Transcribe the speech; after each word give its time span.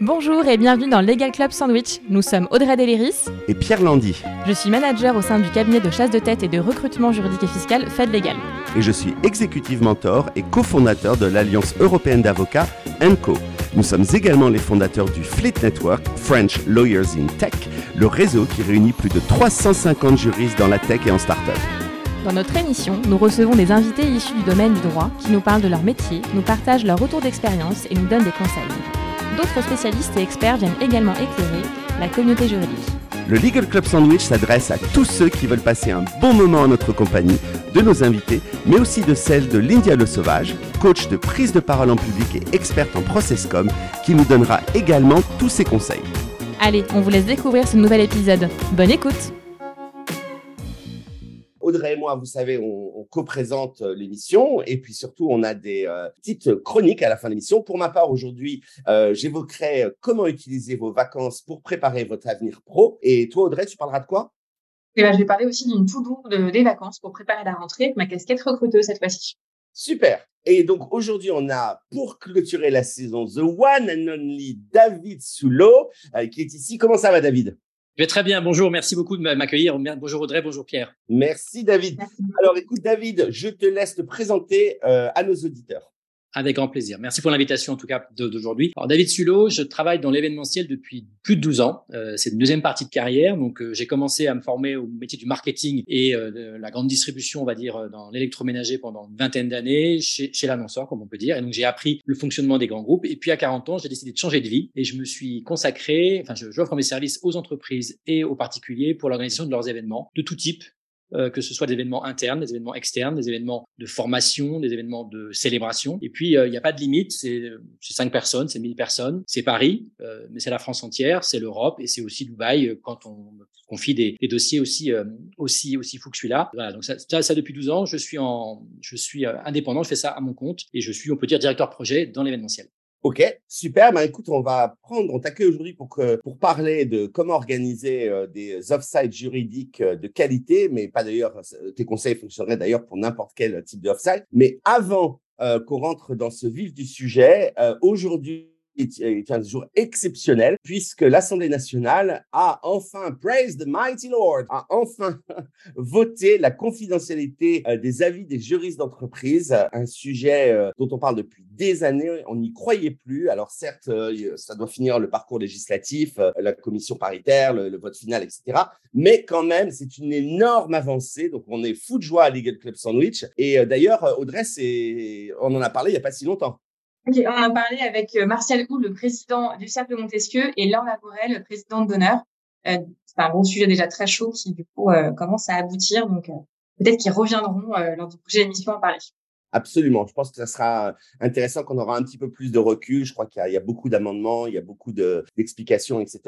Bonjour 0.00 0.46
et 0.46 0.56
bienvenue 0.56 0.88
dans 0.88 1.00
Legal 1.00 1.32
Club 1.32 1.50
Sandwich. 1.50 2.00
Nous 2.08 2.22
sommes 2.22 2.46
Audrey 2.52 2.76
Deléris 2.76 3.24
et 3.48 3.54
Pierre 3.54 3.82
Landy. 3.82 4.22
Je 4.46 4.52
suis 4.52 4.70
manager 4.70 5.16
au 5.16 5.22
sein 5.22 5.40
du 5.40 5.50
cabinet 5.50 5.80
de 5.80 5.90
chasse 5.90 6.12
de 6.12 6.20
tête 6.20 6.44
et 6.44 6.48
de 6.48 6.60
recrutement 6.60 7.10
juridique 7.10 7.42
et 7.42 7.48
fiscal 7.48 7.90
Fed 7.90 8.12
Legal. 8.12 8.36
Et 8.76 8.82
je 8.82 8.92
suis 8.92 9.16
executive 9.24 9.82
mentor 9.82 10.30
et 10.36 10.42
cofondateur 10.42 11.16
de 11.16 11.26
l'Alliance 11.26 11.74
européenne 11.80 12.22
d'avocats 12.22 12.68
ENCO. 13.02 13.34
Nous 13.74 13.82
sommes 13.82 14.04
également 14.14 14.48
les 14.48 14.60
fondateurs 14.60 15.10
du 15.10 15.24
Fleet 15.24 15.54
Network, 15.64 16.06
French 16.14 16.64
Lawyers 16.68 17.16
in 17.18 17.26
Tech, 17.36 17.54
le 17.96 18.06
réseau 18.06 18.44
qui 18.44 18.62
réunit 18.62 18.92
plus 18.92 19.10
de 19.10 19.18
350 19.18 20.16
juristes 20.16 20.58
dans 20.60 20.68
la 20.68 20.78
tech 20.78 21.00
et 21.08 21.10
en 21.10 21.18
start-up. 21.18 21.58
Dans 22.24 22.32
notre 22.32 22.56
émission, 22.56 23.02
nous 23.08 23.18
recevons 23.18 23.56
des 23.56 23.72
invités 23.72 24.06
issus 24.06 24.34
du 24.34 24.42
domaine 24.42 24.74
du 24.74 24.80
droit 24.80 25.10
qui 25.18 25.32
nous 25.32 25.40
parlent 25.40 25.62
de 25.62 25.68
leur 25.68 25.82
métier, 25.82 26.22
nous 26.34 26.42
partagent 26.42 26.84
leur 26.84 27.00
retour 27.00 27.20
d'expérience 27.20 27.86
et 27.90 27.96
nous 27.96 28.06
donnent 28.06 28.24
des 28.24 28.30
conseils. 28.30 29.07
D'autres 29.36 29.62
spécialistes 29.62 30.16
et 30.16 30.22
experts 30.22 30.56
viennent 30.56 30.80
également 30.80 31.12
éclairer 31.12 31.62
la 32.00 32.08
communauté 32.08 32.48
juridique. 32.48 32.78
Le 33.28 33.36
Legal 33.36 33.66
Club 33.66 33.84
Sandwich 33.84 34.22
s'adresse 34.22 34.70
à 34.70 34.78
tous 34.94 35.04
ceux 35.04 35.28
qui 35.28 35.46
veulent 35.46 35.60
passer 35.60 35.90
un 35.90 36.04
bon 36.20 36.32
moment 36.32 36.60
en 36.60 36.68
notre 36.68 36.92
compagnie, 36.92 37.38
de 37.74 37.82
nos 37.82 38.02
invités, 38.02 38.40
mais 38.64 38.78
aussi 38.78 39.02
de 39.02 39.14
celle 39.14 39.48
de 39.48 39.58
Lindia 39.58 39.96
Le 39.96 40.06
Sauvage, 40.06 40.54
coach 40.80 41.08
de 41.08 41.16
prise 41.18 41.52
de 41.52 41.60
parole 41.60 41.90
en 41.90 41.96
public 41.96 42.36
et 42.36 42.56
experte 42.56 42.96
en 42.96 43.02
processcom, 43.02 43.68
qui 44.04 44.14
nous 44.14 44.24
donnera 44.24 44.60
également 44.74 45.20
tous 45.38 45.50
ses 45.50 45.64
conseils. 45.64 46.00
Allez, 46.60 46.84
on 46.94 47.00
vous 47.00 47.10
laisse 47.10 47.26
découvrir 47.26 47.68
ce 47.68 47.76
nouvel 47.76 48.00
épisode. 48.00 48.48
Bonne 48.72 48.90
écoute 48.90 49.32
Audrey 51.68 51.92
et 51.92 51.96
moi, 51.96 52.14
vous 52.14 52.24
savez, 52.24 52.58
on, 52.58 53.04
co-présente 53.10 53.82
euh, 53.82 53.94
l'émission 53.94 54.62
et 54.62 54.78
puis 54.78 54.94
surtout, 54.94 55.28
on 55.30 55.42
a 55.42 55.54
des 55.54 55.86
euh, 55.86 56.08
petites 56.16 56.54
chroniques 56.62 57.02
à 57.02 57.08
la 57.08 57.16
fin 57.16 57.28
de 57.28 57.34
l'émission. 57.34 57.62
Pour 57.62 57.78
ma 57.78 57.90
part, 57.90 58.10
aujourd'hui, 58.10 58.62
euh, 58.88 59.14
j'évoquerai 59.14 59.86
comment 60.00 60.26
utiliser 60.26 60.76
vos 60.76 60.92
vacances 60.92 61.42
pour 61.42 61.62
préparer 61.62 62.04
votre 62.04 62.26
avenir 62.28 62.62
pro. 62.62 62.98
Et 63.02 63.28
toi, 63.28 63.44
Audrey, 63.44 63.66
tu 63.66 63.76
parleras 63.76 64.00
de 64.00 64.06
quoi? 64.06 64.32
Eh 64.96 65.02
ben, 65.02 65.12
Je 65.12 65.18
vais 65.18 65.26
parler 65.26 65.46
aussi 65.46 65.68
d'une 65.68 65.86
to-do 65.86 66.22
des 66.50 66.62
vacances 66.64 66.98
pour 66.98 67.12
préparer 67.12 67.44
la 67.44 67.52
rentrée 67.52 67.84
avec 67.84 67.96
ma 67.96 68.06
casquette 68.06 68.42
recruteuse 68.42 68.86
cette 68.86 68.98
fois-ci. 68.98 69.36
Super. 69.72 70.26
Et 70.44 70.64
donc 70.64 70.92
aujourd'hui, 70.92 71.30
on 71.30 71.50
a 71.50 71.80
pour 71.90 72.18
clôturer 72.18 72.70
la 72.70 72.82
saison 72.82 73.26
The 73.26 73.38
One 73.38 73.90
and 73.90 74.08
Only 74.08 74.58
David 74.72 75.20
Soulot 75.20 75.90
qui 76.32 76.40
est 76.40 76.54
ici. 76.54 76.78
Comment 76.78 76.96
ça 76.96 77.10
va, 77.10 77.20
David? 77.20 77.56
Je 77.98 78.04
vais 78.04 78.06
très 78.06 78.22
bien. 78.22 78.40
Bonjour, 78.40 78.70
merci 78.70 78.94
beaucoup 78.94 79.16
de 79.16 79.22
m'accueillir. 79.22 79.76
Bonjour 79.76 80.20
Audrey, 80.20 80.40
bonjour 80.40 80.64
Pierre. 80.64 80.94
Merci 81.08 81.64
David. 81.64 82.00
Alors 82.38 82.56
écoute 82.56 82.80
David, 82.80 83.26
je 83.30 83.48
te 83.48 83.66
laisse 83.66 83.96
te 83.96 84.02
présenter 84.02 84.78
euh, 84.84 85.08
à 85.16 85.24
nos 85.24 85.34
auditeurs. 85.34 85.92
Avec 86.34 86.56
grand 86.56 86.68
plaisir. 86.68 86.98
Merci 87.00 87.22
pour 87.22 87.30
l'invitation, 87.30 87.72
en 87.72 87.76
tout 87.76 87.86
cas, 87.86 88.06
d'aujourd'hui. 88.16 88.72
Alors, 88.76 88.86
David 88.86 89.08
Sulot, 89.08 89.48
je 89.48 89.62
travaille 89.62 89.98
dans 89.98 90.10
l'événementiel 90.10 90.66
depuis 90.66 91.06
plus 91.22 91.36
de 91.36 91.40
12 91.40 91.60
ans. 91.62 91.84
Euh, 91.94 92.16
c'est 92.16 92.30
une 92.30 92.38
deuxième 92.38 92.60
partie 92.60 92.84
de 92.84 92.90
carrière. 92.90 93.36
Donc, 93.36 93.62
euh, 93.62 93.72
j'ai 93.72 93.86
commencé 93.86 94.26
à 94.26 94.34
me 94.34 94.42
former 94.42 94.76
au 94.76 94.86
métier 94.86 95.18
du 95.18 95.24
marketing 95.24 95.82
et 95.88 96.14
euh, 96.14 96.30
de 96.30 96.56
la 96.58 96.70
grande 96.70 96.86
distribution, 96.86 97.40
on 97.40 97.46
va 97.46 97.54
dire, 97.54 97.88
dans 97.90 98.10
l'électroménager 98.10 98.76
pendant 98.76 99.08
une 99.08 99.16
vingtaine 99.16 99.48
d'années 99.48 100.00
chez, 100.00 100.30
chez 100.32 100.46
l'annonceur, 100.46 100.86
comme 100.86 101.00
on 101.00 101.06
peut 101.06 101.16
dire. 101.16 101.36
Et 101.38 101.40
donc, 101.40 101.54
j'ai 101.54 101.64
appris 101.64 102.02
le 102.04 102.14
fonctionnement 102.14 102.58
des 102.58 102.66
grands 102.66 102.82
groupes. 102.82 103.06
Et 103.06 103.16
puis, 103.16 103.30
à 103.30 103.38
40 103.38 103.68
ans, 103.70 103.78
j'ai 103.78 103.88
décidé 103.88 104.12
de 104.12 104.18
changer 104.18 104.42
de 104.42 104.48
vie 104.48 104.70
et 104.76 104.84
je 104.84 104.96
me 104.96 105.04
suis 105.04 105.42
consacré, 105.44 106.20
enfin, 106.22 106.34
j'offre 106.34 106.76
mes 106.76 106.82
services 106.82 107.20
aux 107.22 107.36
entreprises 107.36 108.00
et 108.06 108.22
aux 108.22 108.36
particuliers 108.36 108.94
pour 108.94 109.08
l'organisation 109.08 109.46
de 109.46 109.50
leurs 109.50 109.68
événements 109.68 110.10
de 110.14 110.22
tout 110.22 110.36
type, 110.36 110.62
euh, 111.14 111.30
que 111.30 111.40
ce 111.40 111.54
soit 111.54 111.66
des 111.66 111.72
événements 111.72 112.04
internes, 112.04 112.40
des 112.40 112.50
événements 112.50 112.74
externes, 112.74 113.14
des 113.14 113.28
événements 113.28 113.66
de 113.78 113.86
formation, 113.86 114.60
des 114.60 114.74
événements 114.74 115.04
de 115.04 115.32
célébration. 115.32 115.98
Et 116.02 116.10
puis, 116.10 116.36
euh, 116.36 116.46
il 116.46 116.50
n'y 116.50 116.56
a 116.58 116.60
pas 116.60 116.72
de 116.72 116.80
limite, 116.80 117.12
c'est 117.12 117.50
cinq 117.80 118.12
personnes, 118.12 118.48
c'est 118.48 118.58
1000 118.58 118.76
personnes, 118.76 119.22
c'est 119.26 119.42
Paris, 119.42 119.86
euh, 120.02 120.26
mais 120.30 120.40
c'est 120.40 120.50
la 120.50 120.58
France 120.58 120.82
entière, 120.82 121.24
c'est 121.24 121.38
l'Europe 121.38 121.80
et 121.80 121.86
c'est 121.86 122.02
aussi 122.02 122.26
Dubaï 122.26 122.78
quand 122.82 123.06
on 123.06 123.32
confie 123.66 123.94
des, 123.94 124.16
des 124.20 124.28
dossiers 124.28 124.60
aussi, 124.60 124.92
aussi, 125.36 125.76
aussi 125.76 125.98
fous 125.98 126.10
que 126.10 126.16
celui-là. 126.18 126.50
Voilà, 126.54 126.72
donc 126.72 126.84
ça, 126.84 126.98
ça, 126.98 127.22
ça, 127.22 127.34
depuis 127.34 127.54
12 127.54 127.70
ans, 127.70 127.86
je 127.86 127.96
suis, 127.96 128.18
en, 128.18 128.66
je 128.80 128.96
suis 128.96 129.24
indépendant, 129.26 129.82
je 129.82 129.88
fais 129.88 129.96
ça 129.96 130.10
à 130.10 130.20
mon 130.20 130.34
compte 130.34 130.64
et 130.74 130.80
je 130.80 130.92
suis, 130.92 131.10
on 131.10 131.16
peut 131.16 131.26
dire, 131.26 131.38
directeur 131.38 131.70
projet 131.70 132.06
dans 132.06 132.22
l'événementiel. 132.22 132.68
Ok, 133.08 133.22
super. 133.48 133.90
Ben, 133.94 134.02
écoute, 134.02 134.28
on 134.28 134.42
va 134.42 134.76
prendre, 134.82 135.14
on 135.14 135.18
t'accueille 135.18 135.46
aujourd'hui 135.46 135.72
pour, 135.72 135.88
pour 136.22 136.38
parler 136.38 136.84
de 136.84 137.06
comment 137.06 137.36
organiser 137.36 138.06
euh, 138.06 138.26
des 138.26 138.70
offsites 138.70 139.14
juridiques 139.14 139.80
euh, 139.80 139.96
de 139.96 140.08
qualité, 140.08 140.68
mais 140.68 140.88
pas 140.88 141.04
d'ailleurs, 141.04 141.40
tes 141.74 141.86
conseils 141.86 142.16
fonctionneraient 142.16 142.58
d'ailleurs 142.58 142.84
pour 142.84 142.98
n'importe 142.98 143.32
quel 143.34 143.64
type 143.64 143.80
d'offsite. 143.80 144.26
Mais 144.30 144.60
avant 144.62 145.22
euh, 145.40 145.58
qu'on 145.58 145.78
rentre 145.78 146.16
dans 146.16 146.28
ce 146.28 146.46
vif 146.46 146.74
du 146.74 146.84
sujet, 146.84 147.54
aujourd'hui, 147.80 148.50
est 148.78 149.30
un 149.30 149.42
jour 149.42 149.66
exceptionnel 149.74 150.56
puisque 150.62 151.02
l'Assemblée 151.02 151.48
nationale 151.48 152.24
a 152.32 152.60
enfin, 152.62 153.12
praise 153.12 153.56
the 153.56 153.66
mighty 153.66 154.08
Lord, 154.08 154.44
a 154.50 154.66
enfin 154.70 155.18
voté 155.76 156.38
la 156.38 156.50
confidentialité 156.50 157.62
euh, 157.66 157.76
des 157.76 158.02
avis 158.02 158.24
des 158.24 158.38
juristes 158.38 158.78
d'entreprise, 158.78 159.54
un 159.72 159.86
sujet 159.86 160.52
euh, 160.52 160.70
dont 160.78 160.88
on 160.92 160.98
parle 160.98 161.16
depuis 161.16 161.44
des 161.50 161.84
années, 161.84 162.22
on 162.28 162.36
n'y 162.36 162.52
croyait 162.52 162.90
plus. 162.90 163.28
Alors 163.28 163.50
certes, 163.50 163.88
euh, 163.88 164.36
ça 164.36 164.54
doit 164.54 164.66
finir 164.66 164.98
le 164.98 165.10
parcours 165.10 165.38
législatif, 165.38 166.18
la 166.38 166.52
commission 166.52 166.96
paritaire, 166.96 167.52
le, 167.52 167.76
vote 167.78 167.96
final, 167.96 168.22
etc. 168.22 168.58
Mais 168.94 169.24
quand 169.24 169.42
même, 169.42 169.70
c'est 169.70 169.98
une 169.98 170.12
énorme 170.12 170.74
avancée. 170.74 171.28
Donc 171.28 171.44
on 171.48 171.62
est 171.64 171.74
fou 171.74 171.98
de 171.98 172.02
joie 172.02 172.24
à 172.24 172.30
Legal 172.30 172.58
Club 172.58 172.74
Sandwich. 172.74 173.24
Et 173.36 173.64
d'ailleurs, 173.66 174.18
Audrey, 174.18 174.42
on 175.40 175.54
en 175.54 175.60
a 175.60 175.70
parlé 175.70 175.90
il 175.90 175.94
n'y 175.94 175.98
a 175.98 176.02
pas 176.02 176.12
si 176.12 176.24
longtemps 176.24 176.60
on 177.16 177.42
a 177.42 177.50
parlé 177.50 177.78
avec 177.80 178.14
euh, 178.16 178.26
Martial 178.26 178.66
Hou, 178.68 178.78
le 178.78 178.92
président 178.92 179.56
du 179.56 179.68
Cercle 179.68 179.96
Montesquieu, 179.96 180.50
et 180.56 180.68
Laure 180.68 180.84
Laborel, 180.84 181.38
le 181.38 181.44
président 181.44 181.84
d'honneur. 181.84 182.18
Euh, 182.66 182.78
c'est 183.06 183.20
un 183.20 183.30
gros 183.30 183.44
sujet 183.44 183.66
déjà 183.66 183.86
très 183.86 184.06
chaud 184.06 184.30
qui, 184.30 184.52
du 184.52 184.64
coup, 184.74 184.90
euh, 184.90 185.12
commence 185.12 185.48
à 185.48 185.56
aboutir. 185.56 186.08
Donc, 186.08 186.26
peut-être 186.78 186.98
qu'ils 186.98 187.12
reviendront 187.12 187.72
lors 187.96 188.08
du 188.08 188.18
projet 188.18 188.42
émission 188.42 188.72
en 188.72 188.80
parler. 188.80 188.98
Absolument. 189.52 190.06
Je 190.06 190.12
pense 190.12 190.30
que 190.30 190.36
ça 190.36 190.46
sera 190.46 190.94
intéressant 191.20 191.64
qu'on 191.64 191.78
aura 191.78 191.96
un 191.96 192.02
petit 192.02 192.18
peu 192.18 192.30
plus 192.30 192.52
de 192.52 192.58
recul. 192.58 193.04
Je 193.04 193.14
crois 193.14 193.26
qu'il 193.26 193.42
y, 193.50 193.56
a 193.56 193.60
beaucoup 193.60 193.88
d'amendements, 193.88 194.46
il 194.46 194.54
y 194.54 194.58
a 194.58 194.62
beaucoup 194.62 194.92
d'explications, 194.92 196.00
etc. 196.00 196.20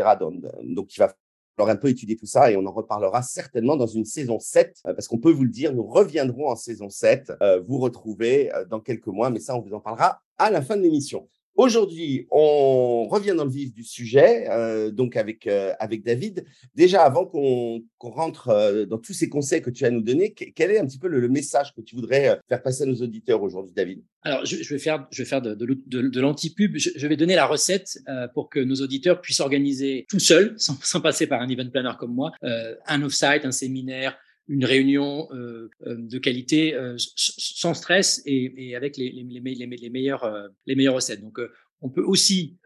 Donc, 0.63 0.97
il 0.97 0.99
va 0.99 1.15
falloir 1.57 1.75
un 1.75 1.79
peu 1.79 1.89
étudier 1.89 2.17
tout 2.17 2.25
ça 2.25 2.51
et 2.51 2.57
on 2.57 2.65
en 2.65 2.73
reparlera 2.73 3.21
certainement 3.21 3.77
dans 3.77 3.87
une 3.87 4.07
saison 4.07 4.39
7 4.39 4.81
parce 4.85 5.07
qu'on 5.07 5.19
peut 5.19 5.33
vous 5.33 5.45
le 5.45 5.51
dire, 5.51 5.75
nous 5.75 5.87
reviendrons 5.87 6.49
en 6.49 6.57
saison 6.57 6.89
7, 6.89 7.31
vous 7.69 7.79
retrouver 7.79 8.51
dans 8.71 8.81
quelques 8.81 9.09
mois, 9.09 9.29
mais 9.29 9.41
ça, 9.41 9.55
on 9.55 9.61
vous 9.61 9.75
en 9.75 9.81
parlera 9.81 10.23
à 10.41 10.51
la 10.51 10.63
fin 10.63 10.77
de 10.77 10.83
l'émission. 10.83 11.29
Aujourd'hui, 11.57 12.27
on 12.31 13.07
revient 13.09 13.35
dans 13.37 13.45
le 13.45 13.51
vif 13.51 13.75
du 13.75 13.85
sujet, 13.85 14.49
euh, 14.49 14.91
donc 14.91 15.17
avec, 15.17 15.47
euh, 15.47 15.75
avec 15.79 16.03
David. 16.03 16.47
Déjà, 16.75 17.03
avant 17.03 17.27
qu'on 17.27 17.83
rentre 17.99 18.49
euh, 18.49 18.87
dans 18.87 18.97
tous 18.97 19.13
ces 19.13 19.29
conseils 19.29 19.61
que 19.61 19.69
tu 19.69 19.85
as 19.85 19.91
nous 19.91 20.01
donner, 20.01 20.33
quel 20.33 20.71
est 20.71 20.79
un 20.79 20.87
petit 20.87 20.99
peu 20.99 21.09
le, 21.09 21.29
message 21.29 21.75
que 21.75 21.83
tu 21.83 21.97
voudrais 21.97 22.41
faire 22.49 22.63
passer 22.63 22.85
à 22.85 22.87
nos 22.87 22.95
auditeurs 22.95 23.43
aujourd'hui, 23.43 23.75
David? 23.75 24.03
Alors, 24.23 24.47
je, 24.47 24.57
vais 24.57 24.79
faire, 24.79 25.07
je 25.11 25.23
vais 25.23 25.29
faire 25.29 25.43
de, 25.43 26.21
l'anti-pub. 26.21 26.79
Je, 26.79 27.07
vais 27.07 27.17
donner 27.17 27.35
la 27.35 27.47
recette 27.47 27.99
pour 28.33 28.49
que 28.49 28.61
nos 28.61 28.77
auditeurs 28.77 29.21
puissent 29.21 29.41
organiser 29.41 30.07
tout 30.09 30.19
seuls, 30.19 30.55
sans, 30.57 30.79
sans 30.83 31.03
passer 31.03 31.27
par 31.27 31.43
un 31.43 31.49
event 31.49 31.69
planner 31.69 31.93
comme 31.99 32.15
moi, 32.15 32.33
un 32.43 33.03
off-site, 33.03 33.45
un 33.45 33.53
séminaire, 33.53 34.17
une 34.51 34.65
réunion 34.65 35.29
euh, 35.33 35.71
euh, 35.87 35.95
de 35.97 36.19
qualité 36.19 36.75
euh, 36.75 36.97
sans 37.17 37.73
stress 37.73 38.21
et, 38.27 38.75
avec 38.75 38.97
les, 38.97 39.13
meilleures, 39.41 40.51
les 40.67 40.75
meilleures 40.75 40.95
recettes. 40.95 41.21
Donc, 41.21 41.39
on 41.83 41.89
peut 41.89 42.03
aussi 42.03 42.59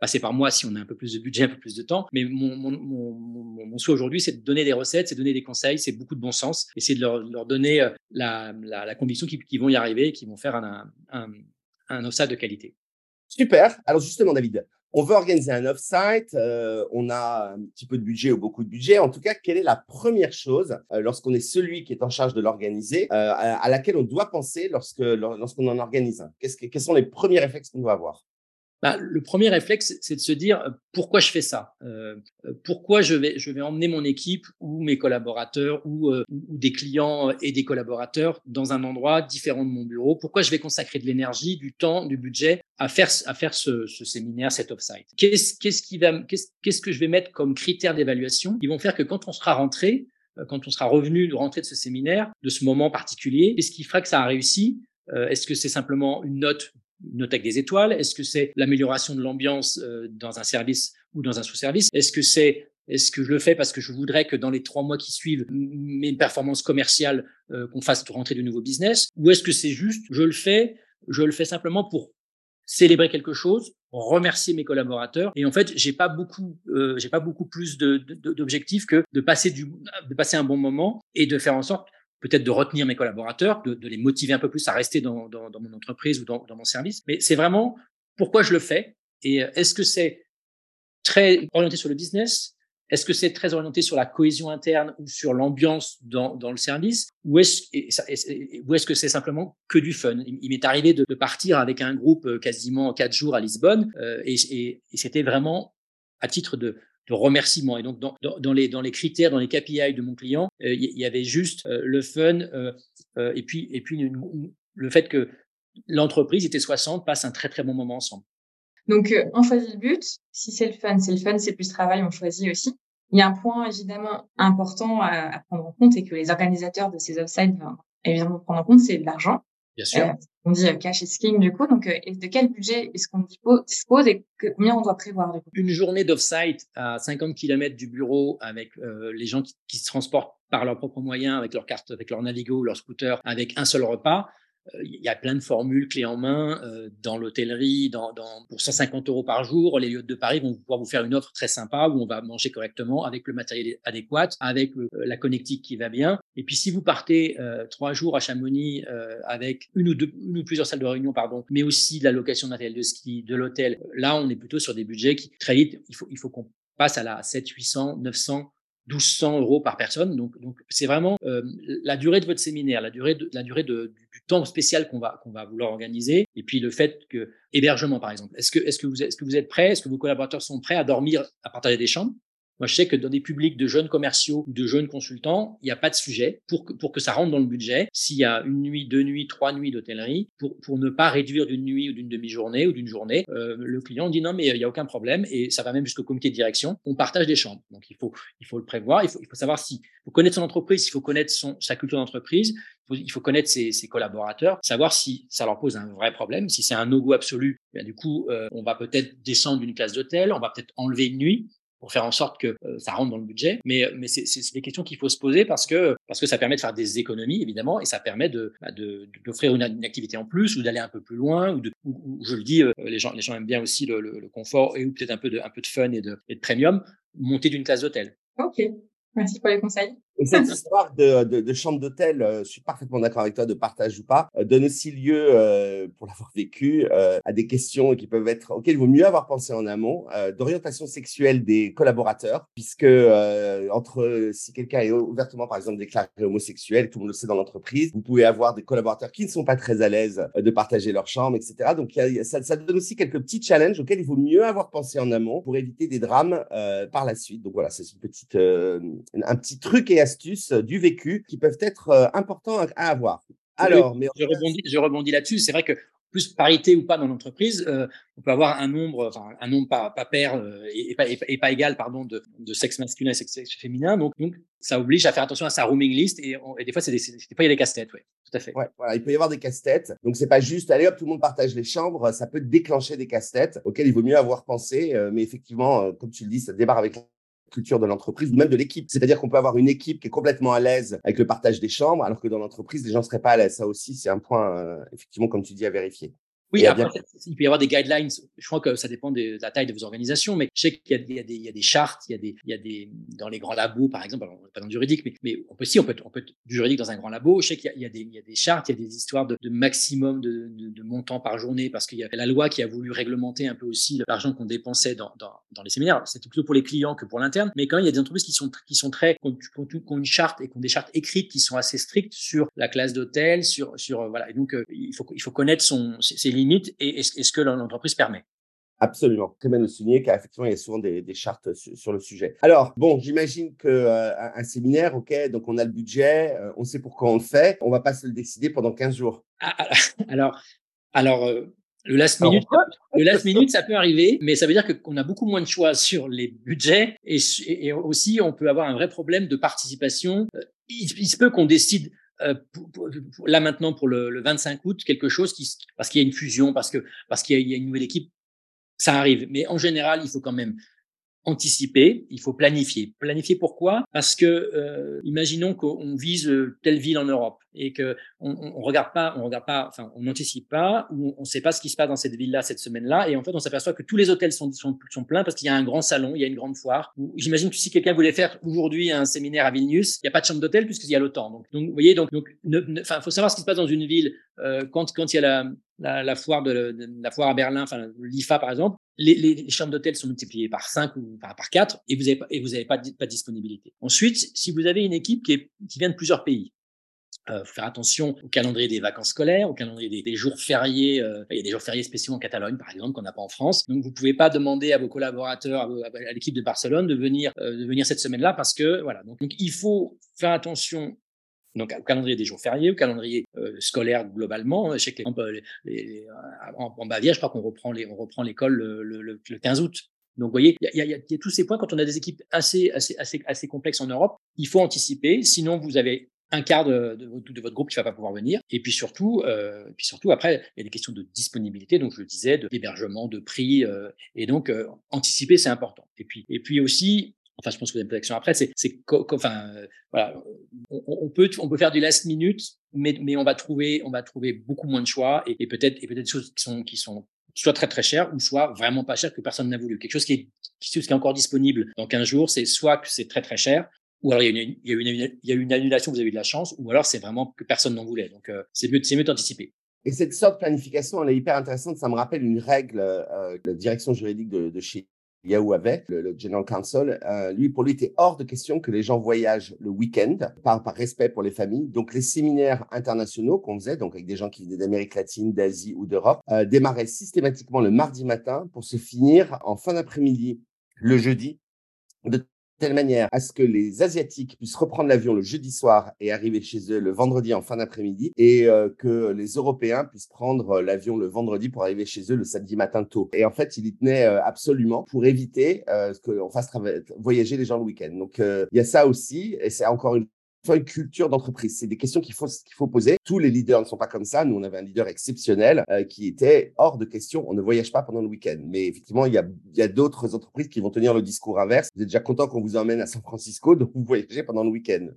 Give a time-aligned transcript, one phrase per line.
[0.00, 1.82] passer par moi si on a un peu plus de budget, un peu plus de
[1.82, 2.06] temps.
[2.12, 5.92] Mais mon, souhait aujourd'hui, c'est de donner des recettes, c'est de donner des conseils, c'est
[5.92, 10.12] beaucoup de bon sens, et de leur, donner la, la, conviction qu'ils vont y arriver,
[10.12, 11.32] qu'ils vont faire un, un,
[11.88, 12.74] un, de qualité.
[13.28, 13.78] Super.
[13.86, 18.04] Alors justement, David, on veut organiser un off-site, euh, on a un petit peu de
[18.04, 18.98] budget ou beaucoup de budget.
[18.98, 22.10] En tout cas, quelle est la première chose euh, lorsqu'on est celui qui est en
[22.10, 26.30] charge de l'organiser, euh, à, laquelle on doit penser lorsque lorsqu'on en organise un?
[26.38, 28.24] Quels sont les premiers réflexes qu'on doit avoir?
[28.84, 32.52] Bah, le premier réflexe, c'est de se dire euh, pourquoi je fais ça, euh, euh,
[32.64, 37.32] pourquoi je vais, je vais emmener mon équipe ou mes collaborateurs ou, ou, des clients
[37.40, 41.06] et des collaborateurs dans un endroit différent de mon bureau, pourquoi je vais consacrer de
[41.06, 45.06] l'énergie, du temps, du budget à faire, à faire ce, ce séminaire, cet offsite?
[45.16, 48.58] Qu'est-ce qu'est-ce qui va, qu'est-ce que je vais mettre comme critères d'évaluation?
[48.58, 50.08] Qui vont faire que quand on sera rentré,
[50.46, 53.84] quand on sera revenu de rentrer de ce séminaire, de ce moment particulier, qu'est-ce qui
[53.84, 54.82] fera que ça a réussi?
[55.14, 56.72] Est-ce que c'est simplement une note
[57.20, 57.92] avec des étoiles.
[57.92, 61.88] Est-ce que c'est l'amélioration de l'ambiance euh, dans un service ou dans un sous-service?
[61.92, 64.62] Est-ce que c'est est-ce que je le fais parce que je voudrais que dans les
[64.62, 69.08] trois mois qui suivent, mes performances commerciales, euh, qu'on fasse rentrer de nouveaux business?
[69.16, 70.76] Ou est-ce que c'est juste, je le fais,
[71.08, 72.12] je le fais simplement pour
[72.66, 75.32] célébrer quelque chose, remercier mes collaborateurs?
[75.34, 79.50] Et en fait, j'ai pas beaucoup, euh, j'ai pas beaucoup plus d'objectifs que de passer
[79.50, 81.88] du, de passer un bon moment et de faire en sorte
[82.20, 85.72] peut-être de retenir mes collaborateurs, de, les motiver un peu plus à rester dans, mon
[85.74, 87.02] entreprise ou dans, mon service.
[87.06, 87.76] Mais c'est vraiment
[88.16, 90.26] pourquoi je le fais et euh, est-ce que c'est
[91.02, 92.54] très orienté sur le business?
[92.90, 97.08] Est-ce que c'est très orienté sur la cohésion interne ou sur l'ambiance dans, le service?
[97.24, 100.22] Ou est-ce que c'est simplement que du fun?
[100.26, 104.22] Il, m'est arrivé de, partir avec un groupe euh, quasiment quatre jours à Lisbonne euh,
[104.24, 105.74] et c'était vraiment
[106.20, 106.78] à titre de,
[107.08, 107.76] de remerciement.
[107.76, 110.68] Et donc, dans, dans, les, dans les critères, dans les KPI de mon client, il
[110.68, 112.72] euh, y, avait juste euh, le fun euh,
[113.34, 114.10] et puis, et puis
[114.74, 115.28] le fait que
[115.86, 118.24] l'entreprise était 60 passe un très, très bon moment ensemble.
[118.88, 120.02] Donc, on choisit le but.
[120.30, 122.74] Si c'est le fun, c'est le fun, c'est plus travail, on choisit aussi.
[123.12, 126.90] Il y a un point évidemment important à, prendre en compte et que les organisateurs
[126.90, 129.42] de ces offsites vont évidemment prendre en compte, c'est l'argent.
[129.76, 130.04] Bien sûr.
[130.04, 130.12] Euh,
[130.44, 131.66] on dit euh, cash is king du coup.
[131.66, 133.26] Donc, euh, de quel budget est-ce qu'on
[133.66, 134.24] dispose et
[134.56, 135.50] combien on doit prévoir du coup?
[135.54, 140.34] Une journée d'off-site à 50 km du bureau avec les gens qui, qui, se transportent
[140.50, 143.82] par leurs propres moyens, avec leur carte, avec leur Navigo, leur scooter, avec un seul
[143.82, 144.28] repas
[144.82, 148.60] il y a plein de formules clés en main euh, dans l'hôtellerie, dans, dans, pour
[148.60, 149.78] 150 euros par jour.
[149.78, 152.22] Les lieux de Paris vont pouvoir vous faire une offre très sympa où on va
[152.22, 156.18] manger correctement avec le matériel adéquat, avec la connectique qui va bien.
[156.36, 160.12] Et puis si vous partez euh, trois jours à Chamonix euh, avec une ou deux,
[160.20, 162.82] une ou plusieurs salles de réunion, pardon, mais aussi de la location de matériel de
[162.82, 166.08] ski, de l'hôtel, là on est plutôt sur des budgets qui très vite, il faut,
[166.10, 168.53] il faut qu'on passe à la 7, 800, 900
[168.88, 170.16] 1200 euros par personne.
[170.16, 171.42] Donc, donc c'est vraiment euh,
[171.82, 174.98] la durée de votre séminaire, la durée de, la durée de, du, temps spécial qu'on
[174.98, 178.34] va qu'on va vouloir organiser, et puis le fait que hébergement par exemple.
[178.36, 179.70] Est-ce que est-ce que vous est-ce que vous êtes prêts?
[179.70, 182.12] Est-ce que vos collaborateurs sont prêts à dormir à partager des chambres?
[182.60, 185.72] Moi, je sais que dans des publics de jeunes commerciaux de jeunes consultants, il n'y
[185.72, 187.88] a pas de sujet pour que, pour que ça rentre dans le budget.
[187.92, 191.46] S'il y a une nuit, deux nuits, trois nuits d'hôtellerie, pour, pour ne pas réduire
[191.46, 194.56] d'une nuit ou d'une demi-journée ou d'une journée, euh, le client dit non, mais il
[194.56, 196.78] n'y a aucun problème et ça va même jusqu'au comité de direction.
[196.84, 197.62] On partage des chambres.
[197.70, 199.02] Donc, il faut, il faut le prévoir.
[199.02, 201.74] Il faut, il faut savoir si, faut connaître son entreprise, il faut connaître son, sa
[201.76, 202.54] culture d'entreprise.
[202.90, 206.50] Il faut connaître ses, ses, collaborateurs, savoir si ça leur pose un vrai problème.
[206.50, 209.94] Si c'est un no-go absolu, bien, du coup, euh, on va peut-être descendre d'une classe
[209.94, 211.48] d'hôtel, on va peut-être enlever une nuit
[211.84, 213.60] pour faire en sorte que euh, ça rentre dans le budget.
[213.66, 216.56] Mais, mais c'est des questions qu'il faut se poser parce que, parce que ça permet
[216.56, 218.70] de faire des économies, évidemment, et ça permet de, bah,
[219.22, 221.52] d'offrir une, activité en plus ou d'aller un peu plus loin.
[221.52, 221.70] Ou, de,
[222.22, 224.86] je le dis, euh, les, gens, les gens aiment bien aussi le, le, confort et
[224.86, 226.82] ou peut-être un peu de, un peu de fun et de, et de premium,
[227.18, 228.16] monter d'une classe d'hôtel.
[228.38, 228.62] Ok,
[229.14, 229.94] merci pour les conseils.
[230.18, 233.46] Et cette histoire de, de, de chambre d'hôtel, euh, je suis parfaitement d'accord avec toi,
[233.46, 237.48] de partage ou pas, euh, donne aussi lieu, euh, pour l'avoir vécu, euh, à des
[237.48, 241.44] questions qui peuvent être auxquelles il vaut mieux avoir pensé en amont, euh, d'orientation sexuelle
[241.44, 242.86] des collaborateurs, puisque
[243.72, 247.34] entre si quelqu'un est ouvertement, par exemple, déclaré homosexuel, tout le monde le sait dans
[247.34, 250.92] l'entreprise, vous pouvez avoir des collaborateurs qui ne sont pas très à l'aise de partager
[250.92, 251.74] leur chambre, etc.
[251.76, 254.70] Donc y a, ça, ça, donne aussi quelques petits challenges auxquels il vaut mieux avoir
[254.70, 256.44] pensé en amont pour éviter des drames
[256.92, 257.42] par la suite.
[257.42, 261.58] Donc voilà, c'est une petite, un petit truc et astuces euh, du vécu qui peuvent
[261.60, 263.26] être euh, importants à, avoir.
[263.56, 265.38] Alors, mais je rebondis, je rebondis là-dessus.
[265.38, 265.76] C'est vrai que
[266.10, 269.68] plus parité ou pas dans l'entreprise, euh, on peut avoir un nombre, enfin un nombre
[269.68, 270.40] pas, pas pair
[270.72, 273.96] et, pas, et, pas, égal, pardon, de, de sexe masculin et sexe féminin.
[273.96, 276.82] Donc, donc, ça oblige à faire attention à sa rooming list et, et des fois,
[276.82, 278.00] c'est des, des fois il y a des casse-têtes, oui,
[278.30, 278.54] tout à fait.
[278.54, 279.92] Ouais, voilà, il peut y avoir des casse-têtes.
[280.04, 282.12] Donc, c'est pas juste, allez hop, tout le monde partage les chambres.
[282.12, 284.94] Ça peut déclencher des casse-têtes auxquels il vaut mieux avoir pensé.
[285.12, 286.94] mais effectivement, comme tu le dis, ça démarre avec
[287.54, 288.86] culture de l'entreprise ou même de l'équipe.
[288.90, 291.68] C'est-à-dire qu'on peut avoir une équipe qui est complètement à l'aise avec le partage des
[291.68, 293.56] chambres, alors que dans l'entreprise, les gens ne seraient pas à l'aise.
[293.56, 296.14] Ça aussi, c'est un point, euh, effectivement, comme tu dis, à vérifier.
[296.54, 296.86] Oui, après,
[297.26, 298.08] il peut y avoir des guidelines.
[298.38, 301.04] Je crois que ça dépend de la taille de vos organisations, mais je sais qu'il
[301.08, 303.28] y, y, y, a des chartes, il y a des, il y a des dans
[303.28, 305.80] les grands labos, par exemple, alors, pas dans le juridique, mais, mais on peut si
[305.80, 307.40] on peut, on peut du juridique dans un grand labo.
[307.40, 308.86] Je sais qu'il y, y, a des, il y a des chartes, il y a
[308.86, 312.08] des histoires de, de maximum de, de, de, montant par journée, parce qu'il y a
[312.12, 315.62] la loi qui a voulu réglementer un peu aussi l'argent qu'on dépensait dans, dans, dans,
[315.64, 316.02] les séminaires.
[316.06, 317.98] C'était plutôt pour les clients que pour l'interne, mais quand même, il y a des
[317.98, 320.60] entreprises qui sont qui sont très qui ont, qui ont une charte et qui ont
[320.60, 324.30] des chartes écrites qui sont assez strictes sur la classe d'hôtel, sur sur voilà.
[324.30, 327.32] Et donc, euh, il faut il faut connaître son ses, ses limites et, et ce
[327.32, 328.24] que l'entreprise permet.
[328.80, 329.36] Absolument.
[329.38, 332.36] Très bien de souligner qu'effectivement, il y a souvent des, des chartes sur, le sujet.
[332.42, 336.64] Alors, bon, j'imagine qu'un euh, un séminaire, OK, donc on a le budget, euh, on
[336.64, 339.24] sait pourquoi on le fait, on va pas se le décider pendant 15 jours.
[339.40, 339.68] Ah, ah,
[340.08, 340.40] alors,
[340.92, 342.44] alors euh, le last minute,
[342.94, 345.46] le last minute, ça peut arriver, mais ça veut dire qu'on a beaucoup moins de
[345.46, 350.26] choix sur les budgets et, et aussi on peut avoir un vrai problème de participation.
[350.68, 352.34] Il, il se peut qu'on décide euh,
[353.26, 356.12] là maintenant pour le, le, 25 août quelque chose qui parce qu'il y a une
[356.12, 358.12] fusion, parce que parce qu'il y, y, a une nouvelle équipe,
[358.78, 359.26] ça arrive.
[359.30, 360.56] Mais en général, il faut quand même
[361.24, 362.94] anticiper, il faut planifier.
[362.98, 363.84] Planifier pourquoi?
[363.92, 368.60] Parce que euh, imaginons qu'on vise euh, telle ville en Europe et que on, on,
[368.60, 371.60] regarde pas, on regarde pas, enfin on n'anticipe pas ou on ne sait pas ce
[371.60, 373.96] qui se passe dans cette ville-là cette semaine-là et en fait on s'aperçoit que tous
[373.96, 376.24] les hôtels sont, sont, sont pleins parce qu'il y a un grand salon, il y
[376.24, 376.94] a une grande foire.
[377.16, 380.20] J'imagine que si quelqu'un voulait faire aujourd'hui un séminaire à Vilnius, il n'y a pas
[380.20, 381.30] de chambre d'hôtel puisqu'il y a temps.
[381.30, 382.24] Donc, vous voyez donc donc
[382.80, 385.18] enfin faut savoir ce qui se passe dans une ville euh, quand quand il y
[385.18, 385.44] a la
[385.78, 389.72] la, foire de, de, la foire à Berlin, enfin l'IFA par exemple, les, les, chambres
[389.72, 392.54] d'hôtel sont multipliées par 5 ou par, par 4 et vous n'avez pas, et vous
[392.54, 393.72] avez pas, pas de disponibilité.
[393.80, 396.52] Ensuite, si vous avez une équipe qui, qui vient de plusieurs pays,
[397.30, 401.00] euh, faut faire attention au calendrier des vacances scolaires, au calendrier des, des jours fériés.
[401.00, 403.22] Euh, il y a des jours fériés spéciaux en Catalogne, par exemple, qu'on n'a pas
[403.22, 403.66] en France.
[403.66, 407.56] Donc, vous pouvez pas demander à vos collaborateurs, à, l'équipe de Barcelone, de venir, euh,
[407.56, 409.02] de venir cette semaine-là parce que voilà.
[409.04, 410.96] Donc, il faut faire attention
[411.54, 414.72] donc au calendrier des jours fériés, au calendrier euh, scolaire globalement.
[414.72, 416.06] Je sais que les, les,
[416.58, 419.60] en, en, Bavière, je crois qu'on reprend les, on reprend l'école le, le, le, 15
[419.60, 419.82] août.
[420.16, 421.58] Donc, vous voyez, il y y, y a, tous ces points.
[421.58, 425.22] Quand on a des équipes assez, assez, assez, assez complexes en Europe, il faut anticiper.
[425.22, 426.98] Sinon, vous avez un quart de,
[427.40, 428.40] votre groupe qui va pas pouvoir venir.
[428.50, 431.92] Et puis surtout, euh, puis surtout après, il y a des questions de disponibilité, donc
[431.92, 435.86] je le disais, d'hébergement, de prix, euh, et donc euh, anticiper c'est important.
[435.98, 438.52] Et puis, et puis aussi, enfin je pense que vous avez une réaction après, c'est,
[438.56, 439.52] c'est, enfin
[439.92, 440.22] voilà,
[440.70, 442.40] on, peut, on peut faire du last minute,
[442.72, 445.94] mais, mais on va trouver, on va trouver beaucoup moins de choix et, peut-être, peut-être
[445.94, 449.12] des choses qui sont, qui sont soit très très chères ou soit vraiment pas chères
[449.12, 449.78] que personne n'a voulu.
[449.78, 450.28] Quelque chose qui est,
[450.60, 453.68] qui est encore disponible dans 15 jours, c'est soit que c'est très très cher,
[454.04, 456.70] ou alors il y, a une, une, annulation, vous avez eu de la chance, ou
[456.70, 458.10] alors c'est vraiment que personne n'en voulait.
[458.10, 459.54] Donc euh, c'est mieux, mieux d'anticiper.
[459.86, 461.78] Et cette sorte de planification, elle est hyper intéressante.
[461.78, 464.88] Ça me rappelle une règle euh, de direction juridique de, de chez
[465.24, 467.00] Yahoo avait, le, le General Counsel.
[467.04, 470.18] Euh, lui, pour lui, il était hors de question que les gens voyagent le week-end
[470.42, 471.68] par, par respect pour les familles.
[471.68, 475.74] Donc les séminaires internationaux qu'on faisait, donc avec des gens qui venaient d'Amérique latine, d'Asie
[475.74, 480.42] ou d'Europe, euh, démarraient systématiquement le mardi matin pour se finir en fin d'après-midi
[480.76, 481.38] le jeudi
[482.58, 486.40] telle manière à ce que les Asiatiques puissent reprendre l'avion le jeudi soir et arriver
[486.40, 490.96] chez eux le vendredi en fin d'après-midi et euh, que les Européens puissent prendre l'avion
[490.96, 493.10] le vendredi pour arriver chez eux le samedi matin tôt.
[493.12, 496.50] Et en fait, il y tenait euh, absolument pour éviter euh, qu'on fasse
[496.98, 497.92] voyager les gens le week-end.
[497.92, 500.06] Donc, il y a ça aussi et c'est encore une
[500.52, 501.58] une culture d'entreprise.
[501.58, 502.98] C'est des questions qu'il faut, poser.
[503.04, 504.24] Tous les leaders ne sont pas comme ça.
[504.24, 507.24] Nous, on avait un leader exceptionnel euh, qui était hors de question.
[507.28, 508.36] On ne voyage pas pendant le week-end.
[508.44, 511.70] Mais effectivement, il y a, d'autres entreprises qui vont tenir le discours inverse.
[511.74, 514.50] Vous êtes déjà content qu'on vous emmène à San Francisco, donc vous voyagez pendant le
[514.50, 514.88] week-end.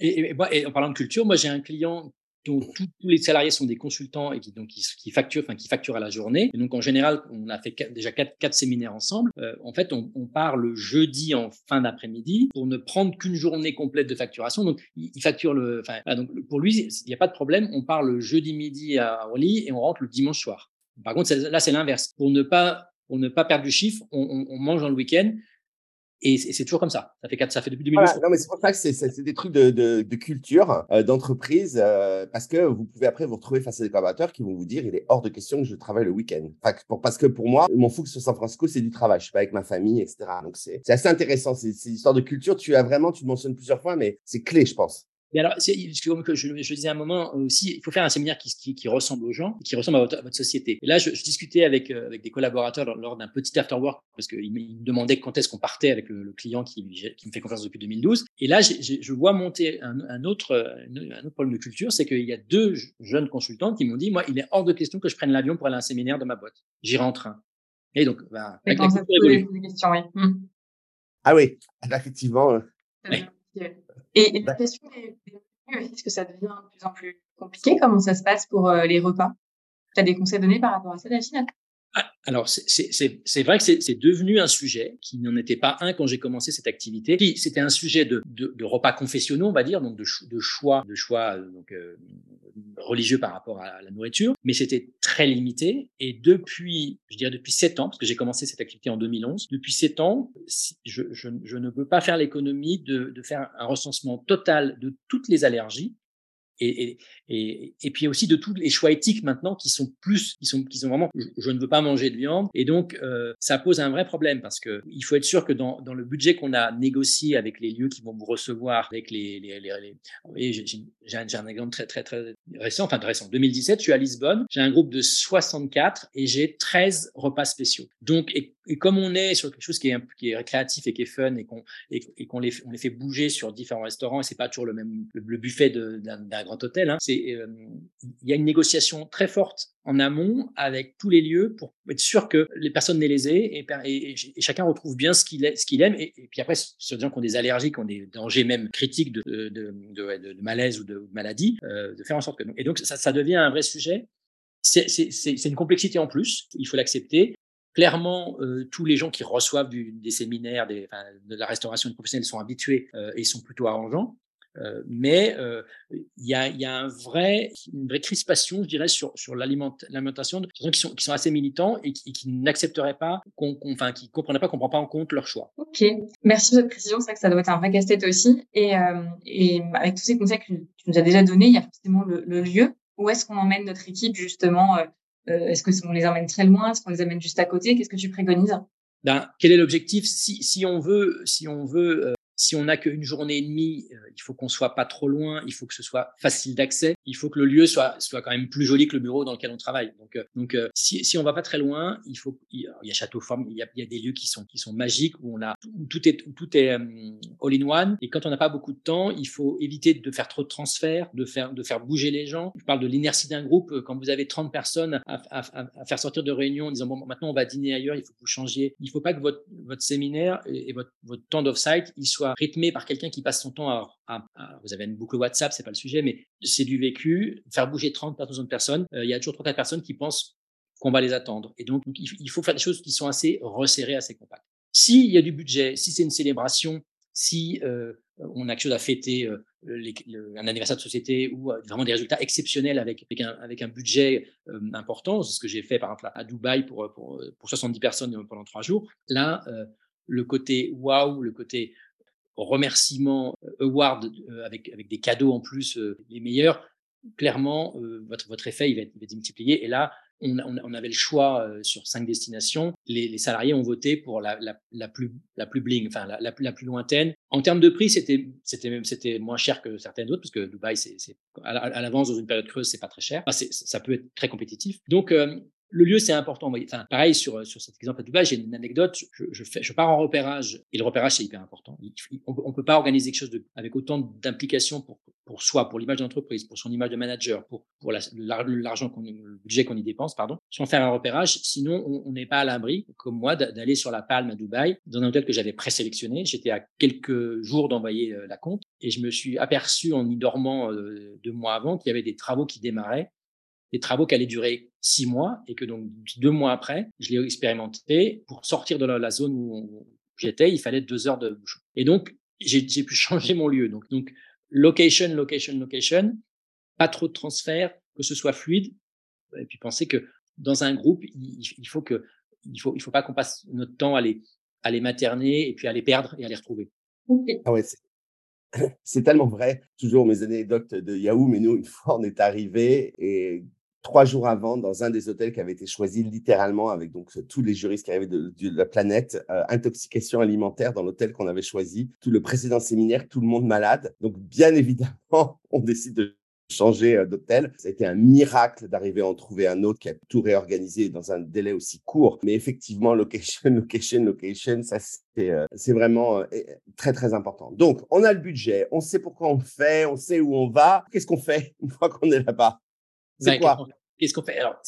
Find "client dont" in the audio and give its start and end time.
1.60-2.60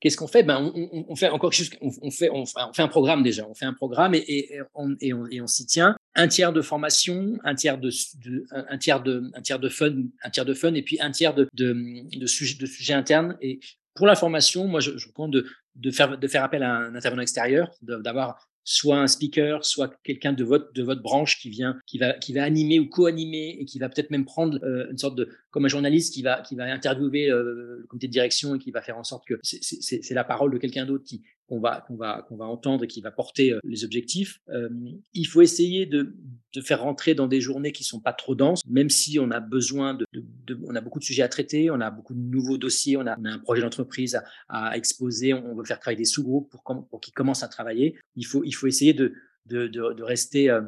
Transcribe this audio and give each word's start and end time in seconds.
qu'est-ce 0.00 0.16
qu'on 0.16 0.26
fait? 0.26 0.42
Ben, 0.42 0.72
on, 0.74 1.06
on, 1.08 1.14
fait 1.14 1.28
encore 1.28 1.50
quelque 1.50 1.64
chose. 1.64 1.70
On, 2.02 2.10
fait, 2.10 2.28
on, 2.30 2.44
fait 2.44 2.82
un 2.82 2.88
programme 2.88 3.22
déjà. 3.22 3.46
On 3.48 3.54
fait 3.54 3.66
un 3.66 3.72
programme 3.72 4.14
et, 4.14 4.24
et, 4.26 4.60
on, 4.74 4.96
et 5.00 5.12
on, 5.12 5.26
et 5.26 5.40
on 5.40 5.46
s'y 5.46 5.64
tient. 5.64 5.96
Un 6.16 6.28
tiers 6.28 6.52
de 6.52 6.60
formation, 6.62 7.38
un 7.44 7.54
tiers 7.54 7.78
de, 7.78 7.90
de, 8.24 8.46
un 8.50 8.78
tiers 8.78 9.02
de, 9.02 9.30
un 9.34 9.42
tiers 9.42 9.58
de 9.60 9.68
fun, 9.68 9.94
un 10.22 10.30
tiers 10.30 10.44
de 10.44 10.54
fun, 10.54 10.74
et 10.74 10.82
puis 10.82 11.00
un 11.00 11.10
tiers 11.12 11.34
de, 11.34 11.48
de, 11.54 12.18
de 12.18 12.26
sujets 12.26 12.58
de 12.58 12.66
sujets 12.66 12.94
internes. 12.94 13.36
Et 13.40 13.60
pour 13.94 14.06
la 14.06 14.16
formation, 14.16 14.66
moi, 14.66 14.80
je, 14.80 14.96
je 14.98 15.08
compte 15.08 15.30
de, 15.30 15.46
de 15.76 15.90
faire, 15.90 16.18
de 16.18 16.28
faire 16.28 16.42
appel 16.42 16.62
à 16.62 16.74
un 16.74 16.94
intervenant 16.94 17.22
extérieur, 17.22 17.70
d'avoir 17.80 18.48
soit 18.68 18.98
un 18.98 19.06
speaker, 19.06 19.64
soit 19.64 19.96
quelqu'un 20.02 20.32
de 20.32 20.42
votre 20.42 20.72
de 20.72 20.82
votre 20.82 21.00
branche 21.00 21.38
qui 21.40 21.48
vient, 21.48 21.78
qui 21.86 21.98
va 21.98 22.14
qui 22.14 22.32
va 22.32 22.42
animer 22.42 22.80
ou 22.80 22.88
co-animer 22.88 23.56
et 23.60 23.64
qui 23.64 23.78
va 23.78 23.88
peut-être 23.88 24.10
même 24.10 24.24
prendre 24.24 24.58
euh, 24.64 24.90
une 24.90 24.98
sorte 24.98 25.14
de 25.14 25.30
comme 25.50 25.64
un 25.64 25.68
journaliste 25.68 26.12
qui 26.12 26.22
va 26.22 26.42
qui 26.42 26.56
va 26.56 26.64
interviewer 26.64 27.30
euh, 27.30 27.78
le 27.78 27.86
comité 27.88 28.08
de 28.08 28.12
direction 28.12 28.56
et 28.56 28.58
qui 28.58 28.72
va 28.72 28.82
faire 28.82 28.98
en 28.98 29.04
sorte 29.04 29.24
que 29.26 29.38
c'est 29.42 30.14
la 30.14 30.24
parole 30.24 30.52
de 30.52 30.58
quelqu'un 30.58 30.84
d'autre 30.84 31.04
qui 31.04 31.22
qu'on 31.48 31.60
va 31.60 31.84
qu'on 31.86 31.96
va 31.96 32.22
qu'on 32.28 32.36
va 32.36 32.46
entendre 32.46 32.84
et 32.84 32.86
qui 32.86 33.00
va 33.00 33.10
porter 33.10 33.52
euh, 33.52 33.60
les 33.64 33.84
objectifs. 33.84 34.40
Euh, 34.48 34.68
il 35.14 35.26
faut 35.26 35.42
essayer 35.42 35.86
de, 35.86 36.14
de 36.54 36.60
faire 36.60 36.82
rentrer 36.82 37.14
dans 37.14 37.28
des 37.28 37.40
journées 37.40 37.72
qui 37.72 37.84
sont 37.84 38.00
pas 38.00 38.12
trop 38.12 38.34
denses, 38.34 38.62
même 38.66 38.90
si 38.90 39.18
on 39.18 39.30
a 39.30 39.40
besoin 39.40 39.94
de, 39.94 40.06
de, 40.12 40.58
on 40.66 40.74
a 40.74 40.80
beaucoup 40.80 40.98
de 40.98 41.04
sujets 41.04 41.22
à 41.22 41.28
traiter, 41.28 41.70
on 41.70 41.80
a 41.80 41.90
beaucoup 41.90 42.14
de 42.14 42.20
nouveaux 42.20 42.58
dossiers, 42.58 42.96
on 42.96 43.06
a, 43.06 43.18
on 43.18 43.24
a 43.24 43.30
un 43.30 43.38
projet 43.38 43.62
d'entreprise 43.62 44.16
à, 44.16 44.24
à, 44.48 44.76
exposer, 44.76 45.34
on, 45.34 45.54
veut 45.54 45.64
faire 45.64 45.78
travailler 45.78 45.98
des 45.98 46.04
sous-groupes 46.04 46.50
pour 46.50 46.62
pour 46.90 47.00
qu'ils 47.00 47.14
commencent 47.14 47.42
à 47.42 47.48
travailler. 47.48 47.96
Il 48.16 48.26
faut 48.26 48.42
il 48.44 48.52
faut 48.52 48.66
essayer 48.66 48.92
de 48.92 49.14
de, 49.46 49.68
de, 49.68 49.92
de 49.92 50.02
rester 50.02 50.50
euh, 50.50 50.62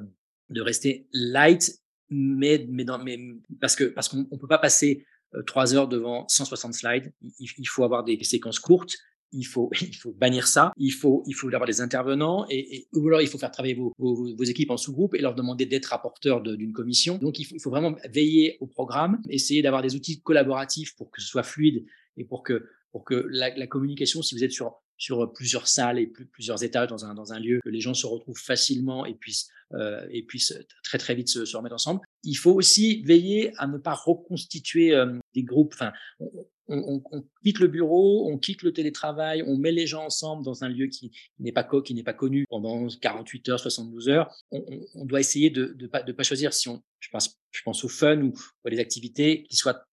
de 0.50 0.60
rester 0.60 1.08
light, 1.12 1.80
mais 2.08 2.66
mais 2.70 2.84
dans 2.84 2.98
mais 3.02 3.18
parce 3.60 3.74
que 3.74 3.84
parce 3.84 4.08
qu'on 4.08 4.26
on 4.30 4.38
peut 4.38 4.48
pas 4.48 4.58
passer 4.58 5.04
trois 5.46 5.74
heures 5.74 5.88
devant 5.88 6.26
160 6.28 6.72
slides. 6.72 7.12
Il 7.38 7.68
faut 7.68 7.84
avoir 7.84 8.02
des 8.02 8.22
séquences 8.24 8.58
courtes 8.58 8.96
il 9.32 9.44
faut, 9.44 9.70
il 9.80 9.94
faut 9.94 10.12
bannir 10.12 10.46
ça, 10.46 10.72
il 10.76 10.90
faut, 10.90 11.22
il 11.26 11.34
faut 11.34 11.48
avoir 11.48 11.66
des 11.66 11.80
intervenants 11.80 12.46
et, 12.50 12.86
ou 12.94 13.06
alors 13.08 13.20
il 13.20 13.28
faut 13.28 13.38
faire 13.38 13.50
travailler 13.50 13.74
vos, 13.74 13.92
vos, 13.98 14.44
équipes 14.44 14.70
en 14.70 14.76
sous-groupe 14.76 15.14
et 15.14 15.20
leur 15.20 15.34
demander 15.34 15.66
d'être 15.66 15.86
rapporteurs 15.86 16.40
d'une 16.42 16.72
commission. 16.72 17.18
Donc 17.18 17.38
il 17.38 17.44
faut, 17.44 17.54
il 17.54 17.60
faut, 17.60 17.70
vraiment 17.70 17.94
veiller 18.10 18.56
au 18.60 18.66
programme, 18.66 19.20
essayer 19.28 19.62
d'avoir 19.62 19.82
des 19.82 19.94
outils 19.94 20.20
collaboratifs 20.20 20.96
pour 20.96 21.10
que 21.10 21.20
ce 21.20 21.26
soit 21.26 21.42
fluide 21.42 21.84
et 22.16 22.24
pour 22.24 22.42
que, 22.42 22.66
pour 22.92 23.04
que 23.04 23.26
la, 23.30 23.54
la 23.56 23.66
communication, 23.66 24.22
si 24.22 24.34
vous 24.34 24.44
êtes 24.44 24.52
sur 24.52 24.80
sur 24.98 25.32
plusieurs 25.32 25.68
salles 25.68 25.98
et 25.98 26.08
plusieurs 26.08 26.62
étages 26.64 26.88
dans 26.88 27.04
un, 27.04 27.14
dans 27.14 27.32
un 27.32 27.38
lieu, 27.38 27.60
que 27.64 27.70
les 27.70 27.80
gens 27.80 27.94
se 27.94 28.06
retrouvent 28.06 28.38
facilement 28.38 29.06
et 29.06 29.14
puissent, 29.14 29.48
euh, 29.72 30.04
et 30.10 30.24
puissent 30.24 30.58
très 30.82 30.98
très 30.98 31.14
vite 31.14 31.28
se, 31.28 31.44
se, 31.44 31.56
remettre 31.56 31.76
ensemble. 31.76 32.00
Il 32.24 32.34
faut 32.34 32.52
aussi 32.52 33.02
veiller 33.04 33.52
à 33.58 33.68
ne 33.68 33.78
pas 33.78 33.94
reconstituer 33.94 34.92
euh, 34.94 35.18
des 35.34 35.44
groupes. 35.44 35.72
Enfin, 35.74 35.92
on, 36.68 37.02
quitte 37.42 37.60
le 37.60 37.68
bureau, 37.68 38.30
on 38.30 38.38
quitte 38.38 38.62
le 38.62 38.72
télétravail, 38.72 39.42
on 39.46 39.56
met 39.56 39.72
les 39.72 39.86
gens 39.86 40.04
ensemble 40.04 40.44
dans 40.44 40.64
un 40.64 40.68
lieu 40.68 40.86
qui, 40.86 41.10
n'est 41.38 41.52
pas 41.52 41.66
qui 41.84 41.94
n'est 41.94 42.02
pas 42.02 42.12
connu 42.12 42.44
pendant 42.48 42.86
48 42.88 43.48
heures, 43.48 43.60
72 43.60 44.08
heures. 44.08 44.30
On, 44.50 45.04
doit 45.04 45.20
essayer 45.20 45.50
de 45.50 45.66
de 45.66 45.86
pas 45.86 46.02
de 46.02 46.12
pas 46.12 46.22
choisir 46.22 46.52
si 46.52 46.68
on 46.68 46.82
je 47.00 47.08
pense 47.10 47.38
je 47.50 47.62
pense 47.62 47.84
au 47.84 47.88
fun 47.88 48.20
ou, 48.22 48.34
à 48.64 48.70
des 48.70 48.78
activités 48.78 49.44
qui 49.44 49.56
soient 49.56 49.84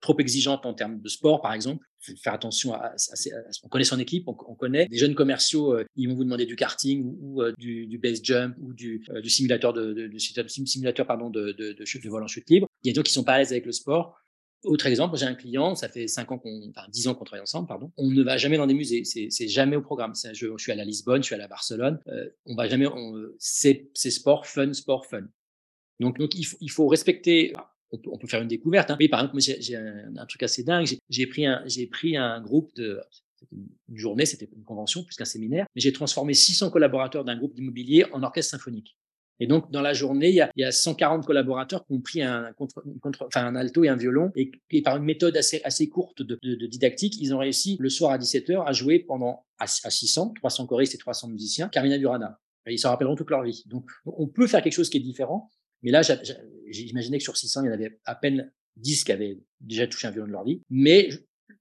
trop 0.00 0.18
exigeantes 0.18 0.64
en 0.64 0.72
termes 0.72 1.00
de 1.00 1.08
sport 1.08 1.40
par 1.42 1.52
exemple. 1.52 1.84
Faire 2.22 2.32
attention 2.32 2.72
à, 2.72 2.94
on 3.62 3.68
connaît 3.68 3.84
son 3.84 3.98
équipe, 3.98 4.26
on, 4.26 4.54
connaît 4.54 4.86
des 4.86 4.96
jeunes 4.96 5.14
commerciaux, 5.14 5.74
euh, 5.74 5.84
ils 5.96 6.08
vont 6.08 6.14
vous 6.14 6.24
demander 6.24 6.46
du 6.46 6.56
karting 6.56 7.14
ou, 7.20 7.42
euh, 7.42 7.52
du, 7.58 7.98
base 7.98 8.20
jump 8.22 8.56
ou 8.58 8.72
du, 8.72 9.04
euh, 9.10 9.22
simulateur 9.24 9.74
de, 9.74 10.10
simulateur 10.16 11.06
pardon 11.06 11.28
de 11.28 11.84
chute 11.84 12.02
de 12.02 12.08
vol 12.08 12.22
en 12.22 12.26
chute 12.26 12.48
libre. 12.48 12.68
Il 12.82 12.86
y 12.86 12.90
a 12.90 12.92
des 12.94 12.96
gens 12.96 13.02
qui 13.02 13.12
sont 13.12 13.24
pas 13.24 13.34
à 13.34 13.38
l'aise 13.38 13.52
avec 13.52 13.66
le 13.66 13.72
sport. 13.72 14.16
Autre 14.64 14.86
exemple, 14.86 15.16
j'ai 15.16 15.26
un 15.26 15.34
client, 15.34 15.74
ça 15.74 15.88
fait 15.88 16.06
cinq 16.06 16.32
ans 16.32 16.38
qu'on, 16.38 16.68
enfin 16.68 16.86
dix 16.90 17.08
ans 17.08 17.14
qu'on 17.14 17.24
travaille 17.24 17.42
ensemble, 17.42 17.66
pardon. 17.66 17.90
On 17.96 18.10
ne 18.10 18.22
va 18.22 18.36
jamais 18.36 18.58
dans 18.58 18.66
des 18.66 18.74
musées, 18.74 19.04
c'est 19.04 19.48
jamais 19.48 19.76
au 19.76 19.82
programme. 19.82 20.12
Je, 20.14 20.34
je, 20.34 20.56
suis 20.58 20.72
à 20.72 20.74
la 20.74 20.84
Lisbonne, 20.84 21.22
je 21.22 21.26
suis 21.26 21.34
à 21.34 21.38
la 21.38 21.48
Barcelone. 21.48 21.98
Euh, 22.08 22.28
on 22.46 22.54
va 22.54 22.68
jamais. 22.68 22.86
C'est 23.38 23.90
sport 23.94 24.46
fun, 24.46 24.72
sport 24.74 25.06
fun. 25.06 25.22
Donc, 25.98 26.18
donc 26.18 26.34
il, 26.34 26.44
faut, 26.44 26.56
il 26.60 26.70
faut 26.70 26.88
respecter. 26.88 27.52
On 27.92 28.18
peut, 28.18 28.28
faire 28.28 28.40
une 28.40 28.48
découverte. 28.48 28.90
Hein. 28.90 28.96
Oui, 29.00 29.08
par 29.08 29.20
exemple, 29.20 29.40
j'ai 29.40 29.76
un, 29.76 30.16
un, 30.16 30.26
truc 30.26 30.42
assez 30.44 30.62
dingue. 30.62 30.86
J'ai 31.08 31.26
pris 31.26 31.46
un, 31.46 31.62
j'ai 31.66 31.86
pris 31.86 32.16
un 32.16 32.40
groupe 32.40 32.72
de 32.76 33.00
une 33.52 33.96
journée, 33.96 34.26
c'était 34.26 34.48
une 34.54 34.64
convention 34.64 35.02
plus 35.02 35.16
qu'un 35.16 35.24
séminaire, 35.24 35.66
mais 35.74 35.80
j'ai 35.80 35.92
transformé 35.92 36.34
600 36.34 36.70
collaborateurs 36.70 37.24
d'un 37.24 37.36
groupe 37.36 37.54
d'immobilier 37.54 38.04
en 38.12 38.22
orchestre 38.22 38.52
symphonique. 38.52 38.96
Et 39.40 39.46
donc, 39.46 39.70
dans 39.70 39.80
la 39.80 39.94
journée, 39.94 40.28
il 40.28 40.34
y 40.34 40.40
a, 40.42 40.50
il 40.54 40.60
y 40.60 40.64
a 40.64 40.70
140 40.70 41.24
collaborateurs 41.24 41.86
qui 41.86 41.92
ont 41.94 42.00
pris 42.00 42.22
un, 42.22 42.52
contre, 42.52 42.84
contre, 43.00 43.24
enfin, 43.26 43.46
un 43.46 43.56
alto 43.56 43.82
et 43.82 43.88
un 43.88 43.96
violon. 43.96 44.30
Et, 44.36 44.82
par 44.82 44.98
une 44.98 45.04
méthode 45.04 45.34
assez, 45.36 45.62
assez 45.64 45.88
courte 45.88 46.22
de, 46.22 46.38
de, 46.42 46.54
de, 46.54 46.66
didactique, 46.66 47.16
ils 47.18 47.34
ont 47.34 47.38
réussi 47.38 47.78
le 47.80 47.88
soir 47.88 48.12
à 48.12 48.18
17h 48.18 48.62
à 48.66 48.72
jouer 48.72 48.98
pendant 48.98 49.46
à, 49.58 49.66
600, 49.66 50.34
300 50.36 50.66
choristes 50.66 50.94
et 50.94 50.98
300 50.98 51.28
musiciens, 51.28 51.68
Carmina 51.68 51.96
Burana. 51.96 52.38
Ils 52.66 52.78
s'en 52.78 52.90
rappelleront 52.90 53.16
toute 53.16 53.30
leur 53.30 53.42
vie. 53.42 53.64
Donc, 53.66 53.90
on 54.04 54.28
peut 54.28 54.46
faire 54.46 54.62
quelque 54.62 54.74
chose 54.74 54.90
qui 54.90 54.98
est 54.98 55.00
différent. 55.00 55.50
Mais 55.82 55.90
là, 55.90 56.02
j'imaginais 56.68 57.16
que 57.16 57.24
sur 57.24 57.36
600, 57.36 57.62
il 57.62 57.66
y 57.66 57.70
en 57.70 57.72
avait 57.72 57.98
à 58.04 58.14
peine 58.14 58.52
10 58.76 59.04
qui 59.04 59.12
avaient 59.12 59.38
déjà 59.60 59.86
touché 59.86 60.06
un 60.06 60.10
violon 60.10 60.26
de 60.26 60.32
leur 60.32 60.44
vie. 60.44 60.62
Mais 60.68 61.08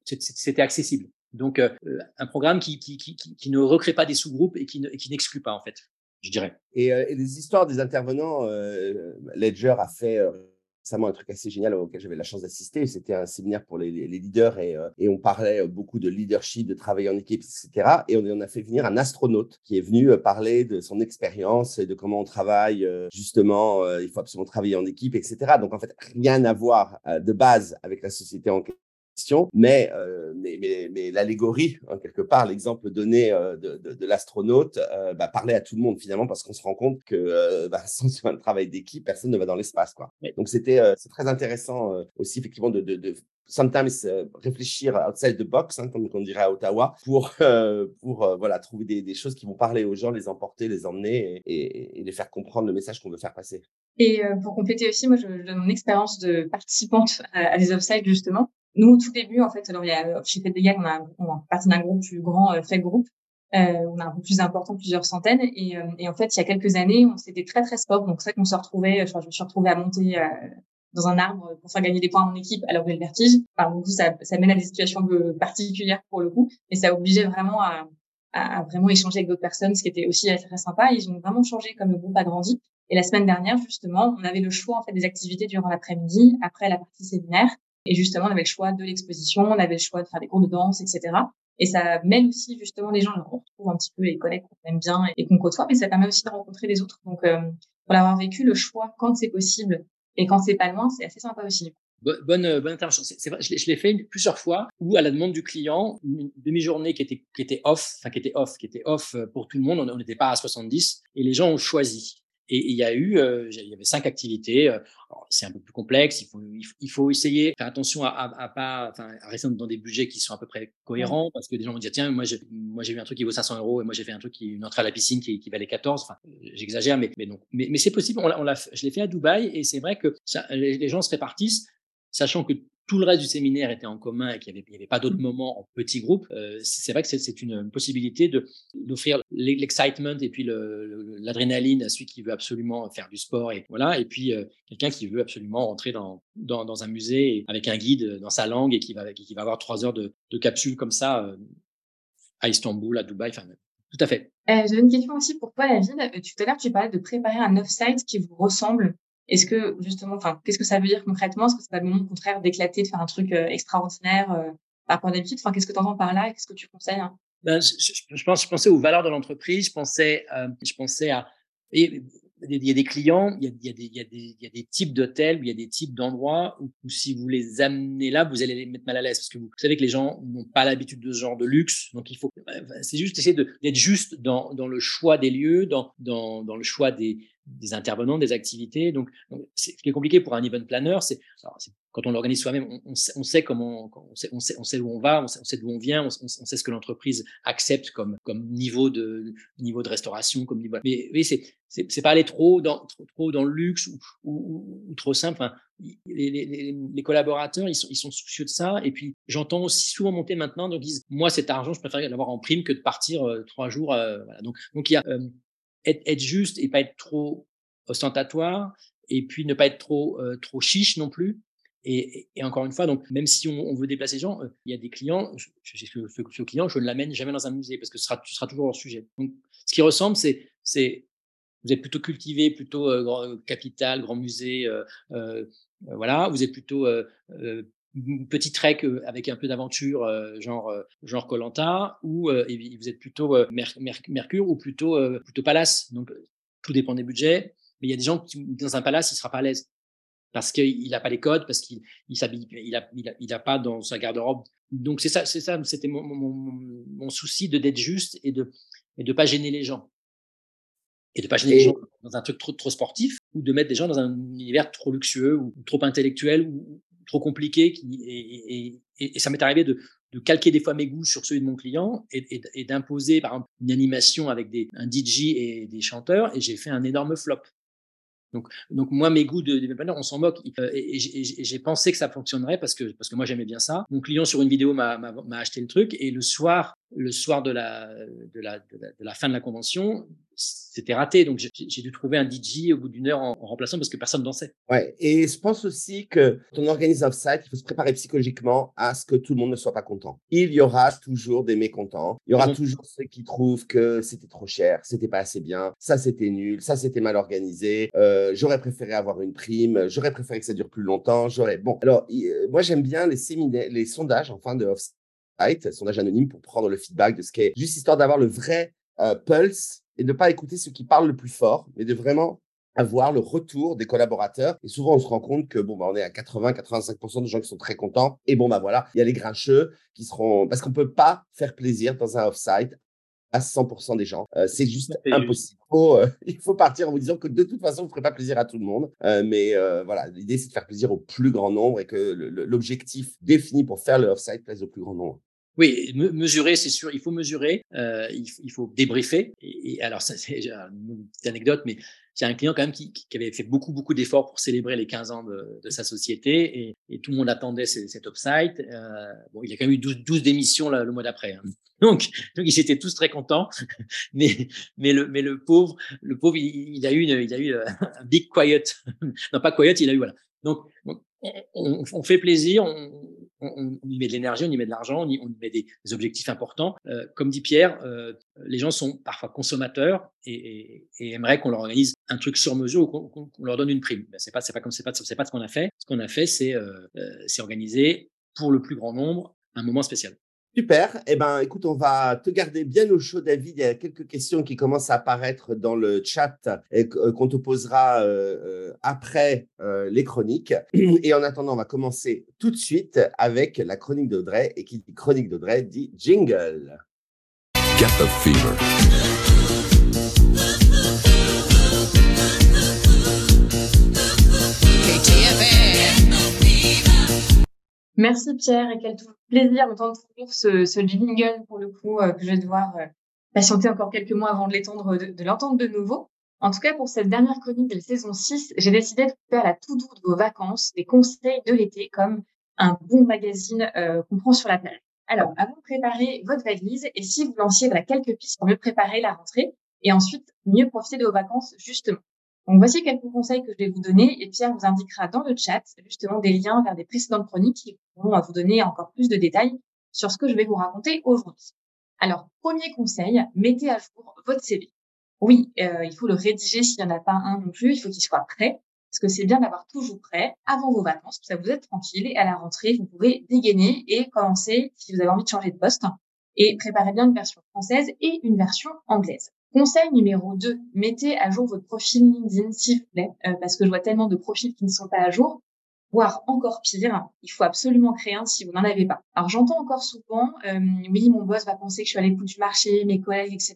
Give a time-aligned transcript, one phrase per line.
[0.04, 1.08] c'était accessible.
[1.32, 1.70] Donc, euh,
[2.18, 5.62] un programme qui, qui, qui, ne recrée pas des sous-groupes et qui n'exclut pas, en
[5.62, 5.76] fait
[6.22, 6.56] je dirais.
[6.74, 10.32] Et, euh, les histoires des intervenants, euh, Ledger a fait euh,
[10.84, 12.86] récemment un truc assez génial auquel j'avais la chance d'assister.
[12.88, 16.68] C'était un séminaire pour les, les leaders et, euh, et, on parlait beaucoup de leadership,
[16.68, 18.04] de travailler en équipe, etc.
[18.08, 21.80] Et on, on, a fait venir un astronaute qui est venu parler de son expérience
[21.80, 22.88] et de comment on travaille.
[23.12, 25.38] justement, il faut absolument travailler en équipe, etc.
[25.60, 28.62] Donc en fait, rien à voir de base avec la société en
[29.54, 34.06] mais, euh, mais, mais, mais l'allégorie, hein, quelque part, l'exemple donné euh, de, de, de
[34.06, 37.16] l'astronaute euh, bah, parlait à tout le monde finalement parce qu'on se rend compte que
[37.16, 39.94] euh, bah, sans un travail d'équipe, personne ne va dans l'espace.
[39.94, 40.12] quoi.
[40.38, 43.90] Donc c'était c'est très intéressant aussi effectivement de, de, de sometimes
[44.44, 47.32] réfléchir outside the box, hein, comme on dirait à Ottawa, pour,
[48.02, 51.42] pour voilà, trouver des, des, choses qui vont parler aux gens, les emporter, les emmener
[51.46, 53.62] et, et, les faire comprendre le message qu'on veut faire passer.
[53.98, 58.06] Et pour compléter aussi, moi, je, donne mon expérience de participante à, à des offsites,
[58.06, 58.52] justement.
[58.76, 61.26] Nous, au tout début, en fait, alors il y a, chez Fedega, on a, on
[61.26, 63.08] a partie d'un groupe plus grand, euh, fait groupe.
[63.56, 63.58] Euh,
[63.90, 65.42] on a un peu plus important, plusieurs centaines.
[65.42, 68.06] Et, euh, et en fait, il y a quelques années, on s'était très très sport.
[68.06, 70.28] Donc c'est vrai qu'on se retrouvait, je, je me suis retrouvée à monter euh,
[70.94, 73.34] dans un arbre pour faire gagner des points en équipe alors que le vertige.
[73.58, 76.76] Enfin, du coup, ça, ça mène à des situations peu particulières pour le coup, et
[76.76, 77.88] ça obligeait vraiment à,
[78.34, 80.92] à, vraiment échanger avec d'autres personnes, ce qui était aussi très sympa.
[80.92, 82.62] Ils ont vraiment changé comme le groupe a grandi.
[82.92, 86.38] Et la semaine dernière, justement, on avait le choix en fait des activités durant l'après-midi
[86.42, 87.50] après la partie séminaire.
[87.90, 90.28] Et justement, on avait le choix de l'exposition, on avait le choix de faire des
[90.28, 91.12] cours de danse, etc.
[91.58, 94.70] Et ça mène aussi justement les gens, on retrouve un petit peu les collègues qu'on
[94.70, 97.02] aime bien et qu'on côtoie, mais ça permet aussi de rencontrer les autres.
[97.04, 97.42] Donc, euh,
[97.86, 99.86] pour l'avoir vécu, le choix quand c'est possible
[100.18, 101.74] et quand c'est pas loin, c'est assez sympa aussi.
[102.04, 103.04] Bonne, bonne, intervention.
[103.04, 106.94] C'est vrai, je l'ai fait plusieurs fois où, à la demande du client, une demi-journée
[106.94, 109.64] qui était, qui était off, enfin qui était off, qui était off pour tout le
[109.64, 109.80] monde.
[109.80, 112.22] On n'était pas à 70 et les gens ont choisi.
[112.50, 114.70] Et il y a eu, euh, il y avait cinq activités.
[114.70, 114.80] Euh,
[115.30, 116.22] c'est un peu plus complexe.
[116.22, 116.42] Il faut,
[116.82, 120.08] il faut essayer, faire attention à, à, à pas, enfin, à rester dans des budgets
[120.08, 122.40] qui sont à peu près cohérents, parce que des gens vont dire tiens, moi j'ai,
[122.52, 124.34] moi j'ai vu un truc qui vaut 500 euros et moi j'ai fait un truc
[124.34, 126.04] qui une entrée à la piscine qui, qui valait 14.
[126.04, 126.16] Enfin,
[126.54, 127.40] j'exagère, mais mais non.
[127.52, 128.20] Mais, mais c'est possible.
[128.20, 130.88] On, on l'a, je l'ai fait à Dubaï et c'est vrai que ça, les, les
[130.88, 131.68] gens se répartissent,
[132.12, 132.54] sachant que
[132.90, 135.18] tout le reste du séminaire était en commun et qu'il n'y avait, avait, pas d'autres
[135.18, 135.22] mmh.
[135.22, 138.32] moments en petits groupes, euh, c'est vrai que c'est une, une, possibilité
[138.74, 144.00] d'offrir l'excitement et puis l'adrénaline à celui qui veut absolument faire du sport et voilà,
[144.00, 147.78] et puis euh, quelqu'un qui veut absolument rentrer dans, dans, dans, un musée avec un
[147.78, 150.76] guide dans sa langue et qui va, qui va avoir trois heures de, de capsule
[150.76, 151.38] comme ça euh,
[152.40, 153.46] à Istanbul, à Dubaï, enfin
[153.92, 154.32] tout à fait.
[154.50, 156.12] Euh, J'ai une question aussi pour toi, David.
[156.12, 158.96] Tout à l'heure, tu parlais de préparer un off-site qui vous ressemble.
[159.30, 161.46] Est-ce que justement, enfin, qu'est-ce que ça veut dire concrètement?
[161.46, 164.52] Est-ce que c'est pas le au contraire d'éclater, de faire un truc euh, extraordinaire euh,
[164.86, 165.38] par rapport à d'habitude?
[165.40, 167.16] Enfin, qu'est-ce que tu entends par là Qu'est-ce que tu conseilles hein?
[167.44, 169.68] Ben, je, pense, je pensais aux valeurs de l'entreprise.
[169.68, 171.28] Je pensais, euh, je pensais à
[172.48, 175.68] il y a des clients, il y a, des, types d'hôtels, il y a des
[175.68, 179.20] types d'endroits où, si vous les amenez là, vous allez les mettre mal à l'aise
[179.20, 181.90] parce que vous, savez que les gens n'ont pas l'habitude de ce genre de luxe.
[181.94, 182.32] Donc il faut,
[182.82, 187.18] c'est juste essayer d'être juste dans, le choix des lieux, dans, dans le choix des,
[187.60, 188.92] des intervenants, des activités.
[188.92, 189.10] Donc,
[189.56, 191.20] ce qui est compliqué pour un event planner, c'est
[191.92, 195.28] quand on l'organise soi-même, on, sait, comment, on sait, on on où on va, on
[195.28, 198.18] sait, d'où on vient, on, sait ce que l'entreprise accepte comme,
[198.50, 200.78] niveau de niveau de restauration, comme niveau.
[200.84, 203.90] Mais oui, c'est c'est pas aller trop dans trop, dans le luxe
[204.24, 205.38] ou, trop simple.
[205.42, 205.54] Enfin,
[206.06, 208.82] les, collaborateurs, ils sont, ils sont soucieux de ça.
[208.84, 212.02] Et puis, j'entends aussi souvent monter maintenant, donc ils disent, moi, cet argent, je préfère
[212.10, 213.94] l'avoir en prime que de partir euh, trois jours.
[213.94, 214.20] Euh.
[214.42, 215.20] Donc, donc il y a euh,
[215.86, 217.48] être, juste et pas être trop
[217.88, 218.74] ostentatoire,
[219.10, 221.40] et puis ne pas être trop trop chiche non plus.
[221.86, 224.78] Et, encore une fois, donc même si on, veut déplacer les gens, il y a
[224.78, 227.90] des clients, je, je, ce, ce, client, je ne l'amène jamais dans un musée parce
[227.90, 229.08] que ce sera, sera toujours leur sujet.
[229.18, 229.32] Donc,
[229.66, 231.06] ce qui ressemble, c'est, c'est
[231.64, 234.68] vous êtes plutôt cultivé, plutôt euh, grand, capital, grand musée,
[235.82, 236.28] voilà.
[236.30, 236.86] Vous êtes plutôt
[238.30, 240.08] petit trek avec un peu d'aventure,
[240.40, 240.72] genre
[241.04, 245.92] genre Colanta, ou vous êtes plutôt Mercure ou plutôt plutôt Palace.
[245.94, 246.12] Donc
[246.62, 247.56] tout dépend des budgets.
[247.82, 249.70] Mais il y a des gens qui dans un palace, il sera pas à l'aise
[250.32, 253.34] parce qu'il n'a pas les codes, parce qu'il il s'habille, il a, il a, il
[253.34, 254.44] a pas dans sa garde-robe.
[254.72, 258.52] Donc c'est ça, c'est ça, c'était mon, mon, mon, souci de d'être juste et de
[258.98, 259.90] et de pas gêner les gens
[261.16, 263.70] et de pas gêner les gens dans un truc trop trop sportif ou de mettre
[263.70, 267.74] des gens dans un univers trop luxueux ou trop intellectuel ou trop compliqué.
[268.06, 268.80] Et,
[269.18, 269.80] ça m'est arrivé de,
[270.14, 273.48] de calquer des fois mes goûts sur ceux de mon client et, d'imposer par exemple
[273.62, 277.42] une animation avec des, un DJ et des chanteurs et j'ai fait un énorme flop.
[278.32, 280.40] Donc, donc moi, mes goûts de developer, on s'en moque.
[280.60, 283.86] Euh, et, j'ai pensé que ça fonctionnerait parce que, parce que moi, j'aimais bien ça.
[283.90, 285.00] Mon client, sur une vidéo, m'a
[285.32, 285.96] acheté le truc.
[286.00, 287.90] Et le soir, le soir de la,
[288.36, 290.08] de la, de la, fin de la convention,
[290.40, 291.26] c'était raté.
[291.26, 294.24] Donc, j'ai dû trouver un DJ au bout d'une heure en, remplaçant parce que personne
[294.24, 294.54] dansait.
[294.70, 294.96] Ouais.
[295.00, 298.94] Et je pense aussi que quand on organise off-site, il faut se préparer psychologiquement à
[298.94, 300.20] ce que tout le monde ne soit pas content.
[300.30, 302.18] Il y aura toujours des mécontents.
[302.28, 305.74] Il y aura toujours ceux qui trouvent que c'était trop cher, c'était pas assez bien,
[305.80, 307.90] ça c'était nul, ça c'était mal organisé.
[307.96, 311.30] Euh, j'aurais préféré avoir une prime, j'aurais préféré que ça dure plus longtemps.
[311.30, 311.58] J'aurais.
[311.58, 314.82] Bon, alors euh, moi j'aime bien les séminaires, les sondages en fin de off
[315.72, 318.74] sondage anonyme pour prendre le feedback de ce qui est juste histoire d'avoir le vrai
[319.00, 321.94] euh, pulse et de ne pas écouter ceux qui parlent le plus fort, mais de
[321.94, 322.40] vraiment
[322.76, 324.58] avoir le retour des collaborateurs.
[324.64, 327.42] Et souvent, on se rend compte que bon, bah, on est à 80-85% de gens
[327.42, 328.20] qui sont très contents.
[328.26, 331.24] Et bon, bah voilà, il y a les grincheux qui seront parce qu'on peut pas
[331.34, 332.78] faire plaisir dans un off-site
[333.34, 334.26] à 100% des gens.
[334.38, 335.60] Euh, c'est juste impossible.
[335.62, 337.92] Il faut, euh, il faut, partir en vous disant que de toute façon, vous ne
[337.92, 338.90] ferez pas plaisir à tout le monde.
[339.04, 342.14] mais voilà, l'idée, c'est de faire plaisir au plus grand nombre et que
[342.46, 345.20] l'objectif défini pour faire le off-site plaise au plus grand nombre.
[345.60, 349.34] Oui, mesurer, c'est sûr, il faut mesurer, euh, il, faut débriefer.
[349.42, 351.76] Et, alors, ça, c'est une petite anecdote, mais
[352.18, 354.88] j'ai un client quand même qui, qui, avait fait beaucoup, beaucoup d'efforts pour célébrer les
[354.88, 358.66] 15 ans de, de sa société et, et, tout le monde attendait cet upside.
[358.72, 361.34] Euh, bon, il y a quand même eu 12, 12 démissions là, le mois d'après.
[361.34, 361.42] Hein.
[361.82, 363.48] Donc, donc, ils étaient tous très contents,
[364.14, 367.38] mais, mais, le, mais le pauvre, le pauvre, il, il a eu, une, il a
[367.38, 368.64] eu euh, un big quiet.
[369.34, 370.14] non, pas quiet, il a eu, voilà.
[370.44, 373.10] Donc, on, on, fait plaisir, on,
[373.42, 376.30] on, y met de l'énergie, on y met de l'argent, on, y, met des, objectifs
[376.30, 376.76] importants.
[376.88, 378.14] Euh, comme dit Pierre, euh,
[378.46, 382.94] les gens sont parfois consommateurs et, et, aimeraient qu'on leur organise un truc sur mesure
[382.94, 384.06] ou qu'on leur donne une prime.
[384.10, 385.70] Ben, c'est pas, c'est pas comme c'est pas, c'est pas ce qu'on a fait.
[385.78, 386.88] Ce qu'on a fait, c'est, euh,
[387.28, 390.16] c'est organiser pour le plus grand nombre un moment spécial.
[390.56, 391.02] Super.
[391.06, 393.58] Eh ben, écoute, on va te garder bien au chaud, David.
[393.58, 396.38] Il y a quelques questions qui commencent à apparaître dans le chat
[396.72, 400.54] et euh, qu'on te posera euh, euh, après les chroniques.
[400.74, 404.54] Et en attendant, on va commencer tout de suite avec la chronique d'Audrey.
[404.56, 406.78] Et qui dit chronique d'Audrey dit jingle.
[407.78, 408.56] Get the fever.
[418.00, 418.96] Merci Pierre et quel
[419.28, 422.86] plaisir d'entendre toujours ce, ce jingle pour le coup euh, que je vais devoir euh,
[423.34, 426.10] patienter encore quelques mois avant de l'étendre, de, l'entendre de nouveau.
[426.40, 429.44] En tout cas, pour cette dernière chronique de la saison 6, j'ai décidé de faire
[429.44, 432.24] la tout doux de vos vacances, des conseils de l'été comme
[432.58, 434.80] un bon magazine euh, qu'on prend sur la plage.
[435.08, 438.56] Alors, avant de préparer votre valise, et si vous lanciez voilà, quelques pistes pour mieux
[438.56, 442.00] préparer la rentrée et ensuite mieux profiter de vos vacances justement.
[442.48, 445.36] Donc voici quelques conseils que je vais vous donner et Pierre vous indiquera dans le
[445.36, 449.18] chat justement des liens vers des précédentes chroniques qui vont vous donner encore plus de
[449.18, 449.60] détails
[449.92, 451.54] sur ce que je vais vous raconter aujourd'hui.
[452.00, 454.72] Alors, premier conseil, mettez à jour votre CV.
[455.22, 457.80] Oui, euh, il faut le rédiger s'il n'y en a pas un non plus, il
[457.80, 461.36] faut qu'il soit prêt, parce que c'est bien d'avoir toujours prêt avant vos vacances, ça
[461.36, 465.10] vous êtes tranquille, et à la rentrée, vous pouvez dégainer et commencer si vous avez
[465.10, 465.84] envie de changer de poste,
[466.38, 469.32] et préparer bien une version française et une version anglaise.
[469.54, 473.66] Conseil numéro 2, mettez à jour votre profil LinkedIn s'il vous plaît, euh, parce que
[473.66, 475.42] je vois tellement de profils qui ne sont pas à jour,
[475.92, 479.02] voire encore pire, il faut absolument créer un si vous n'en avez pas.
[479.16, 480.60] Alors j'entends encore souvent, euh,
[480.92, 483.56] oui, mon boss va penser que je suis à l'écoute du marché, mes collègues, etc.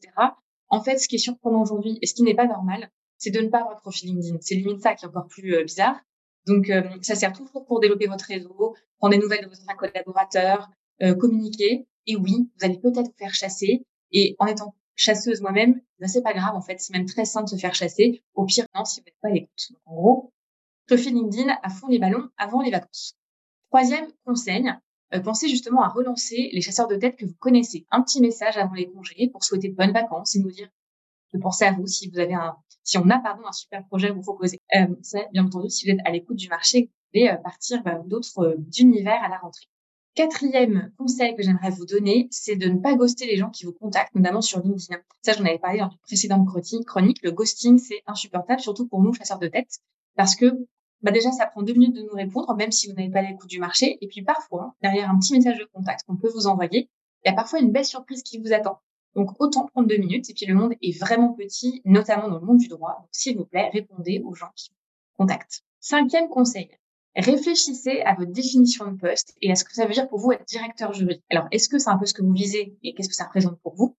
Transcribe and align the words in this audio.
En 0.69 0.81
fait, 0.81 0.97
ce 0.97 1.07
qui 1.07 1.15
est 1.15 1.19
surprenant 1.19 1.61
aujourd'hui 1.61 1.99
et 2.01 2.07
ce 2.07 2.15
qui 2.15 2.23
n'est 2.23 2.33
pas 2.33 2.47
normal, 2.47 2.89
c'est 3.19 3.29
de 3.29 3.39
ne 3.39 3.47
pas 3.47 3.59
avoir 3.59 3.75
de 3.75 3.81
profil 3.81 4.09
LinkedIn. 4.09 4.37
C'est 4.41 4.55
limite 4.55 4.81
ça 4.81 4.95
qui 4.95 5.05
est 5.05 5.07
encore 5.07 5.27
plus 5.27 5.55
euh, 5.55 5.63
bizarre. 5.63 5.99
Donc, 6.45 6.69
euh, 6.69 6.81
ça 7.01 7.15
sert 7.15 7.31
toujours 7.31 7.65
pour 7.65 7.79
développer 7.79 8.07
votre 8.07 8.25
réseau, 8.25 8.75
prendre 8.97 9.15
des 9.15 9.21
nouvelles 9.21 9.45
de 9.45 9.49
vos 9.49 9.75
collaborateurs, 9.77 10.69
euh, 11.01 11.15
communiquer. 11.15 11.87
Et 12.05 12.15
oui, 12.15 12.49
vous 12.57 12.65
allez 12.65 12.79
peut-être 12.79 13.07
vous 13.07 13.17
faire 13.17 13.33
chasser. 13.33 13.85
Et 14.11 14.35
en 14.39 14.47
étant 14.47 14.75
chasseuse 14.95 15.41
moi-même, 15.41 15.81
ben, 15.99 16.07
c'est 16.07 16.21
pas 16.21 16.33
grave 16.33 16.55
en 16.55 16.61
fait. 16.61 16.79
C'est 16.79 16.93
même 16.93 17.05
très 17.05 17.25
simple 17.25 17.45
de 17.45 17.55
se 17.55 17.57
faire 17.57 17.75
chasser. 17.75 18.23
Au 18.33 18.45
pire, 18.45 18.65
non, 18.75 18.85
si 18.85 18.99
vous 18.99 19.05
n'êtes 19.05 19.19
pas 19.21 19.29
à 19.29 19.31
l'écoute. 19.31 19.71
En 19.85 19.95
gros, 19.95 20.33
profil 20.87 21.13
LinkedIn 21.13 21.55
à 21.61 21.69
fond 21.69 21.87
les 21.87 21.99
ballons 21.99 22.29
avant 22.37 22.61
les 22.61 22.71
vacances. 22.71 23.15
Troisième 23.69 24.07
conseil, 24.25 24.65
pensez 25.23 25.47
justement 25.47 25.83
à 25.83 25.89
relancer 25.89 26.49
les 26.53 26.61
chasseurs 26.61 26.87
de 26.87 26.95
tête 26.95 27.15
que 27.15 27.25
vous 27.25 27.35
connaissez. 27.39 27.85
Un 27.91 28.01
petit 28.01 28.21
message 28.21 28.57
avant 28.57 28.73
les 28.73 28.89
congés 28.89 29.29
pour 29.31 29.43
souhaiter 29.43 29.69
de 29.69 29.75
bonnes 29.75 29.93
vacances 29.93 30.35
et 30.35 30.39
nous 30.39 30.51
dire 30.51 30.69
de 31.33 31.39
penser 31.39 31.65
à 31.65 31.71
vous 31.71 31.87
si 31.87 32.09
vous 32.09 32.19
avez 32.19 32.33
un, 32.33 32.55
si 32.83 32.97
on 32.97 33.09
a 33.09 33.19
pardon 33.19 33.45
un 33.47 33.51
super 33.51 33.85
projet 33.87 34.09
à 34.09 34.13
vous 34.13 34.21
proposer. 34.21 34.59
Euh, 34.75 34.87
c'est 35.01 35.27
bien 35.31 35.45
entendu 35.45 35.69
si 35.69 35.85
vous 35.85 35.93
êtes 35.93 36.05
à 36.05 36.11
l'écoute 36.11 36.37
du 36.37 36.47
marché, 36.47 36.81
vous 36.81 36.89
pouvez 37.11 37.31
euh, 37.31 37.37
partir 37.37 37.81
vers 37.83 38.03
d'autres 38.03 38.39
euh, 38.39 38.55
univers 38.79 39.21
à 39.23 39.29
la 39.29 39.37
rentrée. 39.37 39.65
Quatrième 40.15 40.91
conseil 40.97 41.35
que 41.35 41.41
j'aimerais 41.41 41.71
vous 41.71 41.85
donner, 41.85 42.27
c'est 42.29 42.55
de 42.55 42.67
ne 42.67 42.79
pas 42.79 42.93
ghoster 42.95 43.25
les 43.25 43.37
gens 43.37 43.49
qui 43.49 43.65
vous 43.65 43.73
contactent, 43.73 44.13
notamment 44.13 44.41
sur 44.41 44.59
LinkedIn. 44.59 45.01
Ça, 45.23 45.33
j'en 45.33 45.45
avais 45.45 45.57
parlé 45.57 45.79
dans 45.79 45.89
une 45.89 45.97
précédente 45.99 46.47
chronique. 46.85 47.23
Le 47.23 47.31
ghosting, 47.31 47.79
c'est 47.79 48.03
insupportable, 48.05 48.61
surtout 48.61 48.87
pour 48.87 49.01
nous, 49.01 49.13
chasseurs 49.13 49.39
de 49.39 49.47
tête, 49.47 49.79
parce 50.15 50.35
que 50.35 50.67
bah 51.01 51.11
déjà, 51.11 51.31
ça 51.31 51.47
prend 51.47 51.63
deux 51.63 51.73
minutes 51.73 51.95
de 51.95 52.03
nous 52.03 52.13
répondre, 52.13 52.55
même 52.55 52.71
si 52.71 52.87
vous 52.87 52.93
n'avez 52.93 53.09
pas 53.09 53.21
l'écoute 53.21 53.49
du 53.49 53.59
marché. 53.59 53.97
Et 54.01 54.07
puis 54.07 54.21
parfois, 54.21 54.75
derrière 54.81 55.09
un 55.09 55.17
petit 55.17 55.33
message 55.33 55.57
de 55.57 55.65
contact 55.73 56.05
qu'on 56.07 56.15
peut 56.15 56.29
vous 56.29 56.47
envoyer, 56.47 56.89
il 57.25 57.29
y 57.29 57.31
a 57.31 57.35
parfois 57.35 57.59
une 57.59 57.71
belle 57.71 57.85
surprise 57.85 58.23
qui 58.23 58.37
vous 58.37 58.53
attend. 58.53 58.79
Donc, 59.15 59.29
autant 59.39 59.65
prendre 59.65 59.87
deux 59.87 59.97
minutes. 59.97 60.29
Et 60.29 60.33
puis, 60.33 60.45
le 60.45 60.55
monde 60.55 60.73
est 60.81 60.97
vraiment 60.97 61.33
petit, 61.33 61.81
notamment 61.85 62.29
dans 62.29 62.39
le 62.39 62.45
monde 62.45 62.57
du 62.57 62.67
droit. 62.67 62.97
Donc, 62.99 63.09
s'il 63.11 63.37
vous 63.37 63.45
plaît, 63.45 63.69
répondez 63.71 64.21
aux 64.25 64.33
gens 64.33 64.51
qui 64.55 64.69
vous 64.71 65.17
contactent. 65.17 65.63
Cinquième 65.79 66.29
conseil. 66.29 66.69
Réfléchissez 67.15 68.01
à 68.01 68.15
votre 68.15 68.31
définition 68.31 68.91
de 68.91 68.97
poste 68.97 69.35
et 69.41 69.51
à 69.51 69.55
ce 69.55 69.63
que 69.63 69.73
ça 69.73 69.85
veut 69.85 69.93
dire 69.93 70.07
pour 70.09 70.19
vous 70.19 70.31
être 70.31 70.45
directeur 70.45 70.93
juridique. 70.93 71.23
Alors, 71.29 71.47
est-ce 71.51 71.69
que 71.69 71.77
c'est 71.77 71.89
un 71.89 71.97
peu 71.97 72.05
ce 72.05 72.13
que 72.13 72.23
vous 72.23 72.33
visez 72.33 72.75
et 72.81 72.93
qu'est-ce 72.93 73.09
que 73.09 73.15
ça 73.15 73.25
représente 73.25 73.59
pour 73.61 73.75
vous? 73.75 73.95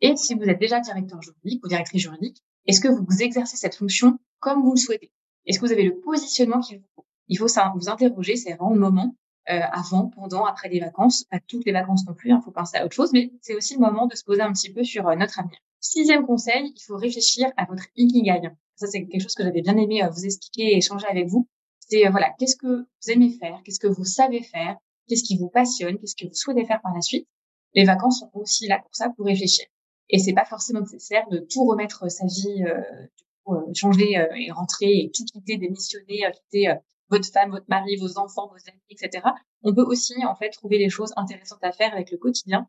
Et 0.00 0.16
si 0.16 0.34
vous 0.34 0.44
êtes 0.44 0.58
déjà 0.58 0.80
directeur 0.80 1.20
juridique 1.20 1.64
ou 1.64 1.68
directrice 1.68 2.02
juridique, 2.02 2.42
est-ce 2.66 2.80
que 2.80 2.88
vous 2.88 3.22
exercez 3.22 3.56
cette 3.56 3.74
fonction 3.74 4.18
comme 4.40 4.62
vous 4.62 4.72
le 4.72 4.78
souhaitez? 4.78 5.10
Est-ce 5.46 5.60
que 5.60 5.66
vous 5.66 5.72
avez 5.72 5.84
le 5.84 6.00
positionnement 6.00 6.60
qu'il 6.60 6.78
vous 6.78 6.86
faut? 6.94 7.06
Il 7.28 7.38
faut 7.38 7.48
ça, 7.48 7.72
vous 7.76 7.88
interroger, 7.88 8.36
c'est 8.36 8.54
vraiment 8.54 8.72
le 8.72 8.80
moment 8.80 9.16
euh, 9.48 9.60
avant, 9.72 10.08
pendant, 10.08 10.44
après 10.44 10.68
les 10.68 10.80
vacances. 10.80 11.24
Pas 11.30 11.40
toutes 11.46 11.64
les 11.66 11.72
vacances 11.72 12.06
non 12.06 12.14
plus, 12.14 12.30
il 12.30 12.32
hein, 12.32 12.40
faut 12.44 12.50
penser 12.50 12.78
à 12.78 12.84
autre 12.84 12.94
chose, 12.94 13.10
mais 13.12 13.32
c'est 13.40 13.54
aussi 13.54 13.74
le 13.74 13.80
moment 13.80 14.06
de 14.06 14.14
se 14.16 14.24
poser 14.24 14.42
un 14.42 14.52
petit 14.52 14.72
peu 14.72 14.82
sur 14.82 15.06
euh, 15.08 15.14
notre 15.14 15.38
avenir. 15.38 15.58
Sixième 15.80 16.26
conseil, 16.26 16.72
il 16.74 16.82
faut 16.82 16.96
réfléchir 16.96 17.48
à 17.56 17.64
votre 17.66 17.84
ikigai. 17.96 18.50
Ça, 18.74 18.86
c'est 18.86 19.06
quelque 19.06 19.22
chose 19.22 19.34
que 19.34 19.44
j'avais 19.44 19.62
bien 19.62 19.76
aimé 19.76 20.02
euh, 20.02 20.08
vous 20.08 20.24
expliquer 20.24 20.72
et 20.72 20.76
échanger 20.78 21.06
avec 21.06 21.28
vous. 21.28 21.48
C'est 21.88 22.08
voilà, 22.08 22.32
qu'est-ce 22.38 22.56
que 22.56 22.66
vous 22.66 23.10
aimez 23.10 23.30
faire, 23.30 23.60
qu'est-ce 23.64 23.80
que 23.80 23.86
vous 23.86 24.04
savez 24.04 24.42
faire, 24.42 24.76
qu'est-ce 25.08 25.22
qui 25.22 25.36
vous 25.38 25.48
passionne, 25.48 25.98
qu'est-ce 25.98 26.16
que 26.16 26.26
vous 26.26 26.34
souhaitez 26.34 26.64
faire 26.64 26.80
par 26.82 26.94
la 26.94 27.00
suite. 27.00 27.28
Les 27.74 27.84
vacances 27.84 28.20
sont 28.20 28.30
aussi 28.34 28.66
là 28.66 28.78
pour 28.80 28.94
ça, 28.94 29.10
pour 29.16 29.26
réfléchir. 29.26 29.66
Et 30.08 30.18
c'est 30.18 30.32
pas 30.32 30.44
forcément 30.44 30.80
nécessaire 30.80 31.28
de 31.30 31.38
tout 31.38 31.64
remettre 31.64 32.10
sa 32.10 32.26
vie, 32.26 32.64
euh, 32.64 33.72
changer 33.74 34.18
et 34.36 34.50
rentrer 34.50 34.90
et 34.90 35.10
tout 35.14 35.24
quitter, 35.24 35.56
démissionner, 35.56 36.22
quitter 36.32 36.74
votre 37.08 37.28
femme, 37.30 37.50
votre 37.50 37.66
mari, 37.68 37.96
vos 37.96 38.18
enfants, 38.18 38.48
vos 38.48 38.70
amis, 38.70 38.82
etc. 38.90 39.24
On 39.62 39.74
peut 39.74 39.84
aussi 39.84 40.14
en 40.24 40.34
fait 40.34 40.50
trouver 40.50 40.78
des 40.78 40.88
choses 40.88 41.12
intéressantes 41.16 41.62
à 41.62 41.72
faire 41.72 41.92
avec 41.92 42.10
le 42.10 42.18
quotidien 42.18 42.68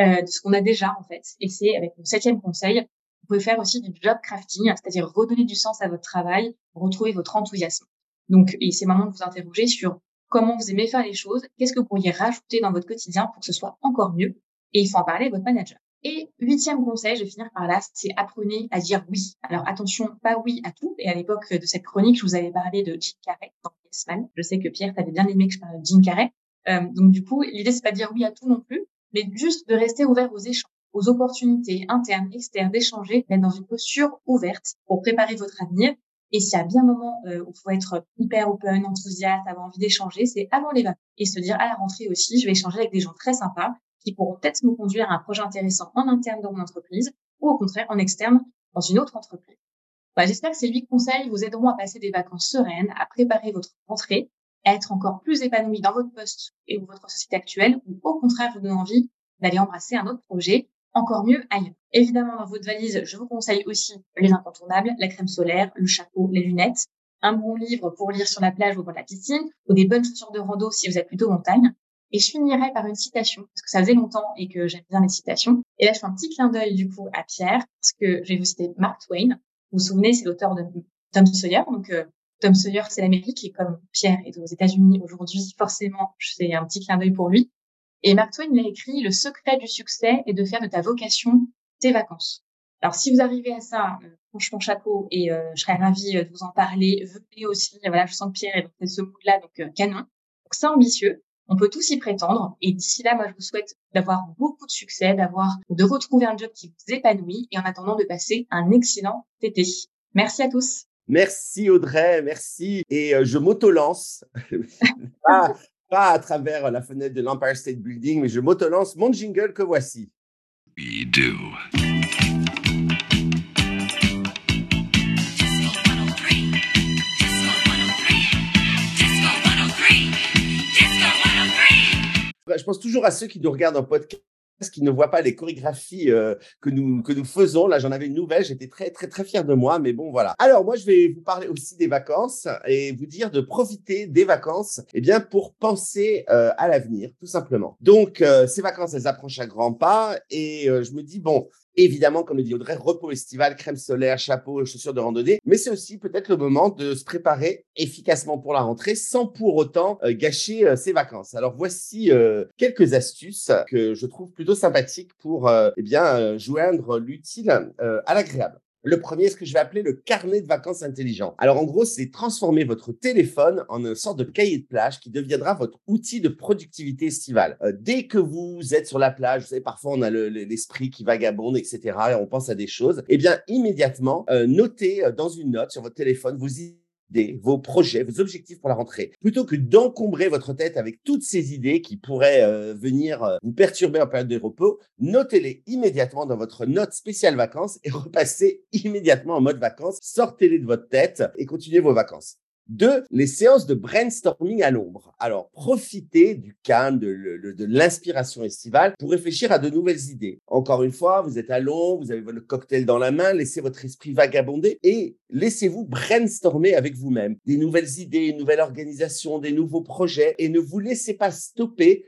euh, 0.00 0.22
de 0.22 0.26
ce 0.26 0.40
qu'on 0.40 0.52
a 0.52 0.60
déjà 0.60 0.94
en 0.98 1.04
fait. 1.04 1.22
Et 1.40 1.48
c'est 1.48 1.76
avec 1.76 1.96
mon 1.98 2.04
septième 2.04 2.40
conseil, 2.40 2.80
vous 2.80 3.28
pouvez 3.28 3.40
faire 3.40 3.58
aussi 3.58 3.80
du 3.80 3.92
job 4.00 4.18
crafting, 4.22 4.64
c'est-à-dire 4.66 5.10
redonner 5.14 5.44
du 5.44 5.54
sens 5.54 5.80
à 5.80 5.88
votre 5.88 6.02
travail, 6.02 6.56
retrouver 6.74 7.12
votre 7.12 7.36
enthousiasme. 7.36 7.86
Donc, 8.28 8.56
et 8.60 8.70
c'est 8.70 8.86
moment 8.86 9.06
de 9.06 9.10
vous 9.10 9.22
interroger 9.22 9.66
sur 9.66 9.98
comment 10.28 10.56
vous 10.56 10.70
aimez 10.70 10.86
faire 10.86 11.04
les 11.04 11.12
choses, 11.12 11.46
qu'est-ce 11.58 11.72
que 11.72 11.80
vous 11.80 11.86
pourriez 11.86 12.10
rajouter 12.10 12.60
dans 12.60 12.72
votre 12.72 12.86
quotidien 12.86 13.26
pour 13.26 13.40
que 13.40 13.46
ce 13.46 13.52
soit 13.52 13.78
encore 13.82 14.14
mieux? 14.14 14.40
Et 14.72 14.80
il 14.80 14.88
faut 14.88 14.98
en 14.98 15.04
parler 15.04 15.26
à 15.26 15.30
votre 15.30 15.44
manager. 15.44 15.78
Et 16.02 16.28
huitième 16.38 16.84
conseil, 16.84 17.16
je 17.16 17.24
vais 17.24 17.30
finir 17.30 17.50
par 17.54 17.66
là, 17.66 17.80
c'est 17.94 18.10
apprenez 18.16 18.68
à 18.70 18.78
dire 18.78 19.04
oui. 19.08 19.36
Alors 19.42 19.66
attention, 19.66 20.10
pas 20.22 20.38
oui 20.44 20.60
à 20.64 20.70
tout. 20.70 20.94
Et 20.98 21.08
à 21.08 21.14
l'époque 21.14 21.50
de 21.50 21.64
cette 21.64 21.82
chronique, 21.82 22.18
je 22.18 22.22
vous 22.22 22.34
avais 22.34 22.50
parlé 22.50 22.82
de 22.82 22.96
Jim 23.00 23.14
Carrey 23.24 23.52
dans 23.64 23.70
Yes 23.86 24.06
Je 24.36 24.42
sais 24.42 24.58
que 24.58 24.68
Pierre, 24.68 24.92
t'avais 24.94 25.12
bien 25.12 25.26
aimé 25.26 25.48
que 25.48 25.54
je 25.54 25.60
parle 25.60 25.80
de 25.80 25.84
Jim 25.84 26.02
Carrey. 26.02 26.30
Euh, 26.68 26.80
donc 26.92 27.10
du 27.10 27.24
coup, 27.24 27.42
l'idée 27.42 27.72
c'est 27.72 27.82
pas 27.82 27.90
de 27.90 27.96
dire 27.96 28.10
oui 28.12 28.24
à 28.24 28.32
tout 28.32 28.48
non 28.48 28.60
plus, 28.60 28.84
mais 29.14 29.24
juste 29.32 29.68
de 29.68 29.74
rester 29.74 30.04
ouvert 30.04 30.30
aux 30.32 30.38
échanges, 30.38 30.70
aux 30.92 31.08
opportunités 31.08 31.86
internes, 31.88 32.30
externes, 32.32 32.70
d'échanger, 32.70 33.24
d'être 33.28 33.40
dans 33.40 33.50
une 33.50 33.66
posture 33.66 34.20
ouverte 34.26 34.74
pour 34.86 35.00
préparer 35.00 35.36
votre 35.36 35.62
avenir. 35.62 35.94
Et 36.34 36.40
s'il 36.40 36.58
y 36.58 36.60
a 36.60 36.64
bien 36.64 36.82
un 36.82 36.86
moment 36.86 37.22
euh, 37.28 37.44
où 37.44 37.52
il 37.54 37.56
faut 37.56 37.70
être 37.70 38.04
hyper 38.18 38.50
open, 38.50 38.84
enthousiaste, 38.86 39.46
avoir 39.46 39.66
envie 39.66 39.78
d'échanger, 39.78 40.26
c'est 40.26 40.48
avant 40.50 40.72
les 40.72 40.82
vacances. 40.82 41.00
Et 41.16 41.26
se 41.26 41.38
dire 41.38 41.54
à 41.60 41.66
la 41.68 41.74
rentrée 41.74 42.08
aussi, 42.08 42.40
je 42.40 42.46
vais 42.46 42.50
échanger 42.50 42.80
avec 42.80 42.90
des 42.90 42.98
gens 42.98 43.12
très 43.12 43.34
sympas 43.34 43.72
qui 44.00 44.16
pourront 44.16 44.34
peut-être 44.34 44.64
me 44.64 44.74
conduire 44.74 45.08
à 45.08 45.14
un 45.14 45.18
projet 45.20 45.42
intéressant 45.42 45.92
en 45.94 46.08
interne 46.08 46.40
dans 46.42 46.52
mon 46.52 46.60
entreprise 46.60 47.12
ou 47.38 47.48
au 47.48 47.56
contraire 47.56 47.86
en 47.88 47.98
externe 47.98 48.40
dans 48.72 48.80
une 48.80 48.98
autre 48.98 49.16
entreprise. 49.16 49.56
Bah, 50.16 50.26
J'espère 50.26 50.50
que 50.50 50.56
ces 50.56 50.66
huit 50.66 50.88
conseils 50.88 51.28
vous 51.28 51.44
aideront 51.44 51.68
à 51.68 51.76
passer 51.76 52.00
des 52.00 52.10
vacances 52.10 52.48
sereines, 52.48 52.92
à 52.98 53.06
préparer 53.06 53.52
votre 53.52 53.68
rentrée, 53.86 54.28
à 54.64 54.74
être 54.74 54.90
encore 54.90 55.20
plus 55.20 55.40
épanoui 55.42 55.80
dans 55.80 55.92
votre 55.92 56.10
poste 56.10 56.52
et 56.66 56.78
ou 56.78 56.86
votre 56.86 57.08
société 57.08 57.36
actuelle, 57.36 57.80
ou 57.86 58.00
au 58.02 58.18
contraire 58.18 58.50
vous 58.54 58.60
donne 58.60 58.72
envie 58.72 59.08
d'aller 59.38 59.60
embrasser 59.60 59.94
un 59.94 60.06
autre 60.08 60.22
projet, 60.28 60.68
encore 60.94 61.24
mieux 61.24 61.44
ailleurs. 61.50 61.74
Évidemment, 61.92 62.36
dans 62.38 62.46
votre 62.46 62.64
valise, 62.64 63.02
je 63.04 63.16
vous 63.16 63.26
conseille 63.26 63.62
aussi 63.66 63.94
les 64.16 64.32
incontournables, 64.32 64.90
la 64.98 65.08
crème 65.08 65.28
solaire, 65.28 65.70
le 65.74 65.86
chapeau, 65.86 66.28
les 66.32 66.42
lunettes, 66.42 66.86
un 67.22 67.32
bon 67.32 67.54
livre 67.54 67.90
pour 67.90 68.10
lire 68.10 68.28
sur 68.28 68.40
la 68.40 68.52
plage 68.52 68.76
ou 68.76 68.82
dans 68.82 68.92
la 68.92 69.02
piscine, 69.02 69.48
ou 69.68 69.74
des 69.74 69.86
bonnes 69.86 70.04
chaussures 70.04 70.32
de 70.32 70.40
rando 70.40 70.70
si 70.70 70.88
vous 70.88 70.98
êtes 70.98 71.06
plutôt 71.06 71.30
montagne, 71.30 71.74
et 72.14 72.20
je 72.20 72.30
finirai 72.30 72.72
par 72.72 72.86
une 72.86 72.94
citation, 72.94 73.42
parce 73.42 73.62
que 73.62 73.70
ça 73.70 73.80
faisait 73.80 73.94
longtemps 73.94 74.34
et 74.36 74.48
que 74.48 74.68
j'aime 74.68 74.84
bien 74.88 75.00
les 75.00 75.08
citations. 75.08 75.62
Et 75.78 75.86
là, 75.86 75.92
je 75.92 75.98
fais 75.98 76.06
un 76.06 76.14
petit 76.14 76.28
clin 76.28 76.48
d'œil, 76.48 76.74
du 76.74 76.88
coup, 76.88 77.08
à 77.12 77.24
Pierre, 77.24 77.64
parce 77.80 77.92
que 77.98 78.22
je 78.22 78.32
vais 78.32 78.38
vous 78.38 78.44
citer 78.44 78.70
Mark 78.78 79.00
Twain. 79.04 79.30
Vous 79.72 79.78
vous 79.78 79.84
souvenez, 79.84 80.12
c'est 80.12 80.24
l'auteur 80.24 80.54
de 80.54 80.62
Tom 81.12 81.26
Sawyer. 81.26 81.62
Donc, 81.66 81.90
euh, 81.90 82.04
Tom 82.40 82.54
Sawyer, 82.54 82.82
c'est 82.88 83.00
l'Amérique, 83.02 83.44
et 83.44 83.50
comme 83.50 83.80
Pierre 83.90 84.18
est 84.26 84.38
aux 84.38 84.46
États-Unis 84.46 85.00
aujourd'hui, 85.02 85.40
forcément, 85.58 86.14
c'est 86.20 86.54
un 86.54 86.64
petit 86.64 86.86
clin 86.86 86.98
d'œil 86.98 87.10
pour 87.10 87.30
lui. 87.30 87.50
Et 88.06 88.14
Mark 88.14 88.34
Twain 88.34 88.48
l'a 88.52 88.68
écrit, 88.68 89.00
le 89.00 89.10
secret 89.10 89.56
du 89.56 89.66
succès 89.66 90.22
est 90.26 90.34
de 90.34 90.44
faire 90.44 90.60
de 90.60 90.66
ta 90.66 90.82
vocation 90.82 91.48
tes 91.80 91.90
vacances. 91.90 92.44
Alors, 92.82 92.94
si 92.94 93.10
vous 93.10 93.22
arrivez 93.22 93.54
à 93.54 93.60
ça, 93.60 93.98
euh, 94.04 94.08
franchement, 94.28 94.60
chapeau, 94.60 95.08
et 95.10 95.32
euh, 95.32 95.40
je 95.54 95.62
serais 95.62 95.76
ravie 95.76 96.12
de 96.12 96.28
vous 96.30 96.42
en 96.42 96.50
parler. 96.50 97.02
Venez 97.06 97.46
aussi, 97.46 97.80
voilà, 97.86 98.04
je 98.04 98.12
sens 98.12 98.28
que 98.28 98.38
Pierre 98.38 98.56
est 98.58 98.68
dans 98.78 98.86
ce 98.86 99.00
mood-là, 99.00 99.40
donc 99.40 99.74
canon. 99.74 99.96
Donc, 99.96 100.52
c'est 100.52 100.66
ambitieux. 100.66 101.24
On 101.48 101.56
peut 101.56 101.70
tous 101.70 101.88
y 101.90 101.96
prétendre. 101.96 102.58
Et 102.60 102.72
d'ici 102.72 103.02
là, 103.02 103.14
moi, 103.14 103.24
je 103.28 103.32
vous 103.32 103.40
souhaite 103.40 103.74
d'avoir 103.94 104.22
beaucoup 104.38 104.66
de 104.66 104.70
succès, 104.70 105.14
d'avoir, 105.14 105.56
de 105.70 105.84
retrouver 105.84 106.26
un 106.26 106.36
job 106.36 106.50
qui 106.54 106.68
vous 106.68 106.94
épanouit 106.94 107.48
et 107.52 107.58
en 107.58 107.62
attendant 107.62 107.96
de 107.96 108.04
passer 108.04 108.46
un 108.50 108.70
excellent 108.70 109.26
été. 109.40 109.64
Merci 110.12 110.42
à 110.42 110.50
tous. 110.50 110.84
Merci 111.06 111.70
Audrey, 111.70 112.22
merci. 112.22 112.82
Et 112.90 113.14
euh, 113.14 113.24
je 113.24 113.38
m'auto-lance, 113.38 114.24
pas, 115.22 115.54
pas, 115.94 116.10
à 116.10 116.18
travers 116.18 116.72
la 116.72 116.82
fenêtre 116.82 117.14
de 117.14 117.22
l'Empire 117.22 117.56
State 117.56 117.78
Building, 117.78 118.22
mais 118.22 118.28
je 118.28 118.40
m'auto-lance 118.40 118.96
mon 118.96 119.12
jingle 119.12 119.52
que 119.52 119.62
voici. 119.62 120.10
We 120.76 121.06
do. 121.06 121.36
Bah, 132.44 132.56
je 132.58 132.64
pense 132.64 132.80
toujours 132.80 133.04
à 133.04 133.12
ceux 133.12 133.28
qui 133.28 133.38
nous 133.38 133.52
regardent 133.52 133.76
en 133.76 133.84
podcast 133.84 134.20
qui 134.70 134.82
ne 134.82 134.90
voient 134.90 135.10
pas 135.10 135.20
les 135.20 135.34
chorégraphies 135.34 136.10
euh, 136.10 136.34
que 136.60 136.70
nous 136.70 137.02
que 137.02 137.12
nous 137.12 137.24
faisons. 137.24 137.66
Là, 137.66 137.78
j'en 137.78 137.92
avais 137.92 138.06
une 138.06 138.14
nouvelle. 138.14 138.44
J'étais 138.44 138.68
très 138.68 138.90
très 138.90 139.08
très 139.08 139.24
fier 139.24 139.44
de 139.44 139.54
moi, 139.54 139.78
mais 139.78 139.92
bon 139.92 140.10
voilà. 140.10 140.34
Alors 140.38 140.64
moi, 140.64 140.76
je 140.76 140.84
vais 140.84 141.08
vous 141.08 141.22
parler 141.22 141.48
aussi 141.48 141.76
des 141.76 141.86
vacances 141.86 142.48
et 142.66 142.92
vous 142.92 143.06
dire 143.06 143.30
de 143.30 143.40
profiter 143.40 144.06
des 144.06 144.24
vacances, 144.24 144.80
eh 144.92 145.00
bien 145.00 145.20
pour 145.20 145.54
penser 145.54 146.24
euh, 146.30 146.50
à 146.56 146.68
l'avenir, 146.68 147.10
tout 147.18 147.26
simplement. 147.26 147.76
Donc 147.80 148.20
euh, 148.20 148.46
ces 148.46 148.62
vacances, 148.62 148.94
elles 148.94 149.06
approchent 149.06 149.38
à 149.38 149.46
grands 149.46 149.72
pas 149.72 150.18
et 150.30 150.66
je 150.66 150.92
me 150.92 151.02
dis 151.02 151.20
bon, 151.20 151.48
Évidemment, 151.76 152.22
comme 152.22 152.36
le 152.36 152.42
dit 152.42 152.54
Audrey, 152.54 152.74
repos 152.74 153.10
estival, 153.10 153.56
crème 153.56 153.76
solaire, 153.76 154.18
chapeau, 154.18 154.64
chaussures 154.64 154.94
de 154.94 155.00
randonnée, 155.00 155.40
mais 155.44 155.56
c'est 155.56 155.70
aussi 155.70 155.98
peut-être 155.98 156.28
le 156.28 156.36
moment 156.36 156.68
de 156.68 156.94
se 156.94 157.04
préparer 157.04 157.66
efficacement 157.76 158.38
pour 158.38 158.52
la 158.52 158.60
rentrée 158.60 158.94
sans 158.94 159.26
pour 159.26 159.56
autant 159.56 159.98
euh, 160.04 160.12
gâcher 160.14 160.66
euh, 160.66 160.76
ses 160.76 160.92
vacances. 160.92 161.34
Alors 161.34 161.54
voici 161.56 162.12
euh, 162.12 162.44
quelques 162.56 162.94
astuces 162.94 163.50
que 163.68 163.94
je 163.94 164.06
trouve 164.06 164.30
plutôt 164.30 164.54
sympathiques 164.54 165.14
pour 165.18 165.50
eh 165.76 165.82
bien 165.82 166.38
joindre 166.38 166.98
l'utile 166.98 167.50
à 167.50 168.14
l'agréable. 168.14 168.60
Le 168.86 169.00
premier, 169.00 169.30
ce 169.30 169.36
que 169.36 169.46
je 169.46 169.54
vais 169.54 169.58
appeler 169.58 169.82
le 169.82 169.94
carnet 169.94 170.42
de 170.42 170.46
vacances 170.46 170.82
intelligent. 170.82 171.34
Alors 171.38 171.58
en 171.58 171.64
gros, 171.64 171.86
c'est 171.86 172.10
transformer 172.10 172.64
votre 172.64 172.92
téléphone 172.92 173.64
en 173.70 173.82
une 173.84 173.94
sorte 173.94 174.18
de 174.18 174.24
cahier 174.24 174.58
de 174.58 174.66
plage 174.66 175.00
qui 175.00 175.10
deviendra 175.10 175.54
votre 175.54 175.78
outil 175.86 176.20
de 176.20 176.28
productivité 176.28 177.06
estivale. 177.06 177.56
Euh, 177.62 177.72
dès 177.78 178.06
que 178.06 178.18
vous 178.18 178.74
êtes 178.74 178.86
sur 178.86 178.98
la 178.98 179.10
plage, 179.10 179.42
vous 179.42 179.48
savez, 179.48 179.62
parfois 179.62 179.92
on 179.94 180.02
a 180.02 180.10
l'esprit 180.10 180.90
qui 180.90 181.02
vagabonde, 181.02 181.56
etc. 181.56 181.80
Et 182.10 182.14
on 182.14 182.26
pense 182.26 182.50
à 182.50 182.54
des 182.54 182.66
choses. 182.66 183.02
Eh 183.08 183.16
bien, 183.16 183.40
immédiatement, 183.48 184.26
euh, 184.28 184.46
notez 184.46 185.02
euh, 185.02 185.12
dans 185.12 185.30
une 185.30 185.52
note 185.52 185.70
sur 185.70 185.80
votre 185.80 185.94
téléphone 185.94 186.36
vos 186.36 186.46
idées, 187.10 187.38
vos 187.42 187.58
projets, 187.58 188.02
vos 188.02 188.20
objectifs 188.20 188.60
pour 188.60 188.68
la 188.68 188.74
rentrée. 188.74 189.12
Plutôt 189.20 189.44
que 189.44 189.56
d'encombrer 189.56 190.28
votre 190.28 190.52
tête 190.52 190.76
avec 190.76 191.02
toutes 191.04 191.22
ces 191.22 191.54
idées 191.54 191.80
qui 191.80 191.96
pourraient 191.96 192.42
euh, 192.42 192.74
venir 192.74 193.22
euh, 193.22 193.36
vous 193.42 193.52
perturber 193.52 194.00
en 194.00 194.06
période 194.06 194.28
de 194.28 194.38
repos, 194.38 194.80
notez-les 194.98 195.62
immédiatement 195.66 196.26
dans 196.26 196.36
votre 196.36 196.66
note 196.66 196.92
spéciale 196.92 197.36
vacances 197.36 197.78
et 197.84 197.90
repassez 197.90 198.64
immédiatement 198.72 199.36
en 199.36 199.40
mode 199.40 199.58
vacances. 199.58 199.98
Sortez-les 200.02 200.58
de 200.58 200.66
votre 200.66 200.88
tête 200.88 201.22
et 201.36 201.46
continuez 201.46 201.80
vos 201.80 201.94
vacances. 201.94 202.36
Deux, 202.68 203.04
les 203.10 203.26
séances 203.26 203.66
de 203.66 203.74
brainstorming 203.74 204.62
à 204.62 204.70
l'ombre. 204.70 205.14
Alors, 205.18 205.50
profitez 205.50 206.34
du 206.34 206.56
calme, 206.62 206.98
de, 206.98 207.64
l'inspiration 207.66 208.42
estivale 208.42 208.94
pour 208.98 209.10
réfléchir 209.10 209.52
à 209.52 209.58
de 209.58 209.68
nouvelles 209.68 210.10
idées. 210.10 210.40
Encore 210.46 210.82
une 210.82 210.92
fois, 210.92 211.20
vous 211.20 211.38
êtes 211.38 211.50
à 211.50 211.60
l'ombre, 211.60 212.04
vous 212.04 212.12
avez 212.12 212.22
votre 212.22 212.46
cocktail 212.46 212.86
dans 212.86 212.98
la 212.98 213.10
main, 213.10 213.34
laissez 213.34 213.60
votre 213.60 213.84
esprit 213.84 214.12
vagabonder 214.12 214.78
et 214.82 215.16
laissez-vous 215.28 215.84
brainstormer 215.84 216.74
avec 216.74 216.94
vous-même 216.94 217.36
des 217.44 217.58
nouvelles 217.58 217.98
idées, 217.98 218.28
une 218.28 218.38
nouvelle 218.38 218.60
organisation, 218.60 219.38
des 219.38 219.52
nouveaux 219.52 219.82
projets 219.82 220.34
et 220.38 220.48
ne 220.48 220.58
vous 220.58 220.78
laissez 220.78 221.14
pas 221.14 221.30
stopper 221.30 222.06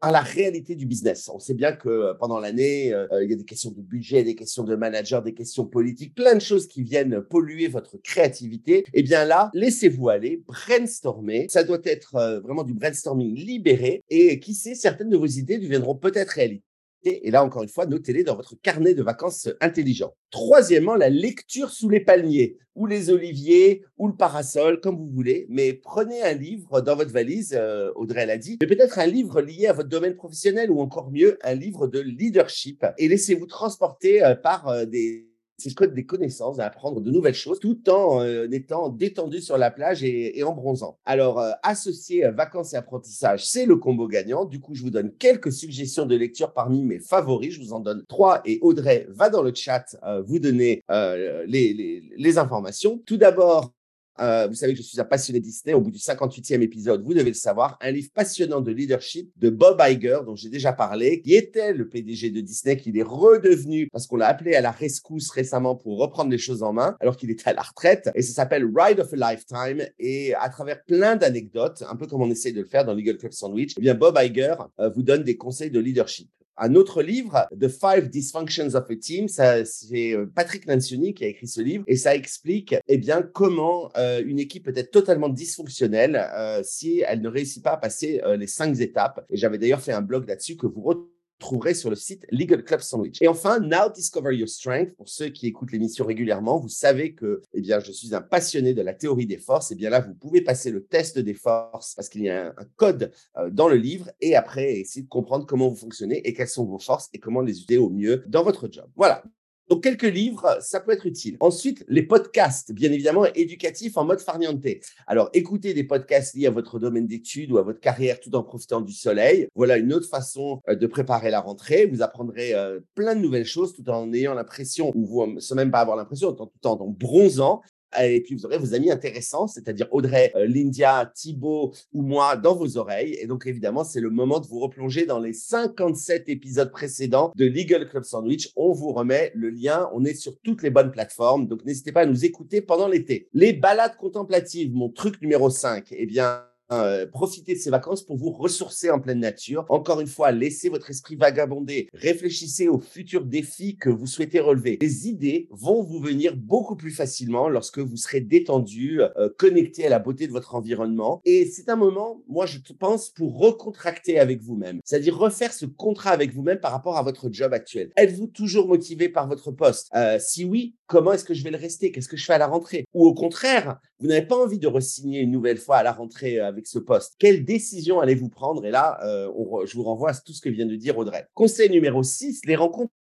à 0.00 0.10
la 0.10 0.20
réalité 0.20 0.74
du 0.74 0.86
business. 0.86 1.30
On 1.32 1.38
sait 1.38 1.54
bien 1.54 1.72
que 1.72 1.88
euh, 1.88 2.14
pendant 2.14 2.38
l'année, 2.38 2.92
euh, 2.92 3.06
il 3.22 3.30
y 3.30 3.32
a 3.32 3.36
des 3.36 3.44
questions 3.44 3.70
de 3.70 3.80
budget, 3.80 4.22
des 4.22 4.34
questions 4.34 4.62
de 4.62 4.76
manager, 4.76 5.22
des 5.22 5.34
questions 5.34 5.64
politiques, 5.64 6.14
plein 6.14 6.34
de 6.34 6.40
choses 6.40 6.68
qui 6.68 6.82
viennent 6.82 7.22
polluer 7.22 7.68
votre 7.68 7.96
créativité. 7.98 8.84
Eh 8.92 9.02
bien 9.02 9.24
là, 9.24 9.50
laissez-vous 9.54 10.08
aller, 10.08 10.42
brainstormer. 10.46 11.46
Ça 11.48 11.64
doit 11.64 11.80
être 11.84 12.16
euh, 12.16 12.40
vraiment 12.40 12.64
du 12.64 12.74
brainstorming 12.74 13.34
libéré 13.34 14.02
et 14.10 14.40
qui 14.40 14.54
sait, 14.54 14.74
certaines 14.74 15.08
de 15.10 15.16
vos 15.16 15.26
idées 15.26 15.58
deviendront 15.58 15.94
peut-être 15.94 16.30
réalité. 16.30 16.64
Et 17.04 17.30
là, 17.30 17.44
encore 17.44 17.62
une 17.62 17.68
fois, 17.68 17.86
notez-les 17.86 18.24
dans 18.24 18.36
votre 18.36 18.54
carnet 18.60 18.94
de 18.94 19.02
vacances 19.02 19.48
intelligent. 19.60 20.14
Troisièmement, 20.30 20.94
la 20.94 21.10
lecture 21.10 21.70
sous 21.70 21.88
les 21.88 22.00
palmiers, 22.00 22.56
ou 22.74 22.86
les 22.86 23.10
oliviers, 23.10 23.84
ou 23.98 24.08
le 24.08 24.16
parasol, 24.16 24.80
comme 24.80 24.96
vous 24.96 25.10
voulez. 25.10 25.46
Mais 25.48 25.72
prenez 25.72 26.22
un 26.22 26.34
livre 26.34 26.80
dans 26.80 26.96
votre 26.96 27.12
valise, 27.12 27.54
euh, 27.56 27.92
Audrey 27.94 28.26
l'a 28.26 28.38
dit, 28.38 28.58
mais 28.60 28.66
peut-être 28.66 28.98
un 28.98 29.06
livre 29.06 29.40
lié 29.40 29.66
à 29.66 29.72
votre 29.72 29.88
domaine 29.88 30.16
professionnel, 30.16 30.70
ou 30.70 30.80
encore 30.80 31.10
mieux, 31.10 31.38
un 31.42 31.54
livre 31.54 31.86
de 31.86 32.00
leadership. 32.00 32.84
Et 32.98 33.08
laissez-vous 33.08 33.46
transporter 33.46 34.24
euh, 34.24 34.34
par 34.34 34.68
euh, 34.68 34.84
des 34.86 35.26
c'est 35.56 35.94
des 35.94 36.04
connaissances, 36.04 36.56
d'apprendre 36.56 37.00
de 37.00 37.10
nouvelles 37.10 37.34
choses, 37.34 37.60
tout 37.60 37.88
en 37.88 38.22
euh, 38.22 38.48
étant 38.50 38.88
détendu 38.88 39.40
sur 39.40 39.56
la 39.56 39.70
plage 39.70 40.02
et, 40.02 40.42
en 40.42 40.52
bronzant. 40.52 40.98
Alors, 41.04 41.40
euh, 41.40 41.52
associer 41.62 42.24
euh, 42.24 42.32
vacances 42.32 42.74
et 42.74 42.76
apprentissage, 42.76 43.46
c'est 43.46 43.66
le 43.66 43.76
combo 43.76 44.08
gagnant. 44.08 44.44
Du 44.44 44.60
coup, 44.60 44.74
je 44.74 44.82
vous 44.82 44.90
donne 44.90 45.12
quelques 45.12 45.52
suggestions 45.52 46.06
de 46.06 46.16
lecture 46.16 46.52
parmi 46.52 46.82
mes 46.82 46.98
favoris. 46.98 47.54
Je 47.54 47.60
vous 47.60 47.72
en 47.72 47.80
donne 47.80 48.04
trois 48.08 48.42
et 48.44 48.58
Audrey 48.62 49.06
va 49.10 49.30
dans 49.30 49.42
le 49.42 49.54
chat 49.54 49.96
vous 50.26 50.38
donner 50.38 50.82
les 50.88 52.38
informations. 52.38 53.00
Tout 53.06 53.16
d'abord, 53.16 53.72
euh, 54.20 54.46
vous 54.46 54.54
savez 54.54 54.72
que 54.72 54.78
je 54.78 54.82
suis 54.82 55.00
un 55.00 55.04
passionné 55.04 55.40
Disney. 55.40 55.74
Au 55.74 55.80
bout 55.80 55.90
du 55.90 55.98
58e 55.98 56.60
épisode, 56.62 57.02
vous 57.04 57.14
devez 57.14 57.30
le 57.30 57.34
savoir, 57.34 57.76
un 57.80 57.90
livre 57.90 58.10
passionnant 58.14 58.60
de 58.60 58.70
leadership 58.70 59.30
de 59.36 59.50
Bob 59.50 59.80
Iger, 59.80 60.20
dont 60.24 60.36
j'ai 60.36 60.48
déjà 60.48 60.72
parlé, 60.72 61.20
qui 61.22 61.34
était 61.34 61.72
le 61.72 61.88
PDG 61.88 62.30
de 62.30 62.40
Disney, 62.40 62.76
qu'il 62.76 62.96
est 62.98 63.02
redevenu 63.02 63.88
parce 63.92 64.06
qu'on 64.06 64.16
l'a 64.16 64.28
appelé 64.28 64.54
à 64.54 64.60
la 64.60 64.70
rescousse 64.70 65.30
récemment 65.30 65.74
pour 65.74 65.98
reprendre 65.98 66.30
les 66.30 66.38
choses 66.38 66.62
en 66.62 66.72
main, 66.72 66.96
alors 67.00 67.16
qu'il 67.16 67.30
était 67.30 67.48
à 67.48 67.54
la 67.54 67.62
retraite. 67.62 68.10
Et 68.14 68.22
ça 68.22 68.32
s'appelle 68.32 68.70
Ride 68.74 69.00
of 69.00 69.12
a 69.12 69.32
Lifetime. 69.32 69.86
Et 69.98 70.34
à 70.34 70.48
travers 70.48 70.84
plein 70.84 71.16
d'anecdotes, 71.16 71.82
un 71.88 71.96
peu 71.96 72.06
comme 72.06 72.22
on 72.22 72.30
essaye 72.30 72.52
de 72.52 72.60
le 72.60 72.66
faire 72.66 72.84
dans 72.84 72.94
Legal 72.94 73.16
Club 73.16 73.32
Sandwich, 73.32 73.74
eh 73.76 73.80
bien 73.80 73.94
Bob 73.94 74.18
Iger 74.20 74.54
euh, 74.80 74.90
vous 74.90 75.02
donne 75.02 75.24
des 75.24 75.36
conseils 75.36 75.70
de 75.70 75.80
leadership 75.80 76.28
un 76.56 76.74
autre 76.74 77.02
livre, 77.02 77.46
The 77.58 77.68
Five 77.68 78.08
Dysfunctions 78.10 78.74
of 78.74 78.90
a 78.90 78.96
Team. 78.96 79.28
Ça, 79.28 79.64
c'est 79.64 80.12
euh, 80.12 80.26
Patrick 80.26 80.66
Nancioni 80.66 81.14
qui 81.14 81.24
a 81.24 81.28
écrit 81.28 81.48
ce 81.48 81.60
livre 81.60 81.84
et 81.86 81.96
ça 81.96 82.14
explique, 82.14 82.74
eh 82.88 82.98
bien, 82.98 83.22
comment 83.22 83.90
euh, 83.96 84.22
une 84.24 84.38
équipe 84.38 84.64
peut 84.64 84.72
être 84.76 84.90
totalement 84.90 85.28
dysfonctionnelle 85.28 86.16
euh, 86.34 86.62
si 86.62 87.02
elle 87.06 87.20
ne 87.20 87.28
réussit 87.28 87.62
pas 87.62 87.72
à 87.72 87.76
passer 87.76 88.20
les 88.38 88.46
cinq 88.46 88.80
étapes. 88.80 89.24
Et 89.30 89.36
j'avais 89.36 89.58
d'ailleurs 89.58 89.80
fait 89.80 89.92
un 89.92 90.02
blog 90.02 90.28
là-dessus 90.28 90.56
que 90.56 90.66
vous 90.66 90.82
retrouvez 90.82 91.13
trouverez 91.38 91.74
sur 91.74 91.90
le 91.90 91.96
site 91.96 92.26
Legal 92.30 92.64
Club 92.64 92.80
Sandwich. 92.80 93.20
Et 93.20 93.28
enfin, 93.28 93.60
Now 93.60 93.90
Discover 93.94 94.34
Your 94.34 94.48
Strength. 94.48 94.94
Pour 94.96 95.08
ceux 95.08 95.28
qui 95.28 95.46
écoutent 95.46 95.72
l'émission 95.72 96.04
régulièrement, 96.04 96.58
vous 96.58 96.68
savez 96.68 97.14
que, 97.14 97.42
eh 97.52 97.60
bien, 97.60 97.80
je 97.80 97.92
suis 97.92 98.14
un 98.14 98.20
passionné 98.20 98.74
de 98.74 98.82
la 98.82 98.94
théorie 98.94 99.26
des 99.26 99.38
forces. 99.38 99.70
Et 99.70 99.74
eh 99.74 99.76
bien 99.76 99.90
là, 99.90 100.00
vous 100.00 100.14
pouvez 100.14 100.40
passer 100.40 100.70
le 100.70 100.84
test 100.84 101.18
des 101.18 101.34
forces 101.34 101.94
parce 101.94 102.08
qu'il 102.08 102.22
y 102.22 102.30
a 102.30 102.48
un, 102.48 102.64
code 102.76 103.12
euh, 103.36 103.50
dans 103.50 103.68
le 103.68 103.76
livre 103.76 104.10
et 104.20 104.34
après 104.34 104.80
essayer 104.80 105.02
de 105.02 105.08
comprendre 105.08 105.46
comment 105.46 105.68
vous 105.68 105.76
fonctionnez 105.76 106.26
et 106.26 106.32
quelles 106.34 106.48
sont 106.48 106.64
vos 106.64 106.78
forces 106.78 107.08
et 107.12 107.18
comment 107.18 107.40
les 107.40 107.60
utiliser 107.60 107.78
au 107.78 107.90
mieux 107.90 108.24
dans 108.26 108.42
votre 108.42 108.68
job. 108.70 108.88
Voilà. 108.96 109.22
Donc, 109.68 109.82
quelques 109.82 110.02
livres, 110.02 110.58
ça 110.60 110.80
peut 110.80 110.92
être 110.92 111.06
utile. 111.06 111.36
Ensuite, 111.40 111.84
les 111.88 112.02
podcasts, 112.02 112.72
bien 112.72 112.92
évidemment, 112.92 113.24
éducatifs 113.34 113.96
en 113.96 114.04
mode 114.04 114.20
farniente. 114.20 114.54
Alors, 115.06 115.30
écoutez 115.32 115.74
des 115.74 115.84
podcasts 115.84 116.34
liés 116.34 116.46
à 116.46 116.50
votre 116.50 116.78
domaine 116.78 117.06
d'études 117.06 117.50
ou 117.50 117.58
à 117.58 117.62
votre 117.62 117.80
carrière 117.80 118.20
tout 118.20 118.34
en 118.34 118.42
profitant 118.42 118.80
du 118.80 118.92
soleil. 118.92 119.48
Voilà 119.54 119.76
une 119.76 119.92
autre 119.92 120.08
façon 120.08 120.60
euh, 120.68 120.74
de 120.74 120.86
préparer 120.86 121.30
la 121.30 121.40
rentrée. 121.40 121.86
Vous 121.86 122.02
apprendrez 122.02 122.54
euh, 122.54 122.80
plein 122.94 123.14
de 123.14 123.20
nouvelles 123.20 123.44
choses 123.44 123.74
tout 123.74 123.88
en 123.88 124.12
ayant 124.12 124.34
l'impression, 124.34 124.92
ou 124.94 125.06
vous, 125.06 125.40
sans 125.40 125.54
même 125.54 125.70
pas 125.70 125.80
avoir 125.80 125.96
l'impression, 125.96 126.32
tout 126.32 126.66
en 126.66 126.76
bronzant, 126.88 127.62
et 128.02 128.20
puis 128.20 128.34
vous 128.34 128.46
aurez 128.46 128.58
vos 128.58 128.74
amis 128.74 128.90
intéressants, 128.90 129.46
c'est-à-dire 129.46 129.88
Audrey, 129.92 130.32
euh, 130.34 130.46
Lindia, 130.46 131.10
Thibaut 131.14 131.72
ou 131.92 132.02
moi 132.02 132.36
dans 132.36 132.54
vos 132.54 132.76
oreilles. 132.76 133.16
Et 133.20 133.26
donc 133.26 133.46
évidemment, 133.46 133.84
c'est 133.84 134.00
le 134.00 134.10
moment 134.10 134.40
de 134.40 134.46
vous 134.46 134.60
replonger 134.60 135.06
dans 135.06 135.18
les 135.18 135.32
57 135.32 136.28
épisodes 136.28 136.70
précédents 136.70 137.32
de 137.36 137.46
Legal 137.46 137.88
Club 137.88 138.04
Sandwich. 138.04 138.52
On 138.56 138.72
vous 138.72 138.92
remet 138.92 139.32
le 139.34 139.50
lien, 139.50 139.88
on 139.92 140.04
est 140.04 140.14
sur 140.14 140.38
toutes 140.40 140.62
les 140.62 140.70
bonnes 140.70 140.90
plateformes, 140.90 141.46
donc 141.46 141.64
n'hésitez 141.64 141.92
pas 141.92 142.02
à 142.02 142.06
nous 142.06 142.24
écouter 142.24 142.60
pendant 142.60 142.88
l'été. 142.88 143.28
Les 143.32 143.52
balades 143.52 143.96
contemplatives, 143.96 144.72
mon 144.72 144.88
truc 144.88 145.20
numéro 145.20 145.50
5, 145.50 145.88
eh 145.90 146.06
bien 146.06 146.42
euh, 146.72 147.06
profitez 147.06 147.54
de 147.54 147.58
ces 147.58 147.70
vacances 147.70 148.02
pour 148.02 148.16
vous 148.16 148.30
ressourcer 148.30 148.90
en 148.90 149.00
pleine 149.00 149.20
nature. 149.20 149.64
Encore 149.68 150.00
une 150.00 150.06
fois, 150.06 150.32
laissez 150.32 150.68
votre 150.68 150.90
esprit 150.90 151.16
vagabonder. 151.16 151.88
Réfléchissez 151.92 152.68
aux 152.68 152.78
futurs 152.78 153.24
défis 153.24 153.76
que 153.76 153.90
vous 153.90 154.06
souhaitez 154.06 154.40
relever. 154.40 154.78
Les 154.80 155.08
idées 155.08 155.48
vont 155.50 155.82
vous 155.82 156.00
venir 156.00 156.36
beaucoup 156.36 156.76
plus 156.76 156.90
facilement 156.90 157.48
lorsque 157.48 157.78
vous 157.78 157.96
serez 157.96 158.20
détendu, 158.20 159.00
euh, 159.02 159.28
connecté 159.38 159.86
à 159.86 159.90
la 159.90 159.98
beauté 159.98 160.26
de 160.26 160.32
votre 160.32 160.54
environnement. 160.54 161.20
Et 161.24 161.46
c'est 161.46 161.68
un 161.68 161.76
moment, 161.76 162.22
moi, 162.28 162.46
je 162.46 162.58
pense, 162.78 163.10
pour 163.10 163.38
recontracter 163.38 164.18
avec 164.18 164.40
vous-même. 164.40 164.80
C'est-à-dire 164.84 165.16
refaire 165.16 165.52
ce 165.52 165.66
contrat 165.66 166.10
avec 166.10 166.32
vous-même 166.32 166.60
par 166.60 166.72
rapport 166.72 166.96
à 166.96 167.02
votre 167.02 167.28
job 167.30 167.52
actuel. 167.52 167.90
Êtes-vous 167.96 168.26
toujours 168.28 168.68
motivé 168.68 169.08
par 169.08 169.28
votre 169.28 169.50
poste? 169.50 169.88
Euh, 169.94 170.18
Si 170.18 170.44
oui, 170.44 170.74
comment 170.86 171.12
est-ce 171.12 171.24
que 171.24 171.34
je 171.34 171.44
vais 171.44 171.50
le 171.50 171.56
rester? 171.56 171.92
Qu'est-ce 171.92 172.08
que 172.08 172.16
je 172.16 172.24
fais 172.24 172.32
à 172.32 172.38
la 172.38 172.46
rentrée? 172.46 172.84
Ou 172.94 173.06
au 173.06 173.14
contraire, 173.14 173.78
vous 174.00 174.06
n'avez 174.06 174.26
pas 174.26 174.36
envie 174.36 174.58
de 174.58 174.66
re-signer 174.66 175.20
une 175.20 175.30
nouvelle 175.30 175.58
fois 175.58 175.76
à 175.76 175.82
la 175.82 175.92
rentrée 175.92 176.38
ce 176.64 176.78
poste. 176.78 177.14
Quelle 177.18 177.44
décision 177.44 178.00
allez-vous 178.00 178.28
prendre? 178.28 178.64
Et 178.64 178.70
là, 178.70 178.98
euh, 179.04 179.30
je 179.66 179.74
vous 179.76 179.82
renvoie 179.82 180.10
à 180.10 180.14
tout 180.14 180.32
ce 180.32 180.40
que 180.40 180.48
vient 180.48 180.66
de 180.66 180.76
dire 180.76 180.98
Audrey. 180.98 181.26
Conseil 181.34 181.70
numéro 181.70 182.02
6, 182.02 182.42
les 182.46 182.56
rencontres 182.56 182.92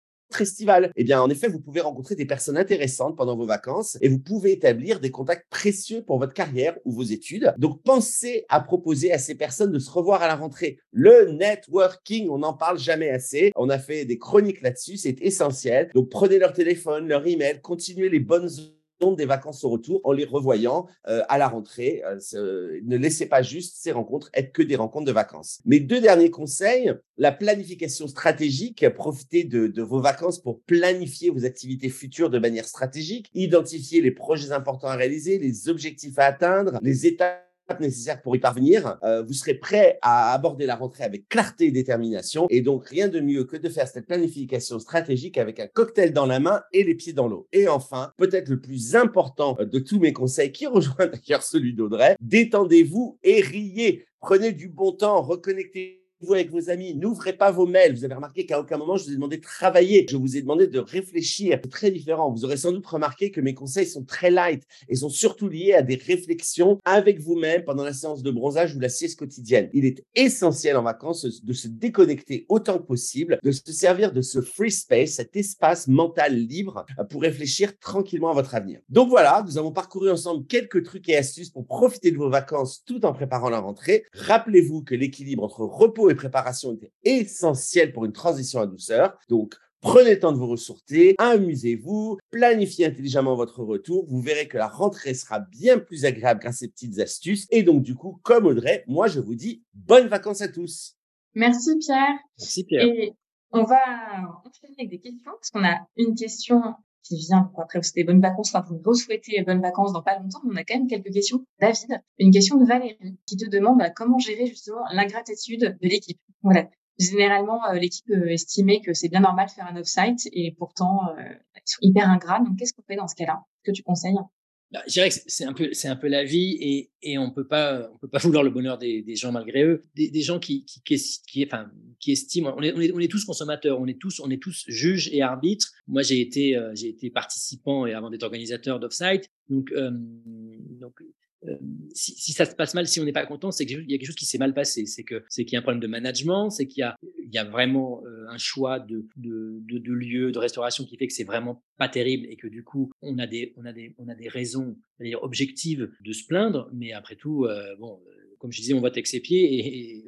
estivales. 0.42 0.92
Eh 0.96 1.04
bien, 1.04 1.22
en 1.22 1.30
effet, 1.30 1.48
vous 1.48 1.60
pouvez 1.60 1.82
rencontrer 1.82 2.16
des 2.16 2.26
personnes 2.26 2.58
intéressantes 2.58 3.16
pendant 3.16 3.36
vos 3.36 3.46
vacances 3.46 3.98
et 4.02 4.10
vous 4.10 4.20
pouvez 4.20 4.52
établir 4.52 5.00
des 5.00 5.12
contacts 5.12 5.48
précieux 5.50 6.04
pour 6.04 6.20
votre 6.20 6.34
carrière 6.34 6.78
ou 6.86 6.92
vos 6.92 7.04
études. 7.04 7.54
Donc, 7.58 7.82
pensez 7.84 8.46
à 8.50 8.60
proposer 8.60 9.12
à 9.12 9.20
ces 9.20 9.36
personnes 9.36 9.72
de 9.72 9.80
se 9.80 9.92
revoir 9.92 10.22
à 10.22 10.28
la 10.28 10.36
rentrée. 10.36 10.80
Le 10.92 11.32
networking, 11.32 12.30
on 12.30 12.40
n'en 12.40 12.54
parle 12.54 12.80
jamais 12.80 13.10
assez. 13.10 13.52
On 13.56 13.70
a 13.70 13.80
fait 13.80 14.06
des 14.06 14.18
chroniques 14.18 14.62
là-dessus, 14.62 14.98
c'est 14.98 15.22
essentiel. 15.22 15.90
Donc, 15.94 16.10
prenez 16.10 16.40
leur 16.40 16.54
téléphone, 16.54 17.08
leur 17.08 17.26
email, 17.28 17.62
continuez 17.62 18.10
les 18.10 18.20
bonnes 18.20 18.50
des 19.12 19.26
vacances 19.26 19.64
au 19.64 19.70
retour 19.70 20.02
en 20.04 20.12
les 20.12 20.26
revoyant 20.26 20.88
euh, 21.08 21.22
à 21.30 21.38
la 21.38 21.48
rentrée. 21.48 22.02
Euh, 22.06 22.80
ne 22.84 22.98
laissez 22.98 23.26
pas 23.28 23.42
juste 23.42 23.78
ces 23.78 23.92
rencontres 23.92 24.30
être 24.34 24.52
que 24.52 24.62
des 24.62 24.76
rencontres 24.76 25.06
de 25.06 25.12
vacances. 25.12 25.60
Mes 25.66 25.80
deux 25.80 26.02
derniers 26.02 26.32
conseils, 26.32 26.94
la 27.18 27.32
planification 27.32 28.08
stratégique. 28.08 28.86
Profitez 28.96 29.44
de, 29.44 29.68
de 29.68 29.82
vos 29.82 30.00
vacances 30.00 30.40
pour 30.40 30.62
planifier 30.62 31.30
vos 31.30 31.46
activités 31.46 31.90
futures 31.90 32.30
de 32.30 32.40
manière 32.40 32.66
stratégique. 32.66 33.30
Identifier 33.34 34.02
les 34.02 34.12
projets 34.12 34.52
importants 34.52 34.88
à 34.88 34.96
réaliser, 34.96 35.40
les 35.40 35.70
objectifs 35.70 36.18
à 36.18 36.26
atteindre, 36.26 36.80
les 36.82 37.06
étapes 37.06 37.53
nécessaires 37.80 38.22
pour 38.22 38.36
y 38.36 38.40
parvenir. 38.40 38.98
Euh, 39.04 39.24
vous 39.24 39.34
serez 39.34 39.56
prêt 39.56 39.98
à 40.02 40.34
aborder 40.34 40.66
la 40.66 40.76
rentrée 40.76 41.04
avec 41.04 41.28
clarté 41.30 41.66
et 41.66 41.72
détermination. 41.72 42.48
Et 42.50 42.62
donc, 42.62 42.88
rien 42.88 43.08
de 43.08 43.20
mieux 43.20 43.44
que 43.44 43.58
de 43.58 43.70
faire 43.70 43.88
cette 43.88 44.06
planification 44.06 44.80
stratégique 44.80 45.38
avec 45.38 45.60
un 45.60 45.68
cocktail 45.68 46.14
dans 46.14 46.26
la 46.26 46.40
main 46.40 46.62
et 46.72 46.84
les 46.84 46.96
pieds 46.96 47.14
dans 47.14 47.28
l'eau. 47.28 47.48
Et 47.52 47.68
enfin, 47.68 48.12
peut-être 48.18 48.50
le 48.50 48.60
plus 48.60 48.96
important 48.96 49.58
de 49.60 49.80
tous 49.80 50.00
mes 50.00 50.14
conseils, 50.14 50.52
qui 50.52 50.68
rejoint 50.74 51.08
d'ailleurs 51.08 51.44
celui 51.44 51.74
d'Audrey, 51.74 52.16
détendez-vous 52.22 53.18
et 53.24 53.42
riez. 53.42 54.06
Prenez 54.20 54.52
du 54.54 54.70
bon 54.70 54.94
temps, 54.94 55.22
reconnectez 55.22 56.03
vous 56.24 56.34
avec 56.34 56.52
vos 56.52 56.70
amis, 56.70 56.96
n'ouvrez 56.96 57.34
pas 57.34 57.52
vos 57.52 57.66
mails. 57.66 57.94
Vous 57.96 58.06
avez 58.06 58.16
remarqué 58.16 58.46
qu'à 58.46 58.60
aucun 58.60 58.78
moment, 58.78 58.98
je 58.98 59.06
vous 59.06 59.12
ai 59.12 59.16
demandé 59.16 59.38
de 59.38 59.42
travailler. 59.42 60.06
Je 60.10 60.18
vous 60.18 60.38
ai 60.38 60.42
demandé 60.42 60.68
de 60.68 60.80
réfléchir. 60.80 61.60
C'est 61.64 61.70
très 61.70 61.92
différent. 61.92 62.32
Vous 62.32 62.46
aurez 62.46 62.58
sans 62.58 62.72
doute 62.72 62.86
remarqué 62.86 63.32
que 63.32 63.42
mes 63.42 63.54
conseils 63.54 63.88
sont 63.88 64.04
très 64.04 64.32
light 64.32 64.64
et 64.90 64.96
sont 64.96 65.10
surtout 65.10 65.50
liés 65.50 65.74
à 65.74 65.82
des 65.82 65.96
réflexions 65.96 66.80
avec 66.86 67.20
vous-même 67.20 67.64
pendant 67.64 67.84
la 67.84 67.94
séance 67.94 68.24
de 68.24 68.32
bronzage 68.32 68.76
ou 68.76 68.80
la 68.80 68.90
sieste 68.90 69.20
quotidienne. 69.20 69.70
Il 69.74 69.86
est 69.86 70.04
essentiel 70.16 70.78
en 70.78 70.84
vacances 70.84 71.44
de 71.44 71.54
se 71.54 71.68
déconnecter 71.68 72.46
autant 72.50 72.78
que 72.78 72.84
possible, 72.84 73.40
de 73.44 73.52
se 73.52 73.72
servir 73.72 74.12
de 74.12 74.22
ce 74.22 74.42
free 74.42 74.72
space, 74.72 75.12
cet 75.12 75.36
espace 75.36 75.88
mental 75.88 76.36
libre 76.36 76.86
pour 77.10 77.22
réfléchir 77.22 77.78
tranquillement 77.80 78.32
à 78.32 78.34
votre 78.34 78.56
avenir. 78.56 78.80
Donc 78.90 79.10
voilà, 79.10 79.44
nous 79.46 79.58
avons 79.58 79.72
parcouru 79.72 80.10
ensemble 80.10 80.46
quelques 80.48 80.84
trucs 80.84 81.08
et 81.10 81.18
astuces 81.18 81.50
pour 81.50 81.66
profiter 81.66 82.12
de 82.12 82.18
vos 82.18 82.30
vacances 82.30 82.84
tout 82.86 83.06
en 83.06 83.14
préparant 83.14 83.50
la 83.50 83.60
rentrée. 83.60 84.06
Rappelez-vous 84.14 84.84
que 84.84 84.96
l'équilibre 84.96 85.44
entre 85.44 85.62
repos 85.62 86.10
et 86.10 86.13
préparation 86.16 86.74
était 86.74 86.92
essentiel 87.04 87.94
pour 87.94 88.06
une 88.06 88.14
transition 88.14 88.60
à 88.60 88.68
douceur. 88.68 89.18
Donc, 89.30 89.56
Prenez 89.84 90.12
le 90.12 90.20
temps 90.20 90.32
de 90.32 90.38
vous 90.38 90.48
ressourcer, 90.48 91.14
amusez-vous, 91.18 92.18
planifiez 92.32 92.86
intelligemment 92.86 93.36
votre 93.36 93.62
retour. 93.64 94.06
Vous 94.08 94.22
verrez 94.22 94.48
que 94.48 94.58
la 94.58 94.70
rentrée 94.70 95.14
sera 95.14 95.42
bien 95.42 95.78
plus 95.78 96.06
agréable 96.06 96.40
grâce 96.40 96.56
à 96.56 96.60
ces 96.60 96.68
petites 96.70 97.00
astuces. 97.00 97.48
Et 97.52 97.64
donc, 97.64 97.84
du 97.84 97.94
coup, 97.94 98.18
comme 98.24 98.46
Audrey, 98.46 98.86
moi, 98.88 99.10
je 99.10 99.20
vous 99.20 99.36
dis 99.36 99.62
bonnes 99.74 100.08
vacances 100.08 100.40
à 100.40 100.48
tous. 100.48 100.96
Merci 101.36 101.78
Pierre. 101.80 102.18
Merci 102.40 102.64
Pierre. 102.64 102.86
Et 102.86 103.14
on 103.52 103.64
va 103.64 103.82
enchaîner 104.46 104.76
avec 104.80 104.90
des 104.90 105.00
questions 105.02 105.32
parce 105.34 105.50
qu'on 105.50 105.66
a 105.66 105.86
une 105.98 106.16
question 106.16 106.62
qui 107.04 107.18
vient 107.18 107.52
après 107.58 107.80
vous 107.80 107.84
souhaiter 107.84 108.04
bonnes 108.04 108.22
vacances, 108.22 108.54
enfin 108.54 108.66
pour 108.66 108.82
vous 108.82 108.94
souhaiter 108.94 109.42
bonnes 109.44 109.62
vacances 109.62 109.94
dans 109.94 110.02
pas 110.02 110.18
longtemps, 110.18 110.42
on 110.46 110.56
a 110.56 110.64
quand 110.64 110.76
même 110.76 110.88
quelques 110.88 111.12
questions. 111.12 111.46
David, 111.60 112.02
une 112.18 112.32
question 112.32 112.58
de 112.58 112.66
Valérie 112.66 112.98
qui 113.28 113.38
te 113.38 113.50
demande 113.50 113.80
bah, 113.80 113.90
comment 113.90 114.20
gérer 114.20 114.46
justement 114.48 114.84
l'ingratitude 114.94 115.78
de 115.82 115.88
l'équipe? 115.88 116.20
Voilà. 116.42 116.70
Généralement, 117.00 117.66
euh, 117.70 117.74
l'équipe 117.74 118.10
euh, 118.12 118.32
estimait 118.32 118.80
que 118.80 118.94
c'est 118.94 119.10
bien 119.10 119.22
normal 119.22 119.48
de 119.48 119.52
faire 119.52 119.68
un 119.68 119.76
off-site 119.78 120.30
et 120.32 120.56
pourtant, 120.58 121.10
euh, 121.18 121.24
ils 121.56 121.62
sont 121.66 121.80
hyper 121.82 122.08
ingrats. 122.08 122.40
Donc, 122.40 122.58
qu'est-ce 122.58 122.74
qu'on 122.74 122.84
fait 122.84 122.96
dans 122.96 123.08
ce 123.08 123.16
cas-là? 123.16 123.44
Que 123.64 123.72
tu 123.72 123.82
conseilles? 123.82 124.16
Bah, 124.74 124.82
je 124.88 124.94
dirais 124.94 125.10
que 125.10 125.16
c'est 125.28 125.46
un 125.46 125.54
peu, 125.54 125.70
c'est 125.72 125.88
un 125.88 125.96
peu 125.96 126.08
la 126.08 126.24
vie 126.24 126.58
et, 126.60 126.92
et 127.04 127.18
on 127.20 127.30
peut 127.32 127.48
pas, 127.48 127.90
on 127.94 127.98
peut 128.00 128.10
pas 128.10 128.18
vouloir 128.18 128.44
le 128.44 128.50
bonheur 128.50 128.78
des, 128.80 129.04
des 129.04 129.16
gens 129.16 129.32
malgré 129.32 129.64
eux. 129.64 129.84
Des, 129.96 130.10
des 130.10 130.22
gens 130.22 130.40
qui, 130.40 130.66
qui, 130.66 130.82
qui, 131.28 131.46
enfin, 131.46 131.72
qui 132.00 132.12
estiment, 132.12 132.56
on 132.58 132.62
est, 132.64 132.74
on 132.74 132.82
est, 132.82 132.92
on 132.92 133.00
est 133.00 133.08
tous 133.08 133.24
consommateurs, 133.24 133.80
on 133.80 133.86
est 133.86 134.00
tous, 134.00 134.20
on 134.20 134.30
est 134.32 134.42
tous 134.42 134.66
juges 134.68 135.10
et 135.14 135.22
arbitres. 135.22 135.72
Moi, 135.88 136.02
j'ai 136.02 136.20
été, 136.20 136.60
j'ai 136.74 136.90
été 136.90 137.10
participant 137.12 137.86
et 137.86 137.94
avant 137.94 138.10
d'être 138.10 138.24
organisateur 138.24 138.80
d'offsite. 138.80 139.30
Donc, 139.50 139.72
euh, 139.72 139.92
donc 139.92 141.00
euh, 141.02 141.14
si, 141.94 142.14
si, 142.16 142.34
ça 142.34 142.46
se 142.46 142.56
passe 142.56 142.74
mal, 142.74 142.88
si 142.88 143.00
on 143.00 143.06
n'est 143.06 143.14
pas 143.14 143.26
content, 143.26 143.52
c'est 143.52 143.66
qu'il 143.66 143.90
y 143.90 143.94
a 143.94 143.98
quelque 143.98 144.08
chose 144.08 144.16
qui 144.16 144.26
s'est 144.26 144.38
mal 144.38 144.54
passé. 144.54 144.86
C'est 144.86 145.04
que 145.04 145.24
c'est 145.30 145.46
qu'il 145.46 145.54
y 145.54 145.56
a 145.58 145.60
un 145.60 145.62
problème 145.62 145.82
de 145.82 145.88
management, 145.88 146.50
c'est 146.50 146.68
qu'il 146.68 146.82
y 146.82 146.84
a, 146.84 146.96
il 147.04 147.34
y 147.34 147.38
a 147.38 147.44
vraiment 147.44 148.04
euh, 148.06 148.28
un 148.30 148.38
choix 148.38 148.80
de, 148.80 149.06
de, 149.18 149.60
de, 149.68 149.78
de 149.78 149.94
lieu, 149.94 150.32
de 150.32 150.40
restauration 150.40 150.86
qui 150.86 150.98
fait 150.98 151.08
que 151.08 151.14
c'est 151.14 151.24
vraiment 151.24 151.64
pas 151.78 151.90
terrible 151.90 152.28
et 152.30 152.36
que 152.36 152.48
du 152.48 152.64
coup 152.64 152.92
on 153.02 153.18
a 153.20 153.28
des 153.28 153.54
on 153.58 153.66
a 153.66 153.74
des 153.74 153.96
on 153.98 154.08
a 154.08 154.16
des 154.16 154.30
raisons 154.30 154.78
objectives 155.22 155.90
de 156.04 156.14
se 156.14 156.26
plaindre. 156.26 156.70
Mais 156.74 156.94
après 156.94 157.16
tout, 157.16 157.46
euh, 157.46 157.76
bon 157.80 158.00
comme 158.44 158.52
je 158.52 158.60
disais, 158.60 158.74
on 158.74 158.82
vote 158.82 158.92
avec 158.92 159.08
ses 159.08 159.22
pieds 159.22 159.54
et, 159.54 160.04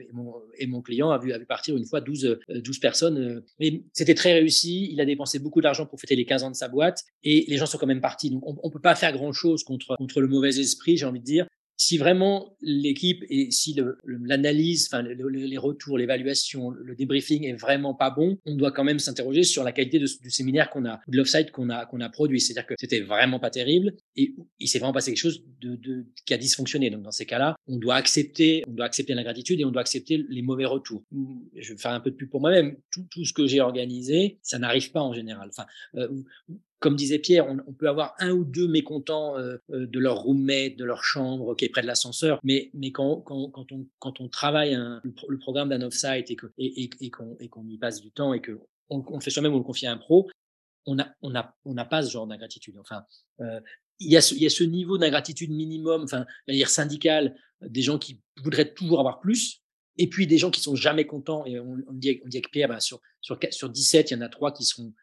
et, 0.60 0.68
mon, 0.68 0.82
client 0.82 1.10
a 1.10 1.18
vu, 1.18 1.34
partir 1.46 1.78
une 1.78 1.86
fois 1.86 2.02
12, 2.02 2.38
12 2.50 2.80
personnes. 2.80 3.42
Mais 3.62 3.82
c'était 3.94 4.14
très 4.14 4.34
réussi. 4.34 4.90
Il 4.92 5.00
a 5.00 5.06
dépensé 5.06 5.40
beaucoup 5.40 5.62
d'argent 5.62 5.86
pour 5.86 6.02
fêter 6.02 6.18
les 6.18 6.26
15 6.26 6.44
ans 6.44 6.52
de 6.52 6.56
sa 6.56 6.68
boîte 6.68 7.06
et 7.24 7.46
les 7.48 7.56
gens 7.56 7.66
sont 7.66 7.78
quand 7.78 7.88
même 7.88 8.02
partis. 8.02 8.30
Donc, 8.30 8.44
on 8.46 8.68
ne 8.68 8.74
peut 8.74 8.82
pas 8.82 8.94
faire 8.96 9.14
grand 9.14 9.32
chose 9.32 9.64
contre, 9.64 9.96
contre 9.96 10.20
le 10.20 10.28
mauvais 10.28 10.60
esprit, 10.60 10.98
j'ai 10.98 11.06
envie 11.06 11.22
de 11.22 11.26
dire 11.26 11.48
si 11.78 11.97
vraiment 11.97 12.55
l'équipe 12.61 13.23
et 13.30 13.51
si 13.51 13.76
l'analyse, 14.05 14.88
enfin 14.89 15.03
les 15.03 15.57
retours, 15.57 15.97
l'évaluation, 15.97 16.71
le 16.71 16.95
débriefing 16.95 17.45
est 17.45 17.53
vraiment 17.53 17.93
pas 17.93 18.09
bon, 18.09 18.38
on 18.45 18.55
doit 18.55 18.71
quand 18.71 18.84
même 18.84 18.99
s'interroger 18.99 19.43
sur 19.43 19.63
la 19.63 19.71
qualité 19.71 19.99
du 19.99 20.32
séminaire 20.32 20.69
qu'on 20.69 20.86
a, 20.86 20.99
de 21.07 21.17
l'offsite 21.17 21.51
qu'on 21.51 21.69
a 21.69 21.86
qu'on 21.86 21.99
a 21.99 22.09
produit. 22.09 22.39
C'est-à-dire 22.39 22.67
que 22.67 22.76
c'était 22.80 23.01
vraiment 23.01 23.39
pas 23.39 23.49
terrible 23.49 23.93
et 24.15 24.36
il 24.59 24.67
s'est 24.67 24.80
vraiment 24.80 24.93
passé 24.93 25.11
quelque 25.11 25.21
chose 25.21 25.43
de, 25.61 25.76
de, 25.76 26.05
qui 26.26 26.34
a 26.34 26.38
dysfonctionné. 26.38 26.89
Donc 26.89 27.03
dans 27.03 27.11
ces 27.11 27.26
cas-là, 27.26 27.55
on 27.67 27.78
doit 27.78 27.95
accepter, 27.95 28.63
on 28.67 28.71
doit 28.71 28.86
accepter 28.86 29.13
l'ingratitude 29.13 29.59
et 29.59 29.65
on 29.65 29.71
doit 29.71 29.82
accepter 29.82 30.23
les 30.30 30.41
mauvais 30.41 30.65
retours. 30.65 31.03
Je 31.55 31.73
vais 31.73 31.80
faire 31.80 31.91
un 31.91 31.99
peu 31.99 32.11
de 32.11 32.15
pub 32.15 32.30
pour 32.30 32.41
moi-même. 32.41 32.78
Tout, 32.91 33.05
tout 33.11 33.26
ce 33.26 33.34
que 33.34 33.47
j'ai 33.47 33.61
organisé, 33.61 34.39
ça 34.41 34.59
n'arrive 34.59 34.91
pas 34.91 35.01
en 35.01 35.13
général. 35.13 35.51
Euh, 35.95 36.07
comme 36.86 36.96
disait 36.96 37.18
Pierre, 37.18 37.48
on, 37.48 37.74
peut 37.74 37.90
avoir 37.90 38.14
un 38.20 38.30
ou 38.30 38.46
deux 38.46 38.68
mécontents 38.68 39.40
euh, 39.40 39.58
euh, 39.72 39.88
de 39.88 39.98
leur 39.98 40.18
roommate, 40.18 40.76
de 40.76 40.86
leur 40.86 41.04
chambre 41.04 41.56
qui 41.56 41.66
est 41.66 41.70
près 41.70 41.82
de 41.82 41.88
l'ascenseur, 41.88 42.40
mais, 42.44 42.70
mais 42.76 42.92
quand, 42.92 43.22
quand, 43.22 43.50
quand, 43.50 43.72
on, 43.72 43.88
quand 43.98 44.22
on 44.22 44.30
travaille 44.30 44.78
le, 45.04 45.40
programme 45.40 45.70
d'un 45.70 45.82
off-site 45.82 46.30
et 46.30 46.36
qu'on 46.36 46.50
et, 46.60 47.50
qu'on 47.50 47.68
y 47.68 47.80
passe 47.80 48.02
du 48.02 48.12
temps 48.12 48.36
et 48.36 48.42
qu'on 48.44 48.60
on, 48.90 49.20
fait 49.20 49.32
soi-même 49.32 49.54
ou 49.54 49.56
on 49.56 49.62
le 49.62 49.66
confie 49.66 49.88
à 49.88 49.94
un 49.94 49.98
pro, 49.98 50.30
on 50.86 50.94
n'a 50.94 51.16
on 51.24 51.34
a, 51.34 51.56
on 51.66 51.74
pas 51.74 52.04
ce 52.04 52.12
genre 52.12 52.28
d'ingratitude. 52.28 52.76
Enfin, 52.80 53.04
euh, 53.42 53.60
il, 54.00 54.12
y 54.12 54.16
a 54.16 54.22
ce, 54.22 54.36
y 54.36 54.46
a 54.46 54.52
ce 54.52 54.64
niveau 54.64 55.00
d'ingratitude 55.00 55.50
minimum, 55.50 56.04
enfin, 56.04 56.28
dire 56.48 56.70
syndical, 56.70 57.36
des 57.62 57.82
gens 57.82 57.98
qui 57.98 58.22
voudraient 58.44 58.76
toujours 58.76 59.00
avoir 59.00 59.20
plus, 59.22 59.64
et 59.98 60.08
puis 60.08 60.28
des 60.28 60.38
gens 60.38 60.52
qui 60.52 60.62
sont 60.62 60.76
jamais 60.76 61.08
contents. 61.08 61.48
Et 61.48 61.60
on, 61.60 61.78
dit, 61.94 62.22
on 62.24 62.28
dit 62.28 62.38
avec 62.38 62.52
Pierre, 62.52 62.70
ben, 62.70 62.80
sur, 62.80 63.02
sur, 63.22 63.40
sur 63.50 63.72
17, 63.72 64.12
il 64.12 64.14
y 64.14 64.18
en 64.18 64.22
a 64.22 64.30
trois 64.30 64.54
qui 64.54 64.66
sont 64.66 64.94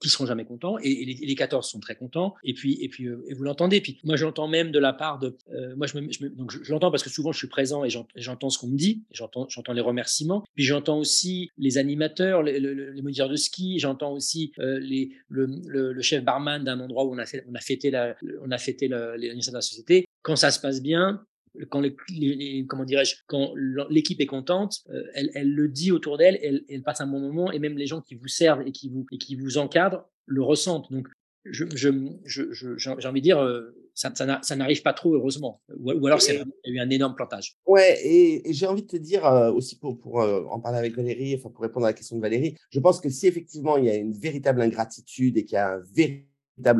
qui 0.00 0.08
seront 0.08 0.26
jamais 0.26 0.44
contents. 0.44 0.78
Et, 0.78 1.04
les, 1.04 1.14
les, 1.14 1.34
14 1.34 1.68
sont 1.68 1.80
très 1.80 1.96
contents. 1.96 2.34
Et 2.44 2.54
puis 2.54 2.78
et 2.82 2.88
puis 2.88 3.06
euh, 3.06 3.24
et 3.28 3.34
vous 3.34 3.42
l'entendez. 3.44 3.80
Puis 3.80 3.98
moi 4.04 4.16
j'entends 4.16 4.48
même 4.48 4.70
de 4.70 4.78
la 4.78 4.92
part 4.92 5.18
de 5.18 5.36
euh, 5.52 5.74
moi 5.76 5.86
je, 5.86 5.98
me, 5.98 6.12
je 6.12 6.24
me, 6.24 6.30
donc 6.30 6.50
je, 6.50 6.70
l'entends 6.70 6.90
parce 6.90 7.02
que 7.02 7.10
souvent 7.10 7.32
je 7.32 7.38
suis 7.38 7.48
présent 7.48 7.84
et 7.84 7.90
j'entends 8.16 8.50
ce 8.50 8.58
qu'on 8.58 8.68
me 8.68 8.76
dit. 8.76 9.04
J'entends 9.10 9.46
j'entends 9.48 9.72
les 9.72 9.80
remerciements. 9.80 10.44
Puis 10.54 10.64
j'entends 10.64 10.98
aussi 10.98 11.50
les 11.58 11.78
animateurs 11.78 12.42
les, 12.42 12.60
les, 12.60 12.74
les 12.74 13.02
moniteurs 13.02 13.28
de 13.28 13.36
ski. 13.36 13.78
J'entends 13.78 14.12
aussi 14.12 14.52
euh, 14.58 14.78
les 14.78 15.12
le, 15.28 15.46
le, 15.66 15.92
le, 15.92 16.02
chef 16.02 16.24
barman 16.24 16.62
d'un 16.62 16.80
endroit 16.80 17.04
où 17.04 17.14
on 17.14 17.18
a 17.18 17.26
fait 17.26 17.44
on 17.48 17.54
a 17.54 17.60
fêté 17.60 17.90
la 17.90 18.16
on 18.44 18.50
a 18.50 18.58
fêté 18.58 18.88
l'anniversaire 18.88 19.52
de 19.52 19.58
la 19.58 19.62
société. 19.62 20.06
Quand 20.22 20.36
ça 20.36 20.50
se 20.50 20.60
passe 20.60 20.82
bien 20.82 21.22
quand 21.70 21.80
les, 21.80 22.66
comment 22.68 22.84
dirais-je, 22.84 23.16
quand 23.26 23.52
l'équipe 23.90 24.20
est 24.20 24.26
contente, 24.26 24.78
euh, 24.90 25.02
elle, 25.14 25.30
elle, 25.34 25.50
le 25.50 25.68
dit 25.68 25.92
autour 25.92 26.18
d'elle, 26.18 26.38
elle, 26.42 26.64
elle, 26.68 26.82
passe 26.82 27.00
un 27.00 27.06
bon 27.06 27.20
moment 27.20 27.52
et 27.52 27.58
même 27.58 27.76
les 27.76 27.86
gens 27.86 28.00
qui 28.00 28.14
vous 28.14 28.28
servent 28.28 28.66
et 28.66 28.72
qui 28.72 28.88
vous 28.88 29.06
et 29.12 29.18
qui 29.18 29.36
vous 29.36 29.58
encadrent 29.58 30.08
le 30.26 30.42
ressentent. 30.42 30.90
Donc, 30.90 31.08
je, 31.44 31.64
je, 31.74 31.90
je, 32.24 32.76
j'ai 32.76 32.90
envie 32.90 33.20
de 33.20 33.24
dire, 33.24 33.38
euh, 33.38 33.74
ça, 33.94 34.12
ça 34.14 34.56
n'arrive 34.56 34.82
pas 34.82 34.92
trop 34.92 35.14
heureusement. 35.14 35.62
Ou, 35.76 35.92
ou 35.92 36.06
alors, 36.06 36.20
il 36.28 36.34
y 36.34 36.38
a 36.38 36.44
eu 36.66 36.78
un 36.78 36.90
énorme 36.90 37.14
plantage. 37.14 37.56
Ouais, 37.66 37.98
et, 38.04 38.52
j'ai 38.52 38.66
envie 38.66 38.82
de 38.82 38.88
te 38.88 38.96
dire 38.96 39.24
euh, 39.26 39.50
aussi 39.50 39.78
pour, 39.78 39.98
pour 39.98 40.18
en 40.18 40.60
parler 40.60 40.78
avec 40.78 40.94
Valérie, 40.94 41.34
enfin 41.36 41.50
pour 41.50 41.62
répondre 41.62 41.86
à 41.86 41.90
la 41.90 41.94
question 41.94 42.16
de 42.16 42.20
Valérie, 42.20 42.56
je 42.70 42.80
pense 42.80 43.00
que 43.00 43.08
si 43.08 43.26
effectivement 43.26 43.76
il 43.76 43.86
y 43.86 43.90
a 43.90 43.94
une 43.94 44.12
véritable 44.12 44.60
ingratitude 44.60 45.36
et 45.36 45.44
qu'il 45.44 45.54
y 45.54 45.58
a 45.58 45.74
un 45.74 45.82
véritable 45.94 46.27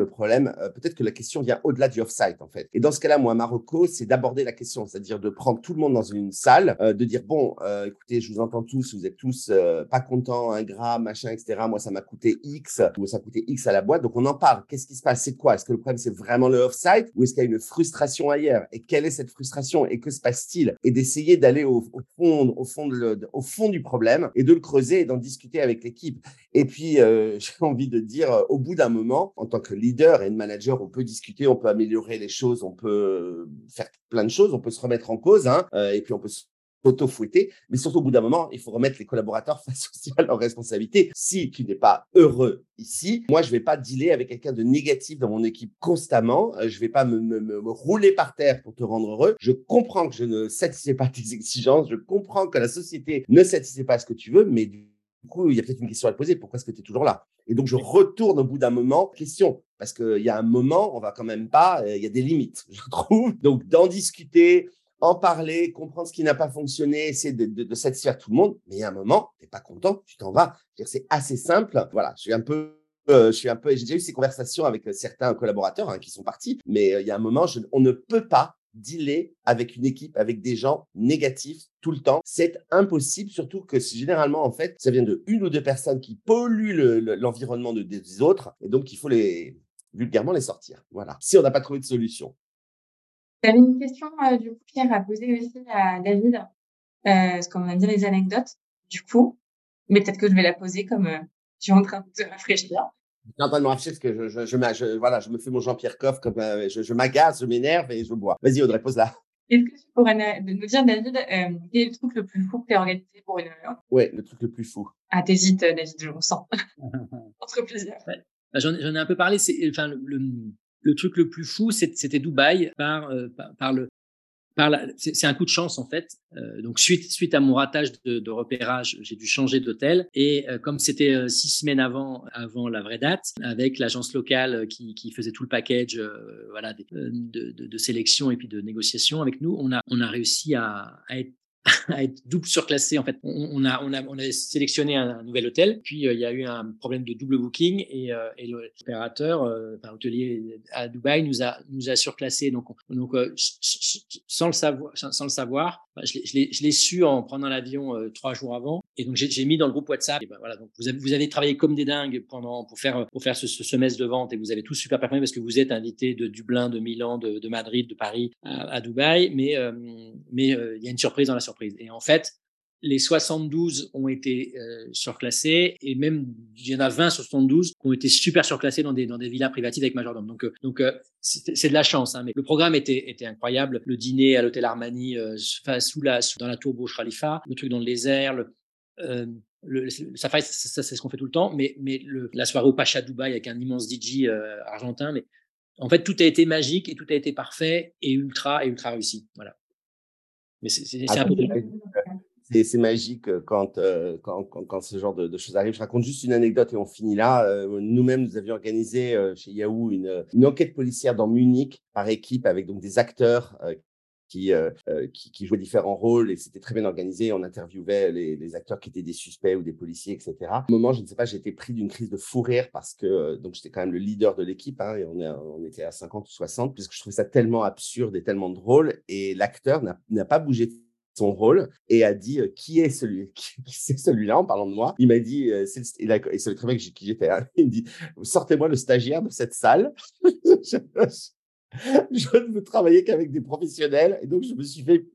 problème, 0.06 0.54
euh, 0.58 0.68
peut-être 0.68 0.94
que 0.94 1.04
la 1.04 1.10
question 1.10 1.40
vient 1.42 1.60
au-delà 1.64 1.88
du 1.88 2.00
off-site 2.00 2.40
en 2.40 2.48
fait. 2.48 2.68
Et 2.72 2.80
dans 2.80 2.92
ce 2.92 3.00
cas-là, 3.00 3.18
moi, 3.18 3.34
Marocco, 3.34 3.86
c'est 3.86 4.06
d'aborder 4.06 4.44
la 4.44 4.52
question, 4.52 4.86
c'est-à-dire 4.86 5.20
de 5.20 5.30
prendre 5.30 5.60
tout 5.60 5.74
le 5.74 5.80
monde 5.80 5.94
dans 5.94 6.02
une 6.02 6.32
salle, 6.32 6.76
euh, 6.80 6.92
de 6.92 7.04
dire 7.04 7.22
bon, 7.24 7.54
euh, 7.62 7.86
écoutez, 7.86 8.20
je 8.20 8.32
vous 8.32 8.40
entends 8.40 8.62
tous, 8.62 8.94
vous 8.94 9.06
êtes 9.06 9.16
tous 9.16 9.50
pas 9.90 10.00
contents, 10.00 10.52
ingrats, 10.52 10.98
machin, 10.98 11.30
etc. 11.30 11.60
Moi, 11.68 11.78
ça 11.78 11.90
m'a 11.90 12.00
coûté 12.00 12.38
X, 12.42 12.82
ou 12.98 13.06
ça 13.06 13.18
a 13.18 13.20
coûté 13.20 13.44
X 13.46 13.66
à 13.66 13.72
la 13.72 13.82
boîte, 13.82 14.02
donc 14.02 14.16
on 14.16 14.26
en 14.26 14.34
parle. 14.34 14.64
Qu'est-ce 14.68 14.86
qui 14.86 14.94
se 14.94 15.02
passe? 15.02 15.22
C'est 15.22 15.36
quoi? 15.36 15.54
Est-ce 15.54 15.64
que 15.64 15.72
le 15.72 15.78
problème 15.78 15.98
c'est 15.98 16.14
vraiment 16.14 16.48
le 16.48 16.58
off-site 16.58 17.10
ou 17.14 17.22
est-ce 17.22 17.34
qu'il 17.34 17.42
y 17.42 17.46
a 17.46 17.50
une 17.50 17.60
frustration 17.60 18.30
ailleurs? 18.30 18.66
Et 18.72 18.82
quelle 18.82 19.04
est 19.04 19.10
cette 19.10 19.30
frustration? 19.30 19.86
Et 19.86 20.00
que 20.00 20.10
se 20.10 20.20
passe-t-il? 20.20 20.76
Et 20.84 20.90
d'essayer 20.90 21.36
d'aller 21.36 21.64
au, 21.64 21.82
fond, 22.16 22.54
au 22.56 22.64
fond, 22.64 22.90
au 23.32 23.40
fond 23.40 23.68
du 23.68 23.82
problème 23.82 24.30
et 24.34 24.42
de 24.42 24.52
le 24.52 24.60
creuser 24.60 25.00
et 25.00 25.04
d'en 25.04 25.16
discuter 25.16 25.60
avec 25.60 25.84
l'équipe. 25.84 26.24
Et 26.52 26.64
puis, 26.64 26.94
j'ai 27.38 27.52
envie 27.60 27.88
de 27.88 28.00
dire, 28.00 28.44
au 28.48 28.58
bout 28.58 28.74
d'un 28.74 28.88
moment, 28.88 29.32
en 29.36 29.46
tant 29.46 29.60
que 29.60 29.67
leader 29.74 30.22
et 30.22 30.30
de 30.30 30.36
manager, 30.36 30.82
on 30.82 30.88
peut 30.88 31.04
discuter, 31.04 31.46
on 31.46 31.56
peut 31.56 31.68
améliorer 31.68 32.18
les 32.18 32.28
choses, 32.28 32.62
on 32.62 32.72
peut 32.72 33.48
faire 33.68 33.88
plein 34.08 34.24
de 34.24 34.30
choses, 34.30 34.54
on 34.54 34.60
peut 34.60 34.70
se 34.70 34.80
remettre 34.80 35.10
en 35.10 35.16
cause, 35.16 35.46
hein, 35.46 35.66
euh, 35.74 35.92
et 35.92 36.02
puis 36.02 36.12
on 36.12 36.18
peut 36.18 36.28
auto-fouetter, 36.84 37.52
mais 37.68 37.76
surtout 37.76 37.98
au 37.98 38.02
bout 38.02 38.10
d'un 38.10 38.20
moment, 38.20 38.48
il 38.52 38.60
faut 38.60 38.70
remettre 38.70 38.96
les 38.98 39.06
collaborateurs 39.06 39.62
face 39.64 39.88
aussi 39.92 40.12
à 40.16 40.22
leurs 40.22 40.38
responsabilités. 40.38 41.10
Si 41.14 41.50
tu 41.50 41.64
n'es 41.64 41.74
pas 41.74 42.04
heureux 42.14 42.64
ici, 42.78 43.24
moi, 43.30 43.42
je 43.42 43.50
vais 43.50 43.60
pas 43.60 43.76
dealer 43.76 44.10
avec 44.10 44.28
quelqu'un 44.28 44.52
de 44.52 44.62
négatif 44.62 45.18
dans 45.18 45.28
mon 45.28 45.44
équipe 45.44 45.72
constamment. 45.80 46.54
Euh, 46.56 46.68
je 46.68 46.78
vais 46.78 46.88
pas 46.88 47.04
me, 47.04 47.58
rouler 47.70 48.12
par 48.12 48.34
terre 48.34 48.62
pour 48.62 48.74
te 48.74 48.84
rendre 48.84 49.10
heureux. 49.10 49.36
Je 49.40 49.52
comprends 49.52 50.08
que 50.08 50.14
je 50.14 50.24
ne 50.24 50.48
satisfais 50.48 50.94
pas 50.94 51.08
tes 51.08 51.20
exigences. 51.32 51.88
Je 51.90 51.96
comprends 51.96 52.46
que 52.46 52.58
la 52.58 52.68
société 52.68 53.24
ne 53.28 53.42
satisfait 53.42 53.84
pas 53.84 53.98
ce 53.98 54.06
que 54.06 54.14
tu 54.14 54.30
veux, 54.30 54.44
mais 54.44 54.70
coup, 55.28 55.50
il 55.50 55.56
y 55.56 55.60
a 55.60 55.62
peut-être 55.62 55.80
une 55.80 55.88
question 55.88 56.08
à 56.08 56.12
te 56.12 56.16
poser. 56.16 56.36
Pourquoi 56.36 56.56
est-ce 56.56 56.64
que 56.64 56.70
tu 56.70 56.80
es 56.80 56.84
toujours 56.84 57.04
là? 57.04 57.26
Et 57.46 57.54
donc, 57.54 57.66
je 57.66 57.76
retourne 57.76 58.38
au 58.38 58.44
bout 58.44 58.58
d'un 58.58 58.70
moment, 58.70 59.06
question, 59.06 59.62
parce 59.78 59.92
qu'il 59.92 60.22
y 60.22 60.28
a 60.28 60.38
un 60.38 60.42
moment, 60.42 60.96
on 60.96 61.00
va 61.00 61.12
quand 61.12 61.24
même 61.24 61.48
pas, 61.48 61.82
euh, 61.82 61.96
il 61.96 62.02
y 62.02 62.06
a 62.06 62.10
des 62.10 62.22
limites, 62.22 62.64
je 62.70 62.80
trouve. 62.90 63.38
Donc, 63.40 63.66
d'en 63.66 63.86
discuter, 63.86 64.68
en 65.00 65.14
parler, 65.14 65.70
comprendre 65.72 66.08
ce 66.08 66.12
qui 66.12 66.24
n'a 66.24 66.34
pas 66.34 66.48
fonctionné, 66.48 67.08
essayer 67.08 67.32
de, 67.32 67.46
de, 67.46 67.62
de, 67.62 67.74
satisfaire 67.74 68.18
tout 68.18 68.30
le 68.30 68.36
monde. 68.36 68.58
Mais 68.66 68.76
il 68.76 68.78
y 68.80 68.82
a 68.82 68.88
un 68.88 68.92
moment, 68.92 69.30
tu 69.38 69.44
n'es 69.44 69.48
pas 69.48 69.60
content, 69.60 70.02
tu 70.06 70.16
t'en 70.16 70.32
vas. 70.32 70.56
C'est 70.84 71.06
assez 71.08 71.36
simple. 71.36 71.88
Voilà, 71.92 72.14
je 72.16 72.22
suis 72.22 72.32
un 72.32 72.40
peu 72.40 72.74
euh, 73.10 73.28
je 73.28 73.38
suis 73.38 73.48
un 73.48 73.56
peu, 73.56 73.70
j'ai 73.70 73.84
déjà 73.84 73.94
eu 73.94 74.00
ces 74.00 74.12
conversations 74.12 74.66
avec 74.66 74.86
euh, 74.86 74.92
certains 74.92 75.32
collaborateurs 75.32 75.88
hein, 75.88 75.98
qui 75.98 76.10
sont 76.10 76.22
partis, 76.22 76.60
mais 76.66 77.00
il 77.00 77.06
y 77.06 77.10
a 77.10 77.14
un 77.14 77.20
moment, 77.20 77.46
je, 77.46 77.60
on 77.72 77.80
ne 77.80 77.90
peut 77.90 78.28
pas 78.28 78.57
dealer 78.74 79.34
avec 79.44 79.76
une 79.76 79.84
équipe, 79.84 80.16
avec 80.16 80.40
des 80.40 80.56
gens 80.56 80.86
négatifs 80.94 81.64
tout 81.80 81.90
le 81.90 81.98
temps. 81.98 82.20
C'est 82.24 82.58
impossible, 82.70 83.30
surtout 83.30 83.62
que 83.62 83.78
généralement, 83.78 84.44
en 84.44 84.52
fait, 84.52 84.76
ça 84.78 84.90
vient 84.90 85.02
de 85.02 85.22
une 85.26 85.42
ou 85.42 85.50
deux 85.50 85.62
personnes 85.62 86.00
qui 86.00 86.16
polluent 86.16 87.00
l'environnement 87.00 87.72
des 87.72 88.22
autres. 88.22 88.54
Et 88.60 88.68
donc, 88.68 88.92
il 88.92 88.96
faut 88.96 89.08
les, 89.08 89.58
vulgairement, 89.94 90.32
les 90.32 90.40
sortir. 90.40 90.82
Voilà. 90.90 91.16
Si 91.20 91.36
on 91.38 91.42
n'a 91.42 91.50
pas 91.50 91.60
trouvé 91.60 91.80
de 91.80 91.84
solution. 91.84 92.34
J'avais 93.42 93.58
une 93.58 93.78
question, 93.78 94.08
euh, 94.24 94.36
du 94.36 94.50
coup, 94.50 94.58
Pierre, 94.66 94.92
à 94.92 95.00
poser 95.00 95.38
aussi 95.38 95.64
à 95.68 96.00
David, 96.00 96.34
euh, 96.36 96.44
parce 97.04 97.48
qu'on 97.48 97.68
a 97.68 97.76
dit 97.76 97.86
les 97.86 98.04
anecdotes, 98.04 98.56
du 98.90 99.02
coup. 99.02 99.38
Mais 99.88 100.02
peut-être 100.02 100.18
que 100.18 100.28
je 100.28 100.34
vais 100.34 100.42
la 100.42 100.54
poser 100.54 100.84
comme 100.86 101.06
euh, 101.06 101.18
de. 101.18 101.26
Je 101.60 101.64
suis 101.64 101.72
en 101.72 101.82
train 101.82 102.00
de 102.00 102.06
me 103.38 103.62
parce 103.62 103.98
que 103.98 104.28
je, 104.28 104.46
je, 104.46 104.46
je, 104.46 104.96
voilà, 104.96 105.20
je 105.20 105.30
me 105.30 105.38
fais 105.38 105.50
mon 105.50 105.60
Jean-Pierre 105.60 105.98
Coff, 105.98 106.20
comme 106.20 106.38
euh, 106.38 106.68
je, 106.68 106.94
m'agace, 106.94 107.40
je 107.40 107.46
m'énerve 107.46 107.90
et 107.90 108.04
je 108.04 108.14
bois. 108.14 108.36
Vas-y, 108.42 108.62
Audrey, 108.62 108.80
pose-la. 108.80 109.14
Est-ce 109.50 109.64
que 109.64 109.70
tu 109.70 109.86
pourrais 109.94 110.40
nous 110.42 110.66
dire, 110.66 110.84
David, 110.84 111.16
euh, 111.16 111.58
quel 111.72 111.82
est 111.82 111.84
le 111.86 111.96
truc 111.96 112.14
le 112.14 112.26
plus 112.26 112.42
fou 112.42 112.60
que 112.60 112.66
tu 112.68 112.74
as 112.74 112.80
organisé 112.80 113.22
pour 113.24 113.38
une. 113.38 113.46
Ouais, 113.90 114.10
le 114.14 114.22
truc 114.22 114.42
le 114.42 114.50
plus 114.50 114.64
fou. 114.64 114.88
Ah, 115.10 115.22
t'hésites, 115.22 115.60
David, 115.60 115.94
je 115.98 116.10
le 116.10 116.20
sens. 116.20 116.46
Entre 117.40 117.64
plusieurs. 117.64 117.96
Ouais. 118.06 118.22
Bah, 118.52 118.60
j'en, 118.60 118.74
ai 118.74 118.98
un 118.98 119.06
peu 119.06 119.16
parlé. 119.16 119.38
C'est, 119.38 119.56
enfin, 119.70 119.88
le, 119.88 120.20
le, 120.82 120.94
truc 120.94 121.16
le 121.16 121.28
plus 121.28 121.44
fou, 121.44 121.70
c'était 121.70 122.18
Dubaï 122.18 122.72
par, 122.76 123.10
euh, 123.10 123.28
par, 123.36 123.54
par, 123.56 123.72
le, 123.72 123.88
c'est 124.96 125.26
un 125.26 125.34
coup 125.34 125.44
de 125.44 125.50
chance 125.50 125.78
en 125.78 125.86
fait. 125.86 126.08
Euh, 126.36 126.60
donc 126.62 126.78
suite 126.78 127.10
suite 127.10 127.34
à 127.34 127.40
mon 127.40 127.54
ratage 127.54 127.92
de, 128.04 128.30
repérage, 128.30 128.98
j'ai 129.00 129.16
dû 129.16 129.26
changer 129.26 129.60
d'hôtel 129.60 130.08
et 130.14 130.48
euh, 130.48 130.58
comme 130.58 130.78
c'était 130.78 131.14
euh, 131.14 131.28
six 131.28 131.48
semaines 131.48 131.80
avant 131.80 132.24
avant 132.32 132.68
la 132.68 132.82
vraie 132.82 132.98
date, 132.98 133.32
avec 133.42 133.78
l'agence 133.78 134.12
locale 134.12 134.66
qui, 134.68 134.94
qui 134.94 135.10
faisait 135.12 135.32
tout 135.32 135.42
le 135.42 135.48
package, 135.48 136.00
voilà, 136.50 136.74
de, 136.74 136.84
de, 136.92 137.66
de, 137.66 137.78
sélection 137.78 138.30
et 138.30 138.36
puis 138.36 138.48
de 138.48 138.60
négociation 138.60 139.22
avec 139.22 139.40
nous, 139.40 139.56
on 139.58 139.72
a 139.72 139.80
on 139.88 140.00
a 140.00 140.06
réussi 140.06 140.54
à, 140.54 141.00
à 141.08 141.18
être 141.18 141.32
à 141.88 142.02
être 142.02 142.20
double 142.26 142.46
surclassé. 142.46 142.98
En 142.98 143.04
fait, 143.04 143.16
on, 143.22 143.64
a, 143.64 143.82
on, 143.82 143.92
a, 143.92 144.02
on 144.04 144.18
a 144.18 144.32
sélectionné 144.32 144.96
un, 144.96 145.22
nouvel 145.22 145.46
hôtel, 145.46 145.80
puis 145.82 146.06
euh, 146.06 146.12
il 146.12 146.20
y 146.20 146.24
a 146.24 146.32
eu 146.32 146.44
un 146.44 146.72
problème 146.80 147.04
de 147.04 147.12
double 147.14 147.38
booking 147.38 147.84
et, 147.88 148.12
euh, 148.12 148.28
et 148.38 148.46
l'opérateur, 148.46 149.42
euh, 149.44 149.76
hôtelier 149.92 150.60
à 150.72 150.88
Dubaï, 150.88 151.22
nous 151.22 151.42
a, 151.42 151.58
nous 151.70 151.90
a 151.90 151.96
surclassé. 151.96 152.50
Donc, 152.50 152.66
donc 152.90 153.14
euh, 153.14 153.34
sans 153.36 154.46
le 154.46 154.52
savoir, 154.52 154.92
sans 154.94 155.24
le 155.24 155.30
savoir, 155.30 155.88
je 156.02 156.62
l'ai 156.62 156.72
su 156.72 157.04
en 157.04 157.22
prenant 157.22 157.48
l'avion 157.48 157.94
trois 158.14 158.34
jours 158.34 158.54
avant. 158.54 158.82
Et 158.96 159.04
donc, 159.04 159.16
j'ai 159.16 159.44
mis 159.44 159.58
dans 159.58 159.66
le 159.66 159.72
groupe 159.72 159.88
WhatsApp. 159.88 160.22
Et 160.22 160.26
ben, 160.26 160.36
voilà, 160.38 160.56
donc 160.56 160.70
vous 160.78 160.88
avez, 160.88 160.98
vous 160.98 161.12
avez 161.12 161.28
travaillé 161.28 161.56
comme 161.56 161.74
des 161.74 161.84
dingues 161.84 162.24
pendant 162.28 162.64
pour 162.64 162.78
faire 162.78 163.06
pour 163.08 163.22
faire 163.22 163.36
ce, 163.36 163.46
ce, 163.46 163.64
semestre 163.64 163.98
de 163.98 164.06
vente 164.06 164.32
et 164.32 164.36
vous 164.36 164.52
avez 164.52 164.62
tous 164.62 164.74
super 164.74 164.98
performé 164.98 165.20
parce 165.20 165.32
que 165.32 165.40
vous 165.40 165.58
êtes 165.58 165.72
invité 165.72 166.14
de 166.14 166.26
Dublin, 166.26 166.68
de 166.68 166.78
Milan, 166.78 167.18
de, 167.18 167.38
de 167.38 167.48
Madrid, 167.48 167.88
de 167.88 167.94
Paris 167.94 168.32
à, 168.42 168.68
à 168.68 168.80
Dubaï. 168.80 169.30
Mais 169.34 169.56
mais 170.32 170.48
il 170.48 170.82
y 170.82 170.88
a 170.88 170.90
une 170.90 170.98
surprise 170.98 171.28
dans 171.28 171.34
la 171.34 171.40
surprise. 171.40 171.57
Et 171.60 171.90
en 171.90 172.00
fait, 172.00 172.32
les 172.82 172.98
72 172.98 173.90
ont 173.92 174.08
été 174.08 174.54
euh, 174.56 174.86
surclassés 174.92 175.76
et 175.80 175.94
même 175.94 176.26
il 176.56 176.68
y 176.68 176.76
en 176.76 176.80
a 176.80 176.88
20 176.88 177.10
sur 177.10 177.24
72 177.24 177.72
qui 177.72 177.74
ont 177.82 177.92
été 177.92 178.08
super 178.08 178.44
surclassés 178.44 178.82
dans 178.82 178.92
des 178.92 179.06
dans 179.06 179.18
des 179.18 179.28
villas 179.28 179.50
privatives 179.50 179.82
avec 179.82 179.94
majordome. 179.94 180.26
Donc 180.26 180.44
euh, 180.44 180.52
donc 180.62 180.80
euh, 180.80 180.92
c'est 181.20 181.68
de 181.68 181.74
la 181.74 181.82
chance 181.82 182.14
hein, 182.14 182.22
mais 182.24 182.32
le 182.34 182.42
programme 182.42 182.74
était 182.74 183.10
était 183.10 183.26
incroyable, 183.26 183.82
le 183.84 183.96
dîner 183.96 184.36
à 184.36 184.42
l'hôtel 184.42 184.64
Armani 184.64 185.16
sous 185.36 186.02
la 186.02 186.20
dans 186.38 186.46
la 186.46 186.56
tour 186.56 186.74
Burj 186.74 186.96
Khalifa, 186.96 187.42
le 187.46 187.54
truc 187.54 187.70
dans 187.70 187.80
le 187.80 187.84
désert, 187.84 188.34
le 188.34 188.54
le, 189.64 189.90
safari, 190.14 190.42
ça, 190.42 190.84
c'est 190.84 190.94
ce 190.94 191.02
qu'on 191.02 191.08
fait 191.08 191.16
tout 191.16 191.24
le 191.24 191.32
temps, 191.32 191.52
mais, 191.52 191.74
mais 191.80 192.00
la 192.32 192.44
soirée 192.44 192.68
au 192.68 192.72
Pacha 192.72 193.02
Dubaï 193.02 193.32
avec 193.32 193.48
un 193.48 193.58
immense 193.58 193.88
DJ 193.90 194.28
argentin, 194.66 195.10
mais 195.10 195.24
en 195.78 195.88
fait, 195.88 196.02
tout 196.04 196.14
a 196.20 196.24
été 196.24 196.46
magique 196.46 196.88
et 196.88 196.94
tout 196.94 197.06
a 197.08 197.14
été 197.14 197.32
parfait 197.32 197.94
et 198.02 198.12
ultra 198.12 198.64
et 198.64 198.68
ultra 198.68 198.90
réussi. 198.90 199.26
Voilà. 199.34 199.56
Mais 200.62 200.68
c'est 200.68 201.18
un 201.18 201.24
peu 201.26 201.34
c'est 202.50 202.78
magique 202.78 203.28
euh, 203.28 203.42
euh, 203.78 204.16
quand, 204.22 204.44
quand, 204.44 204.64
quand, 204.64 204.80
ce 204.80 204.98
genre 204.98 205.14
de, 205.14 205.36
choses 205.36 205.56
arrive. 205.56 205.74
Je 205.74 205.78
raconte 205.78 206.04
juste 206.04 206.24
une 206.24 206.32
anecdote 206.32 206.72
et 206.72 206.76
on 206.76 206.86
finit 206.86 207.14
là. 207.14 207.44
Euh, 207.44 207.78
nous-mêmes, 207.80 208.22
nous 208.22 208.36
avions 208.36 208.54
organisé 208.54 209.16
chez 209.36 209.50
Yahoo 209.52 209.90
une, 209.90 210.24
une, 210.32 210.46
enquête 210.46 210.74
policière 210.74 211.14
dans 211.14 211.26
Munich 211.26 211.82
par 211.92 212.08
équipe 212.08 212.46
avec 212.46 212.66
donc 212.66 212.80
des 212.80 212.98
acteurs 212.98 213.58
qui, 214.28 214.52
qui, 215.12 215.46
jouaient 215.46 215.58
différents 215.58 215.96
rôles 215.96 216.30
et 216.30 216.36
c'était 216.36 216.60
très 216.60 216.74
bien 216.74 216.84
organisé. 216.84 217.32
On 217.32 217.42
interviewait 217.42 218.12
les, 218.12 218.54
acteurs 218.54 218.80
qui 218.80 218.88
étaient 218.88 219.02
des 219.02 219.12
suspects 219.12 219.54
ou 219.56 219.62
des 219.62 219.72
policiers, 219.72 220.14
etc. 220.14 220.36
À 220.48 220.58
un 220.58 220.66
moment, 220.70 220.92
je 220.92 221.02
ne 221.02 221.06
sais 221.06 221.14
pas, 221.14 221.26
été 221.38 221.52
pris 221.52 221.72
d'une 221.72 221.88
crise 221.88 222.10
de 222.10 222.16
fou 222.16 222.42
rire 222.42 222.68
parce 222.72 222.94
que 222.94 223.36
donc 223.36 223.54
j'étais 223.54 223.70
quand 223.70 223.80
même 223.80 223.92
le 223.92 223.98
leader 223.98 224.34
de 224.34 224.42
l'équipe 224.42 224.80
hein, 224.80 224.96
et 224.96 225.04
on, 225.04 225.64
était 225.64 225.84
à 225.84 225.92
50 225.92 226.28
ou 226.28 226.30
60 226.30 226.74
puisque 226.74 226.92
je 226.94 227.00
trouvais 227.00 227.14
ça 227.14 227.24
tellement 227.24 227.62
absurde 227.62 228.14
et 228.16 228.22
tellement 228.22 228.50
drôle 228.50 229.02
et 229.08 229.34
l'acteur 229.34 229.82
n'a 229.82 230.24
pas 230.24 230.38
bougé 230.38 230.70
son 231.14 231.32
rôle 231.32 231.68
et 231.88 232.04
a 232.04 232.14
dit 232.14 232.40
qui 232.54 232.80
est 232.80 232.90
celui 232.90 233.32
c'est 233.66 233.98
celui-là? 233.98 234.38
En 234.38 234.44
parlant 234.44 234.66
de 234.66 234.74
moi 234.74 234.94
il 234.98 235.08
m'a 235.08 235.18
dit 235.18 235.50
c'est 235.66 235.82
il, 235.98 236.20
il 236.32 236.40
savait 236.40 236.56
très 236.56 236.66
bien 236.68 236.76
qui 236.76 237.06
j'étais 237.06 237.28
hein. 237.28 237.46
il 237.56 237.66
me 237.66 237.70
dit 237.70 237.84
sortez-moi 238.22 238.68
le 238.68 238.76
stagiaire 238.76 239.22
de 239.22 239.30
cette 239.30 239.54
salle 239.54 239.92
je 240.24 240.78
ne 242.10 242.52
veux 242.52 242.64
travailler 242.64 243.04
qu'avec 243.04 243.30
des 243.30 243.40
professionnels 243.40 244.18
et 244.22 244.26
donc 244.26 244.42
je 244.42 244.54
me 244.54 244.62
suis 244.62 244.82
fait 244.82 245.06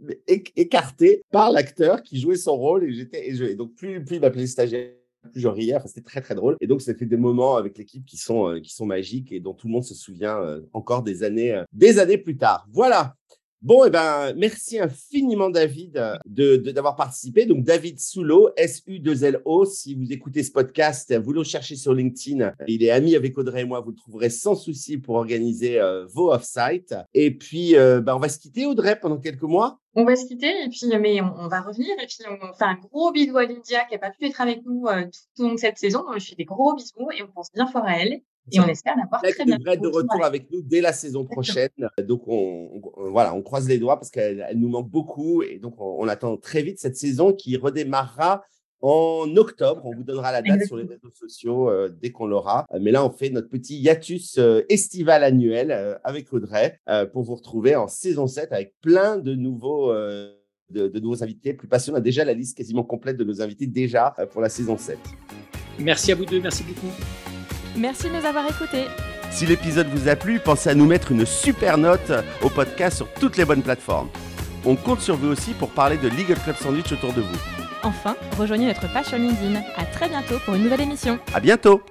écarter 0.56 1.24
par 1.32 1.52
l'acteur 1.52 2.04
qui 2.04 2.20
jouait 2.20 2.36
son 2.36 2.56
rôle 2.56 2.84
et 2.84 2.94
j'étais 2.94 3.28
et, 3.28 3.56
donc 3.56 3.74
plus 3.76 4.04
plus 4.04 4.18
il 4.18 4.22
m'appelait 4.22 4.48
stagiaire 4.48 4.92
plus 5.32 5.40
je 5.40 5.48
riais, 5.48 5.78
c'était 5.86 6.02
très 6.02 6.20
très 6.20 6.36
drôle. 6.36 6.58
Et 6.60 6.68
donc 6.68 6.82
c'était 6.82 7.06
des 7.06 7.16
moments 7.16 7.56
avec 7.56 7.78
l'équipe 7.78 8.06
qui 8.06 8.18
sont 8.18 8.60
qui 8.62 8.74
sont 8.74 8.86
magiques 8.86 9.32
et 9.32 9.40
dont 9.40 9.54
tout 9.54 9.68
le 9.68 9.74
monde 9.74 9.86
se 9.86 9.96
souvient 9.96 10.38
encore 10.74 11.02
des 11.02 11.24
années 11.24 11.64
des 11.72 12.00
années 12.00 12.18
plus 12.18 12.36
tard. 12.36 12.68
Voilà. 12.72 13.16
Bon, 13.64 13.86
eh 13.86 13.90
ben, 13.90 14.34
merci 14.36 14.78
infiniment, 14.78 15.50
David, 15.50 16.20
de, 16.26 16.58
d'avoir 16.58 16.98
participé. 16.98 17.46
Donc, 17.46 17.64
David 17.64 17.98
Soulo, 17.98 18.50
S-U-2-L-O. 18.58 19.64
Si 19.64 19.96
vous 19.96 20.12
écoutez 20.12 20.44
ce 20.44 20.52
podcast, 20.52 21.18
vous 21.18 21.32
le 21.32 21.46
cherchez 21.46 21.78
sur 21.78 21.94
LinkedIn. 21.94 22.52
Il 22.68 22.84
est 22.84 22.92
ami 22.92 23.16
avec 23.16 23.38
Audrey 23.38 23.62
et 23.62 23.64
moi. 23.64 23.80
Vous 23.80 23.92
le 23.92 23.96
trouverez 23.96 24.30
sans 24.30 24.56
souci 24.56 24.98
pour 24.98 25.16
organiser 25.16 25.80
euh, 25.80 26.06
vos 26.08 26.34
off-sites. 26.34 26.94
Et 27.14 27.32
puis, 27.38 27.78
euh, 27.78 28.02
ben, 28.02 28.18
on 28.18 28.20
va 28.20 28.28
se 28.28 28.38
quitter, 28.38 28.66
Audrey, 28.66 29.00
pendant 29.00 29.18
quelques 29.18 29.44
mois. 29.44 29.80
On 29.96 30.04
va 30.04 30.18
se 30.18 30.26
quitter, 30.26 30.52
et 30.66 30.68
puis, 30.68 30.90
mais 31.00 31.22
on, 31.22 31.48
va 31.48 31.62
revenir. 31.62 31.92
Et 32.02 32.06
puis, 32.06 32.18
on 32.28 32.54
fait 32.54 32.66
un 32.66 32.76
gros 32.76 33.14
bisou 33.14 33.38
à 33.38 33.46
Lydia 33.46 33.86
qui 33.86 33.94
n'a 33.94 34.00
pas 34.00 34.12
pu 34.12 34.26
être 34.26 34.42
avec 34.42 34.66
nous 34.66 34.88
euh, 34.88 35.04
tout 35.06 35.42
au 35.42 35.48
long 35.48 35.54
de 35.54 35.60
cette 35.60 35.78
saison. 35.78 36.04
Je 36.18 36.26
fais 36.26 36.36
des 36.36 36.44
gros 36.44 36.76
bisous 36.76 37.10
et 37.18 37.24
on 37.24 37.32
pense 37.34 37.50
bien 37.54 37.68
fort 37.68 37.86
à 37.86 37.98
elle. 37.98 38.20
Et 38.52 38.60
on 38.60 38.68
espère 38.68 38.96
d'avoir 38.98 39.22
très 39.22 39.46
bien. 39.46 39.58
de 39.58 39.88
retour 39.88 40.24
avec 40.24 40.52
nous 40.52 40.62
dès 40.62 40.82
la 40.82 40.94
saison 40.94 41.24
prochaine. 41.24 41.70
Donc, 42.00 42.24
on, 42.28 42.82
voilà, 43.12 43.34
on 43.34 43.42
croise 43.42 43.68
les 43.68 43.78
doigts 43.78 43.98
parce 43.98 44.12
qu'elle 44.12 44.46
nous 44.56 44.70
manque 44.70 44.90
beaucoup. 44.90 45.44
Et 45.44 45.60
donc, 45.60 45.76
on, 45.80 46.08
attend 46.08 46.38
très 46.38 46.62
vite 46.62 46.80
cette 46.80 46.98
saison 46.98 47.34
qui 47.34 47.56
redémarrera 47.56 48.44
en 48.82 49.34
octobre. 49.38 49.82
On 49.86 49.96
vous 49.96 50.04
donnera 50.04 50.32
la 50.32 50.42
date 50.42 50.66
sur 50.66 50.76
les 50.76 50.84
réseaux 50.84 51.12
sociaux 51.14 51.70
euh, 51.70 51.90
dès 51.90 52.12
qu'on 52.12 52.28
l'aura. 52.28 52.66
Mais 52.80 52.92
là, 52.92 53.06
on 53.06 53.10
fait 53.10 53.30
notre 53.30 53.50
petit 53.50 53.78
hiatus 53.78 54.38
euh, 54.38 54.62
estival 54.68 55.24
annuel 55.24 55.72
euh, 55.72 55.98
avec 56.04 56.32
Audrey 56.34 56.80
pour 57.14 57.24
vous 57.24 57.36
retrouver 57.36 57.76
en 57.76 57.88
saison 57.88 58.28
7 58.28 58.52
avec 58.52 58.74
plein 58.82 59.18
de 59.18 59.36
nouveaux. 59.36 59.94
De, 60.70 60.88
de, 60.88 61.00
nouveaux 61.00 61.22
invités 61.22 61.54
plus 61.54 61.68
passionnants. 61.68 61.98
On 61.98 62.00
a 62.00 62.02
déjà 62.02 62.26
la 62.26 62.34
liste 62.34 62.58
quasiment 62.58 62.84
complète 62.84 63.16
de 63.18 63.24
nos 63.24 63.44
invités 63.44 63.68
déjà 63.68 64.16
pour 64.32 64.42
la 64.42 64.50
saison 64.50 64.76
7. 64.76 64.98
Merci 65.78 66.14
à 66.14 66.16
vous 66.16 66.26
deux, 66.26 66.42
merci 66.42 66.64
beaucoup. 66.64 66.88
Merci 67.76 68.10
de 68.10 68.16
nous 68.16 68.26
avoir 68.26 68.46
écoutés. 68.50 68.86
Si 69.32 69.46
l'épisode 69.46 69.88
vous 69.88 70.08
a 70.08 70.16
plu, 70.16 70.40
pensez 70.40 70.70
à 70.70 70.76
nous 70.76 70.86
mettre 70.86 71.12
une 71.12 71.26
super 71.26 71.78
note 71.78 72.12
au 72.42 72.50
podcast 72.50 72.98
sur 72.98 73.12
toutes 73.14 73.38
les 73.38 73.46
bonnes 73.46 73.64
plateformes. 73.64 74.10
On 74.66 74.76
compte 74.76 75.02
sur 75.02 75.18
vous 75.18 75.28
aussi 75.30 75.54
pour 75.54 75.70
parler 75.72 75.98
de 75.98 76.08
Legal 76.08 76.38
Club 76.44 76.56
Sandwich 76.56 76.92
autour 76.92 77.14
de 77.14 77.22
vous. 77.22 77.38
Enfin, 77.84 78.16
rejoignez 78.38 78.68
notre 78.68 78.92
page 78.94 79.08
sur 79.08 79.18
LinkedIn. 79.18 79.62
À 79.76 79.86
très 79.86 80.08
bientôt 80.08 80.40
pour 80.46 80.54
une 80.54 80.64
nouvelle 80.64 80.82
émission. 80.82 81.20
À 81.34 81.40
bientôt. 81.40 81.82